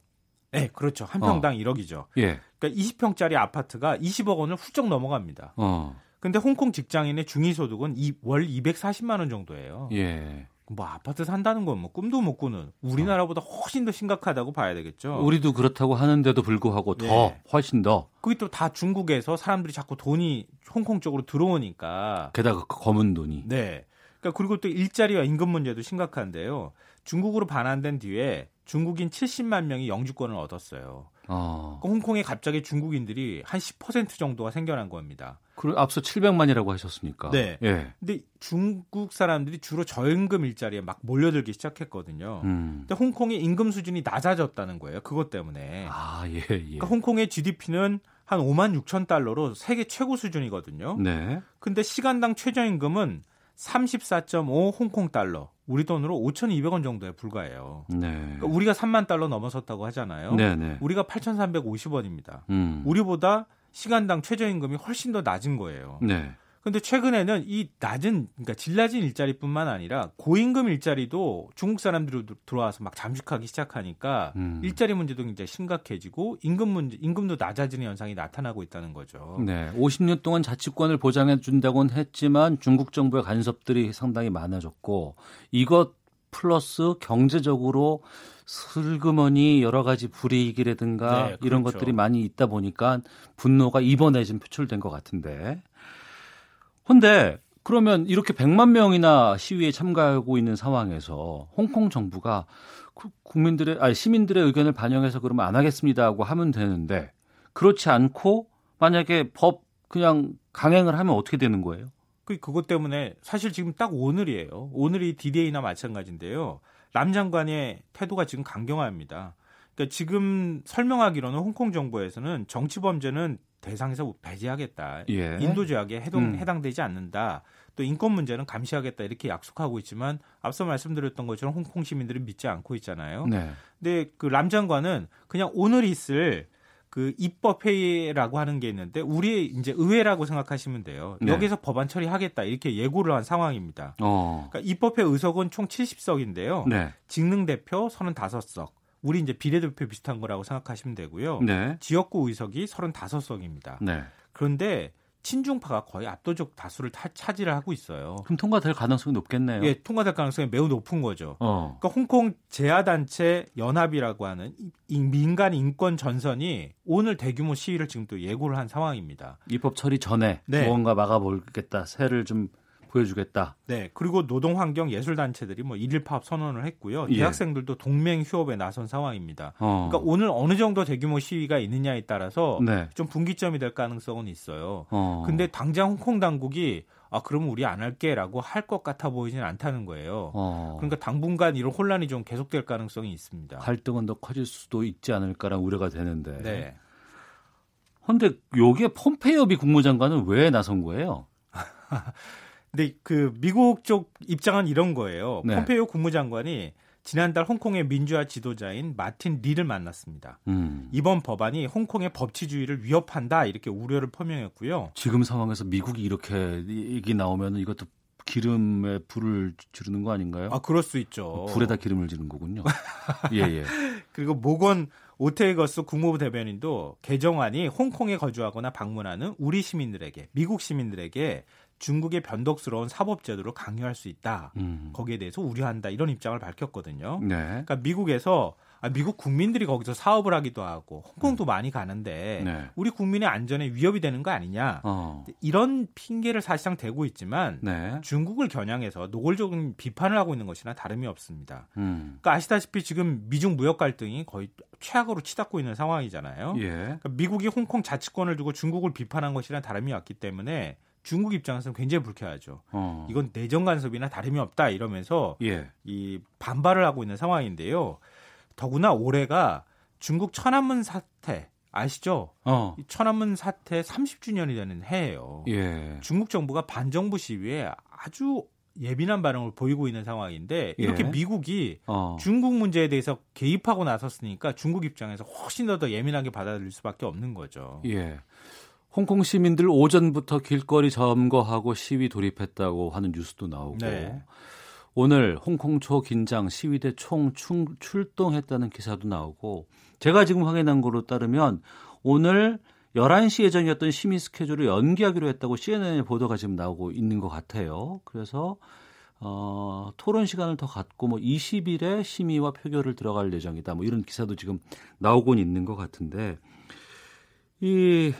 네, 0.51 0.69
그렇죠. 0.73 1.05
한 1.05 1.21
평당 1.21 1.53
어. 1.53 1.57
1억이죠. 1.57 2.05
예. 2.17 2.39
그러니까 2.57 2.81
20평짜리 2.81 3.35
아파트가 3.35 3.97
20억 3.97 4.37
원을 4.37 4.55
훌쩍 4.55 4.87
넘어갑니다. 4.87 5.53
어. 5.57 5.95
근데 6.19 6.39
홍콩 6.39 6.71
직장인의 6.71 7.25
중위소득은 7.25 7.95
월 8.23 8.47
240만 8.47 9.19
원 9.19 9.29
정도예요. 9.29 9.89
예. 9.91 10.47
뭐 10.67 10.85
아파트 10.87 11.23
산다는 11.25 11.63
건 11.65 11.77
뭐 11.79 11.91
꿈도 11.91 12.21
못 12.21 12.37
꾸는 12.37 12.71
우리나라보다 12.81 13.41
훨씬 13.41 13.85
더 13.85 13.91
심각하다고 13.91 14.51
봐야 14.51 14.73
되겠죠. 14.73 15.19
우리도 15.23 15.53
그렇다고 15.53 15.93
하는데도 15.95 16.41
불구하고 16.41 16.95
더 16.95 17.05
네. 17.05 17.41
훨씬 17.53 17.81
더. 17.81 18.09
그게 18.21 18.37
또 18.37 18.47
다 18.47 18.69
중국에서 18.69 19.35
사람들이 19.37 19.73
자꾸 19.73 19.95
돈이 19.95 20.47
홍콩 20.73 20.99
쪽으로 21.01 21.25
들어오니까. 21.25 22.31
게다가 22.33 22.61
그 22.67 22.77
검은 22.79 23.13
돈이. 23.13 23.43
네. 23.45 23.85
그러니까 24.19 24.37
그리고 24.37 24.57
또 24.57 24.67
일자리와 24.67 25.23
임금 25.23 25.49
문제도 25.49 25.79
심각한데요. 25.81 26.71
중국으로 27.03 27.45
반환된 27.45 27.99
뒤에 27.99 28.49
중국인 28.65 29.09
70만 29.11 29.65
명이 29.65 29.87
영주권을 29.87 30.35
얻었어요. 30.35 31.09
어. 31.27 31.79
그러니까 31.81 31.89
홍콩에 31.89 32.23
갑자기 32.23 32.63
중국인들이 32.63 33.43
한 33.45 33.59
10% 33.59 34.17
정도가 34.17 34.51
생겨난 34.51 34.89
겁니다. 34.89 35.39
그 35.55 35.73
앞서 35.77 36.01
700만이라고 36.01 36.67
하셨으니까. 36.67 37.29
네. 37.31 37.57
예. 37.63 37.93
근데 37.99 38.19
중국 38.39 39.13
사람들이 39.13 39.59
주로 39.59 39.83
저임금 39.83 40.45
일자리에 40.45 40.81
막 40.81 40.99
몰려들기 41.01 41.53
시작했거든요. 41.53 42.41
음. 42.43 42.85
근데 42.87 42.95
홍콩의 42.95 43.41
임금 43.41 43.71
수준이 43.71 44.03
낮아졌다는 44.03 44.79
거예요. 44.79 45.01
그것 45.01 45.29
때문에. 45.29 45.87
아, 45.89 46.23
예, 46.27 46.35
예. 46.35 46.41
그러니까 46.47 46.87
홍콩의 46.87 47.29
GDP는 47.29 47.99
한 48.25 48.39
5만 48.39 48.79
6천 48.83 49.07
달러로 49.07 49.53
세계 49.53 49.85
최고 49.85 50.15
수준이거든요. 50.17 50.97
네. 50.99 51.41
근데 51.59 51.83
시간당 51.83 52.35
최저임금은 52.35 53.23
34.5 53.55 54.79
홍콩 54.79 55.09
달러, 55.09 55.49
우리 55.67 55.83
돈으로 55.85 56.15
5,200원 56.19 56.83
정도에 56.83 57.11
불과해요. 57.11 57.85
네. 57.89 58.11
그러니까 58.11 58.47
우리가 58.47 58.73
3만 58.73 59.07
달러 59.07 59.27
넘어섰다고 59.27 59.85
하잖아요. 59.87 60.35
네, 60.35 60.55
네. 60.55 60.77
우리가 60.81 61.03
8,350원입니다. 61.03 62.41
음. 62.49 62.83
우리보다 62.85 63.47
시간당 63.71 64.21
최저임금이 64.21 64.75
훨씬 64.75 65.11
더 65.11 65.21
낮은 65.21 65.57
거예요. 65.57 65.99
네. 66.01 66.31
근데 66.65 66.79
최근에는 66.79 67.43
이 67.45 67.69
낮은 67.79 68.27
그러니까 68.33 68.55
질 68.55 68.75
낮은 68.75 68.99
일자리뿐만 68.99 69.67
아니라 69.67 70.09
고임금 70.17 70.67
일자리도 70.67 71.51
중국 71.53 71.79
사람들이 71.79 72.25
들어와서 72.47 72.83
막 72.83 72.95
잠식하기 72.95 73.45
시작하니까 73.45 74.33
음. 74.35 74.61
일자리 74.63 74.95
문제도 74.95 75.23
굉장히 75.23 75.45
심각해지고 75.45 76.37
임금 76.41 76.67
문제 76.67 76.97
임금도 76.99 77.35
낮아지는 77.37 77.85
현상이 77.85 78.15
나타나고 78.15 78.63
있다는 78.63 78.93
거죠. 78.93 79.37
네. 79.45 79.71
50년 79.75 80.23
동안 80.23 80.41
자치권을 80.41 80.97
보장해 80.97 81.39
준다고는 81.39 81.93
했지만 81.93 82.59
중국 82.59 82.93
정부의 82.93 83.21
간섭들이 83.21 83.93
상당히 83.93 84.31
많아졌고 84.31 85.17
이것 85.51 85.93
플러스 86.31 86.95
경제적으로 86.99 88.01
슬그머니 88.47 89.61
여러 89.61 89.83
가지 89.83 90.07
불이익이라든가 90.07 91.11
네, 91.11 91.25
그렇죠. 91.25 91.45
이런 91.45 91.61
것들이 91.61 91.93
많이 91.93 92.23
있다 92.23 92.47
보니까 92.47 93.01
분노가 93.37 93.81
이번에 93.81 94.23
좀 94.23 94.39
표출된 94.39 94.79
것 94.79 94.89
같은데 94.89 95.61
근데 96.85 97.37
그러면 97.63 98.05
이렇게 98.05 98.31
100만 98.31 98.69
명이나 98.69 99.37
시위에 99.37 99.71
참가하고 99.71 100.37
있는 100.37 100.55
상황에서 100.55 101.49
홍콩 101.57 101.89
정부가 101.89 102.45
그 102.93 103.09
국민들의 103.23 103.77
아니 103.79 103.95
시민들의 103.95 104.43
의견을 104.43 104.71
반영해서 104.71 105.19
그러면 105.19 105.45
안 105.47 105.55
하겠습니다고 105.55 106.23
하면 106.23 106.51
되는데 106.51 107.11
그렇지 107.53 107.89
않고 107.89 108.47
만약에 108.77 109.31
법 109.33 109.63
그냥 109.87 110.33
강행을 110.53 110.97
하면 110.97 111.15
어떻게 111.15 111.37
되는 111.37 111.61
거예요? 111.61 111.87
그 112.23 112.37
그것 112.37 112.67
때문에 112.67 113.15
사실 113.21 113.51
지금 113.51 113.73
딱 113.73 113.91
오늘이에요. 113.93 114.69
오늘이 114.73 115.13
디데이나 115.13 115.61
마찬가지인데요. 115.61 116.59
람 116.93 117.13
장관의 117.13 117.81
태도가 117.93 118.25
지금 118.25 118.43
강경합니다. 118.43 119.35
그러니까 119.75 119.93
지금 119.93 120.61
설명하기로는 120.65 121.37
홍콩 121.39 121.71
정부에서는 121.71 122.45
정치 122.47 122.79
범죄는 122.79 123.37
대상에서 123.65 124.13
배제하겠다. 124.21 125.05
예. 125.09 125.37
인도 125.41 125.65
조약에 125.65 125.99
해당, 126.01 126.21
음. 126.21 126.35
해당되지 126.35 126.81
않는다. 126.81 127.41
또 127.75 127.83
인권 127.83 128.11
문제는 128.13 128.45
감시하겠다 128.45 129.03
이렇게 129.03 129.27
약속하고 129.27 129.79
있지만 129.79 130.19
앞서 130.41 130.63
말씀드렸던 130.63 131.27
것처럼 131.27 131.53
홍콩 131.55 131.83
시민들은 131.83 132.23
믿지 132.25 132.47
않고 132.47 132.75
있잖아요. 132.75 133.25
네. 133.25 133.49
근데 133.79 134.11
그 134.17 134.27
람 134.27 134.49
장관은 134.49 135.07
그냥 135.27 135.51
오늘 135.53 135.83
있을 135.83 136.47
그 136.89 137.13
입법 137.17 137.65
회의라고 137.65 138.39
하는 138.39 138.61
게 138.61 138.69
있는데 138.69 139.01
우리 139.01 139.45
이제 139.47 139.73
의회라고 139.75 140.25
생각하시면 140.25 140.85
돼요. 140.85 141.17
네. 141.19 141.33
여기서 141.33 141.59
법안 141.59 141.89
처리하겠다 141.89 142.43
이렇게 142.43 142.77
예고를 142.77 143.13
한 143.13 143.23
상황입니다. 143.23 143.95
어. 144.01 144.47
그러니까 144.49 144.71
입법회 144.71 145.03
의석은 145.03 145.49
총 145.51 145.67
70석인데요. 145.67 146.69
네. 146.69 146.93
직능 147.09 147.45
대표 147.45 147.89
35석. 147.89 148.69
우리 149.05 149.19
이제 149.19 149.33
비례대표 149.33 149.87
비슷한 149.87 150.19
거라고 150.19 150.43
생각하시면 150.43 150.95
되고요. 150.95 151.41
네. 151.41 151.77
지역구 151.79 152.27
의석이 152.27 152.65
35석입니다. 152.65 153.77
네. 153.79 154.03
그런데 154.33 154.93
친중파가 155.21 155.85
거의 155.85 156.07
압도적 156.07 156.55
다수를 156.55 156.91
타, 156.91 157.09
차지를 157.13 157.53
하고 157.53 157.71
있어요. 157.71 158.15
그럼 158.25 158.37
통과될 158.37 158.73
가능성이 158.73 159.13
높겠네요. 159.13 159.63
예, 159.63 159.81
통과될 159.81 160.15
가능성이 160.15 160.47
매우 160.51 160.67
높은 160.67 161.03
거죠. 161.03 161.37
어. 161.39 161.77
그러니까 161.79 161.89
홍콩 161.89 162.33
제야단체 162.49 163.45
연합이라고 163.57 164.25
하는 164.25 164.53
이 164.87 164.99
민간 164.99 165.53
인권 165.53 165.97
전선이 165.97 166.71
오늘 166.85 167.17
대규모 167.17 167.53
시위를 167.53 167.87
지금 167.87 168.07
또 168.07 168.19
예고를 168.19 168.57
한 168.57 168.67
상황입니다. 168.67 169.37
입법 169.49 169.75
처리 169.75 169.99
전에 169.99 170.41
네. 170.47 170.65
무언가 170.65 170.95
막아보겠다, 170.95 171.85
새를 171.85 172.25
좀 172.25 172.49
보여주겠다. 172.95 173.57
네, 173.67 173.89
그리고 173.93 174.25
노동 174.25 174.59
환경 174.59 174.89
예술 174.89 175.15
단체들이 175.15 175.63
뭐 175.63 175.75
일일 175.77 176.03
파업 176.03 176.23
선언을 176.25 176.65
했고요. 176.65 177.07
예. 177.09 177.17
대학생들도 177.17 177.75
동맹 177.75 178.21
휴업에 178.21 178.55
나선 178.55 178.87
상황입니다. 178.87 179.53
어. 179.59 179.89
그러니까 179.89 180.09
오늘 180.09 180.29
어느 180.31 180.55
정도 180.55 180.85
대규모 180.85 181.19
시위가 181.19 181.57
있느냐에 181.59 182.01
따라서 182.01 182.59
네. 182.65 182.89
좀 182.95 183.07
분기점이 183.07 183.59
될 183.59 183.73
가능성은 183.73 184.27
있어요. 184.27 184.85
어. 184.89 185.23
근데 185.25 185.47
당장 185.47 185.89
홍콩 185.91 186.19
당국이 186.19 186.85
아 187.11 187.21
그러면 187.21 187.49
우리 187.49 187.65
안 187.65 187.81
할게라고 187.81 188.41
할 188.41 188.65
것 188.65 188.83
같아 188.83 189.09
보이지는 189.09 189.43
않다는 189.43 189.85
거예요. 189.85 190.31
어. 190.33 190.77
그러니까 190.79 190.97
당분간 190.99 191.55
이런 191.55 191.71
혼란이 191.71 192.07
좀 192.07 192.23
계속될 192.23 192.65
가능성이 192.65 193.11
있습니다. 193.13 193.57
갈등은 193.59 194.05
더 194.05 194.15
커질 194.15 194.45
수도 194.45 194.83
있지 194.83 195.13
않을까라는 195.13 195.63
우려가 195.63 195.89
되는데. 195.89 196.37
네. 196.41 196.75
근데 198.05 198.31
요게 198.55 198.89
폼페이오 198.93 199.45
미 199.47 199.55
국무장관은 199.55 200.25
왜 200.27 200.49
나선 200.49 200.81
거예요? 200.83 201.25
근데 202.75 202.93
그 203.03 203.33
미국 203.39 203.85
쪽 203.85 204.13
입장은 204.27 204.67
이런 204.67 204.93
거예요. 204.93 205.41
네. 205.45 205.55
폼페이오 205.55 205.85
국무장관이 205.87 206.73
지난달 207.05 207.45
홍콩의 207.45 207.87
민주화 207.87 208.25
지도자인 208.25 208.95
마틴 208.97 209.39
리를 209.41 209.63
만났습니다. 209.63 210.39
음. 210.49 210.89
이번 210.91 211.21
법안이 211.21 211.67
홍콩의 211.67 212.11
법치주의를 212.11 212.83
위협한다 212.83 213.45
이렇게 213.45 213.69
우려를 213.69 214.09
표명했고요. 214.09 214.91
지금 214.93 215.23
상황에서 215.23 215.63
미국이 215.63 216.01
이렇게 216.01 216.65
얘기 216.67 217.13
나오면 217.13 217.57
이것도 217.57 217.85
기름에 218.25 218.99
불을 219.07 219.53
지르는 219.71 220.03
거 220.03 220.11
아닌가요? 220.11 220.49
아 220.51 220.59
그럴 220.59 220.83
수 220.83 220.97
있죠. 220.97 221.45
불에다 221.53 221.77
기름을 221.77 222.09
지는 222.09 222.27
거군요. 222.27 222.63
예, 223.31 223.39
예. 223.39 223.63
그리고 224.11 224.33
모건 224.33 224.87
오테이거스 225.17 225.83
국무부 225.83 226.17
대변인도 226.17 226.97
개정안이 227.01 227.67
홍콩에 227.67 228.17
거주하거나 228.17 228.71
방문하는 228.71 229.35
우리 229.37 229.61
시민들에게 229.61 230.29
미국 230.33 230.59
시민들에게 230.59 231.45
중국의 231.79 232.21
변덕스러운 232.21 232.87
사법 232.89 233.23
제도를 233.23 233.53
강요할 233.53 233.95
수 233.95 234.07
있다. 234.07 234.53
음. 234.57 234.91
거기에 234.93 235.17
대해서 235.17 235.41
우려한다. 235.41 235.89
이런 235.89 236.09
입장을 236.09 236.37
밝혔거든요. 236.39 237.19
네. 237.21 237.35
그러니까 237.35 237.75
미국에서 237.77 238.55
아, 238.81 238.89
미국 238.89 239.17
국민들이 239.17 239.65
거기서 239.65 239.95
사업을 239.95 240.33
하기도 240.35 240.61
하고 240.61 241.01
홍콩도 241.01 241.45
많이 241.45 241.71
가는데 241.71 242.43
네. 242.45 242.65
우리 242.75 242.91
국민의 242.91 243.27
안전에 243.27 243.69
위협이 243.69 243.99
되는 243.99 244.21
거 244.21 244.29
아니냐. 244.29 244.81
어. 244.83 245.25
이런 245.41 245.87
핑계를 245.95 246.41
사실상 246.41 246.77
대고 246.77 247.05
있지만 247.05 247.59
네. 247.61 247.99
중국을 248.01 248.47
겨냥해서 248.47 249.07
노골적인 249.07 249.75
비판을 249.77 250.17
하고 250.17 250.33
있는 250.33 250.45
것이나 250.45 250.73
다름이 250.73 251.07
없습니다. 251.07 251.67
음. 251.77 252.19
그러니까 252.21 252.33
아시다시피 252.33 252.83
지금 252.83 253.23
미중 253.27 253.55
무역 253.55 253.77
갈등이 253.77 254.25
거의 254.27 254.49
최악으로 254.79 255.21
치닫고 255.21 255.59
있는 255.59 255.73
상황이잖아요. 255.73 256.53
예. 256.57 256.69
그러니까 256.69 257.09
미국이 257.09 257.47
홍콩 257.47 257.81
자치권을 257.81 258.35
두고 258.35 258.53
중국을 258.53 258.93
비판한 258.93 259.33
것이나 259.33 259.61
다름이 259.61 259.93
없기 259.93 260.15
때문에 260.15 260.77
중국 261.05 261.35
입장에서는 261.35 261.75
굉장히 261.75 262.03
불쾌하죠. 262.03 262.61
어. 262.71 263.07
이건 263.09 263.29
내정 263.31 263.63
간섭이나 263.63 264.09
다름이 264.09 264.39
없다 264.39 264.69
이러면서 264.69 265.37
예. 265.43 265.69
이 265.83 266.19
반발을 266.39 266.83
하고 266.83 267.03
있는 267.03 267.15
상황인데요. 267.15 267.99
더구나 268.55 268.91
올해가 268.91 269.63
중국 269.99 270.33
천안문 270.33 270.81
사태 270.81 271.49
아시죠? 271.71 272.31
어. 272.43 272.75
이 272.79 272.83
천안문 272.87 273.35
사태 273.35 273.81
30주년이 273.81 274.55
되는 274.55 274.83
해예요. 274.83 275.45
예. 275.47 275.99
중국 276.01 276.31
정부가 276.31 276.65
반정부 276.65 277.19
시위에 277.19 277.71
아주 277.89 278.43
예민한 278.81 279.21
반응을 279.21 279.51
보이고 279.55 279.87
있는 279.87 280.03
상황인데 280.03 280.73
이렇게 280.77 281.03
예. 281.03 281.07
미국이 281.07 281.79
어. 281.85 282.17
중국 282.19 282.55
문제에 282.55 282.89
대해서 282.89 283.19
개입하고 283.35 283.83
나섰으니까 283.83 284.53
중국 284.53 284.85
입장에서 284.85 285.23
훨씬 285.23 285.67
더, 285.67 285.77
더 285.77 285.91
예민하게 285.91 286.31
받아들일 286.31 286.71
수밖에 286.71 287.05
없는 287.05 287.35
거죠. 287.35 287.81
예. 287.85 288.19
홍콩 288.95 289.23
시민들 289.23 289.67
오전부터 289.69 290.39
길거리 290.39 290.89
점거하고 290.89 291.73
시위 291.73 292.07
돌입했다고 292.07 292.91
하는 292.91 293.11
뉴스도 293.13 293.47
나오고 293.47 293.77
네. 293.79 294.23
오늘 294.93 295.37
홍콩 295.37 295.81
초긴장 295.81 296.47
시위대 296.47 296.93
총 296.95 297.33
출동했다는 297.79 298.69
기사도 298.69 299.09
나오고 299.09 299.67
제가 299.99 300.23
지금 300.23 300.45
확인한 300.45 300.79
거로 300.79 301.05
따르면 301.05 301.61
오늘 302.03 302.59
11시 302.95 303.43
예정이었던 303.43 303.91
시민 303.91 304.17
스케줄을 304.17 304.65
연기하기로 304.67 305.27
했다고 305.27 305.57
CNN의 305.57 306.05
보도가 306.05 306.37
지금 306.37 306.55
나오고 306.55 306.91
있는 306.91 307.19
것 307.19 307.27
같아요. 307.27 307.99
그래서 308.05 308.55
어, 309.19 309.91
토론 309.97 310.25
시간을 310.25 310.55
더 310.55 310.65
갖고 310.67 311.09
뭐 311.09 311.19
20일에 311.19 312.05
심의와 312.05 312.51
표결을 312.51 312.95
들어갈 312.95 313.33
예정이다. 313.33 313.75
뭐 313.75 313.83
이런 313.83 314.03
기사도 314.03 314.37
지금 314.37 314.59
나오곤 314.99 315.39
있는 315.39 315.65
것 315.65 315.75
같은데 315.75 316.37
이 317.59 318.13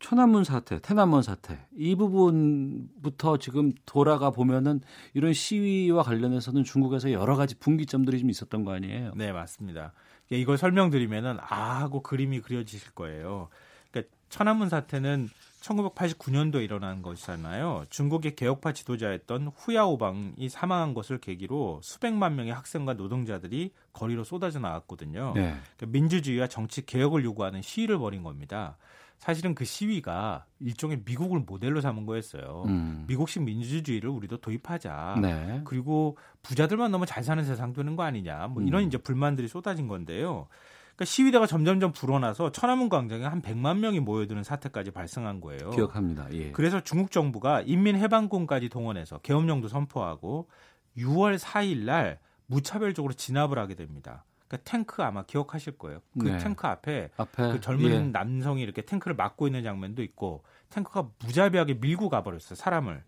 천안문 0.00 0.44
사태, 0.44 0.80
태남문 0.80 1.22
사태 1.22 1.58
이 1.76 1.94
부분부터 1.94 3.36
지금 3.36 3.72
돌아가 3.84 4.30
보면은 4.30 4.80
이런 5.14 5.32
시위와 5.32 6.02
관련해서는 6.02 6.64
중국에서 6.64 7.12
여러 7.12 7.36
가지 7.36 7.54
분기점들이 7.54 8.18
좀 8.18 8.30
있었던 8.30 8.64
거 8.64 8.72
아니에요? 8.72 9.12
네, 9.14 9.30
맞습니다. 9.30 9.92
이걸 10.30 10.56
설명드리면은 10.56 11.38
아 11.40 11.80
하고 11.80 12.02
그림이 12.02 12.40
그려지실 12.40 12.92
거예요. 12.92 13.48
그러니까 13.90 14.12
천안문 14.30 14.68
사태는 14.68 15.28
1989년도에 15.60 16.64
일어난 16.64 17.02
것이잖아요. 17.02 17.84
중국의 17.90 18.36
개혁파 18.36 18.72
지도자였던 18.72 19.52
후야오방이 19.54 20.48
사망한 20.48 20.94
것을 20.94 21.18
계기로 21.18 21.80
수백만 21.82 22.36
명의 22.36 22.52
학생과 22.52 22.94
노동자들이 22.94 23.72
거리로 23.92 24.24
쏟아져 24.24 24.60
나왔거든요. 24.60 25.32
네. 25.34 25.54
그러니까 25.76 25.86
민주주의와 25.88 26.46
정치 26.46 26.86
개혁을 26.86 27.24
요구하는 27.24 27.60
시위를 27.60 27.98
벌인 27.98 28.22
겁니다. 28.22 28.78
사실은 29.20 29.54
그 29.54 29.66
시위가 29.66 30.46
일종의 30.60 31.02
미국을 31.04 31.40
모델로 31.40 31.82
삼은 31.82 32.06
거였어요. 32.06 32.64
음. 32.66 33.04
미국식 33.06 33.42
민주주의를 33.42 34.08
우리도 34.08 34.38
도입하자. 34.38 35.18
네. 35.20 35.60
그리고 35.64 36.16
부자들만 36.42 36.90
너무 36.90 37.04
잘 37.04 37.22
사는 37.22 37.44
세상 37.44 37.74
되는 37.74 37.96
거 37.96 38.02
아니냐. 38.02 38.48
뭐 38.48 38.62
이런 38.62 38.82
음. 38.82 38.88
이제 38.88 38.96
불만들이 38.96 39.46
쏟아진 39.46 39.88
건데요. 39.88 40.48
그러니까 40.96 41.04
시위대가 41.04 41.46
점점점 41.46 41.92
불어나서 41.92 42.50
천안문 42.52 42.88
광장에 42.88 43.26
한 43.26 43.42
100만 43.42 43.78
명이 43.78 44.00
모여드는 44.00 44.42
사태까지 44.42 44.90
발생한 44.90 45.42
거예요. 45.42 45.68
기억합니다. 45.68 46.26
예. 46.32 46.50
그래서 46.52 46.80
중국 46.80 47.10
정부가 47.10 47.60
인민해방군까지 47.60 48.70
동원해서 48.70 49.18
계엄령도 49.18 49.68
선포하고 49.68 50.48
6월 50.96 51.38
4일 51.38 51.84
날 51.84 52.18
무차별적으로 52.46 53.12
진압을 53.12 53.58
하게 53.58 53.74
됩니다. 53.74 54.24
그 54.50 54.60
탱크 54.64 55.00
아마 55.04 55.22
기억하실 55.22 55.78
거예요. 55.78 56.00
그 56.18 56.26
네. 56.26 56.38
탱크 56.38 56.66
앞에, 56.66 57.10
앞에, 57.16 57.52
그 57.52 57.60
젊은 57.60 57.90
예. 57.92 58.00
남성이 58.00 58.62
이렇게 58.62 58.82
탱크를 58.82 59.14
막고 59.14 59.46
있는 59.46 59.62
장면도 59.62 60.02
있고 60.02 60.42
탱크가 60.70 61.08
무자비하게 61.24 61.74
밀고 61.74 62.08
가버렸어요 62.08 62.56
사람을. 62.56 63.04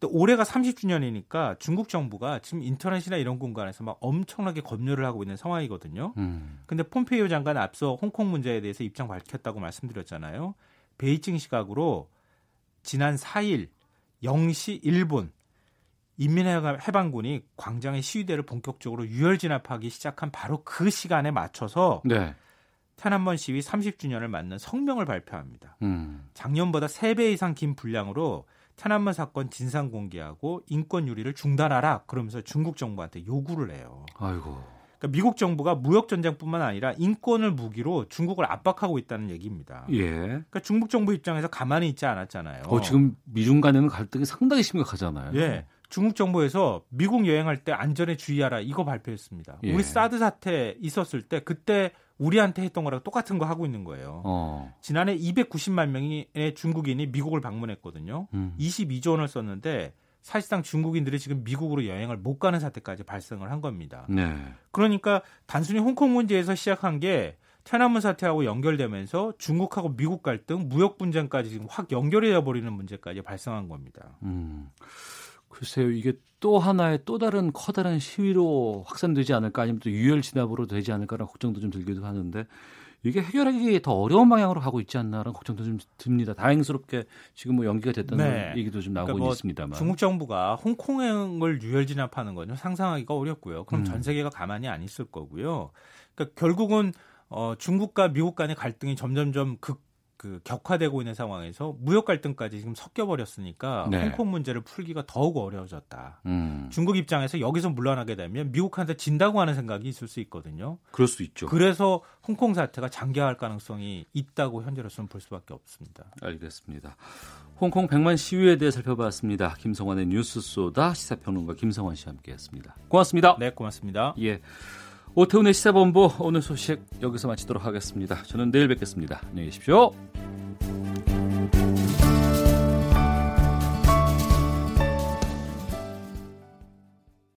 근데 0.00 0.16
올해가 0.16 0.44
30주년이니까 0.44 1.60
중국 1.60 1.90
정부가 1.90 2.38
지금 2.38 2.62
인터넷이나 2.62 3.18
이런 3.18 3.38
공간에서 3.38 3.84
막 3.84 3.98
엄청나게 4.00 4.62
검열을 4.62 5.04
하고 5.04 5.22
있는 5.22 5.36
상황이거든요. 5.36 6.14
음. 6.16 6.60
근데 6.64 6.82
폼페이오 6.84 7.28
장관 7.28 7.58
앞서 7.58 7.94
홍콩 7.94 8.30
문제에 8.30 8.62
대해서 8.62 8.82
입장 8.82 9.08
밝혔다고 9.08 9.60
말씀드렸잖아요. 9.60 10.54
베이징 10.96 11.36
시각으로 11.36 12.08
지난 12.82 13.16
4일 13.16 13.68
0시 14.22 14.82
1분 14.82 15.32
인민해방군이 16.18 17.42
광장의 17.56 18.02
시위대를 18.02 18.44
본격적으로 18.44 19.06
유혈 19.06 19.38
진압하기 19.38 19.88
시작한 19.88 20.30
바로 20.30 20.62
그 20.64 20.90
시간에 20.90 21.30
맞춰서 21.30 22.02
네. 22.04 22.34
태난먼 22.96 23.36
시위 23.36 23.60
30주년을 23.60 24.26
맞는 24.26 24.58
성명을 24.58 25.04
발표합니다. 25.04 25.76
음. 25.82 26.28
작년보다 26.34 26.86
3배 26.86 27.32
이상 27.32 27.54
긴 27.54 27.76
분량으로 27.76 28.44
태난먼 28.76 29.14
사건 29.14 29.50
진상 29.50 29.90
공개하고 29.90 30.62
인권 30.66 31.06
유리를 31.08 31.32
중단하라 31.34 32.02
그러면서 32.06 32.40
중국 32.40 32.76
정부한테 32.76 33.24
요구를 33.24 33.70
해요. 33.74 34.04
아이고. 34.16 34.78
그러니까 34.98 35.08
미국 35.12 35.36
정부가 35.36 35.76
무역 35.76 36.08
전쟁뿐만 36.08 36.60
아니라 36.60 36.92
인권을 36.98 37.52
무기로 37.52 38.08
중국을 38.08 38.50
압박하고 38.50 38.98
있다는 38.98 39.30
얘기입니다. 39.30 39.86
예. 39.92 40.10
그러니까 40.10 40.58
중국 40.60 40.90
정부 40.90 41.14
입장에서 41.14 41.46
가만히 41.46 41.88
있지 41.88 42.04
않았잖아요. 42.04 42.64
어, 42.66 42.80
지금 42.80 43.14
미중 43.24 43.60
간에는 43.60 43.88
갈등이 43.88 44.24
상당히 44.24 44.64
심각하잖아요. 44.64 45.32
예. 45.36 45.66
중국 45.88 46.16
정부에서 46.16 46.84
미국 46.90 47.26
여행할 47.26 47.64
때 47.64 47.72
안전에 47.72 48.16
주의하라 48.16 48.60
이거 48.60 48.84
발표했습니다. 48.84 49.60
예. 49.64 49.72
우리 49.72 49.82
사드 49.82 50.18
사태 50.18 50.76
있었을 50.80 51.22
때 51.22 51.40
그때 51.40 51.92
우리한테 52.18 52.62
했던 52.62 52.84
거랑 52.84 53.02
똑같은 53.04 53.38
거 53.38 53.46
하고 53.46 53.64
있는 53.64 53.84
거예요. 53.84 54.22
어. 54.24 54.74
지난해 54.80 55.16
290만 55.16 55.88
명의 55.90 56.54
중국인이 56.54 57.06
미국을 57.06 57.40
방문했거든요. 57.40 58.28
음. 58.34 58.54
22조 58.58 59.12
원을 59.12 59.28
썼는데 59.28 59.94
사실상 60.20 60.62
중국인들이 60.62 61.18
지금 61.18 61.42
미국으로 61.44 61.86
여행을 61.86 62.18
못 62.18 62.38
가는 62.38 62.60
사태까지 62.60 63.04
발생을 63.04 63.50
한 63.50 63.60
겁니다. 63.60 64.04
네. 64.08 64.36
그러니까 64.72 65.22
단순히 65.46 65.78
홍콩 65.78 66.12
문제에서 66.12 66.54
시작한 66.54 67.00
게 67.00 67.36
태남문 67.64 68.00
사태하고 68.00 68.44
연결되면서 68.44 69.34
중국하고 69.38 69.96
미국 69.96 70.22
갈등, 70.22 70.68
무역 70.68 70.98
분쟁까지 70.98 71.50
지금 71.50 71.66
확 71.68 71.92
연결해 71.92 72.42
버리는 72.42 72.70
문제까지 72.70 73.22
발생한 73.22 73.68
겁니다. 73.68 74.16
음. 74.22 74.70
글쎄요, 75.48 75.90
이게 75.90 76.12
또 76.40 76.58
하나의 76.58 77.00
또 77.04 77.18
다른 77.18 77.52
커다란 77.52 77.98
시위로 77.98 78.84
확산되지 78.86 79.32
않을까 79.34 79.62
아니면 79.62 79.80
또 79.80 79.90
유혈 79.90 80.22
진압으로 80.22 80.66
되지 80.66 80.92
않을까라는 80.92 81.26
걱정도 81.26 81.60
좀 81.60 81.70
들기도 81.70 82.04
하는데 82.04 82.46
이게 83.04 83.20
해결하기 83.22 83.80
더 83.82 83.92
어려운 83.92 84.28
방향으로 84.28 84.60
가고 84.60 84.80
있지 84.80 84.98
않나라는 84.98 85.32
걱정도 85.32 85.64
좀 85.64 85.78
듭니다. 85.98 86.34
다행스럽게 86.34 87.04
지금 87.34 87.56
뭐 87.56 87.64
연기가 87.64 87.92
됐다는 87.92 88.24
네. 88.24 88.52
얘기도 88.56 88.80
좀 88.80 88.92
나오고 88.92 89.06
그러니까 89.06 89.24
뭐 89.24 89.32
있습니다만. 89.32 89.78
중국 89.78 89.98
정부가 89.98 90.56
홍콩을 90.56 91.62
유혈 91.62 91.86
진압하는 91.86 92.34
건 92.34 92.54
상상하기가 92.56 93.14
어렵고요. 93.14 93.64
그럼 93.64 93.82
음. 93.82 93.84
전 93.84 94.02
세계가 94.02 94.30
가만히 94.30 94.68
안 94.68 94.82
있을 94.82 95.04
거고요. 95.04 95.70
그러니까 96.14 96.34
결국은 96.40 96.92
어, 97.28 97.54
중국과 97.56 98.08
미국 98.08 98.34
간의 98.34 98.56
갈등이 98.56 98.96
점점점 98.96 99.58
극 99.60 99.87
그 100.18 100.40
격화되고 100.42 101.00
있는 101.00 101.14
상황에서 101.14 101.76
무역 101.78 102.04
갈등까지 102.04 102.58
지금 102.58 102.74
섞여 102.74 103.06
버렸으니까 103.06 103.86
네. 103.88 104.02
홍콩 104.02 104.32
문제를 104.32 104.62
풀기가 104.62 105.04
더욱 105.06 105.36
어려워졌다. 105.36 106.22
음. 106.26 106.68
중국 106.70 106.96
입장에서 106.96 107.38
여기서 107.38 107.70
물러나게 107.70 108.16
되면 108.16 108.50
미국한테 108.50 108.94
진다고 108.94 109.40
하는 109.40 109.54
생각이 109.54 109.88
있을 109.88 110.08
수 110.08 110.18
있거든요. 110.20 110.78
그럴 110.90 111.06
수 111.06 111.22
있죠. 111.22 111.46
그래서 111.46 112.02
홍콩 112.26 112.52
사태가 112.52 112.88
장기화할 112.88 113.36
가능성이 113.36 114.06
있다고 114.12 114.64
현재로서는 114.64 115.06
볼 115.08 115.20
수밖에 115.20 115.54
없습니다. 115.54 116.06
알겠습니다. 116.20 116.96
홍콩 117.60 117.86
백만 117.86 118.16
시위에 118.16 118.58
대해 118.58 118.72
살펴봤습니다. 118.72 119.54
김성환의 119.54 120.06
뉴스 120.06 120.40
소다 120.40 120.94
시사평론가 120.94 121.54
김성환 121.54 121.94
씨와 121.94 122.14
함께했습니다. 122.14 122.74
고맙습니다. 122.88 123.36
네, 123.38 123.50
고맙습니다. 123.50 124.14
예. 124.20 124.40
오태훈의 125.18 125.52
시사본부 125.52 126.12
오늘 126.20 126.40
소식 126.40 126.80
여기서 127.02 127.26
마치도록 127.26 127.64
하겠습니다. 127.64 128.22
저는 128.22 128.52
내일 128.52 128.68
뵙겠습니다. 128.68 129.20
안녕히 129.30 129.46
계십시오. 129.48 129.90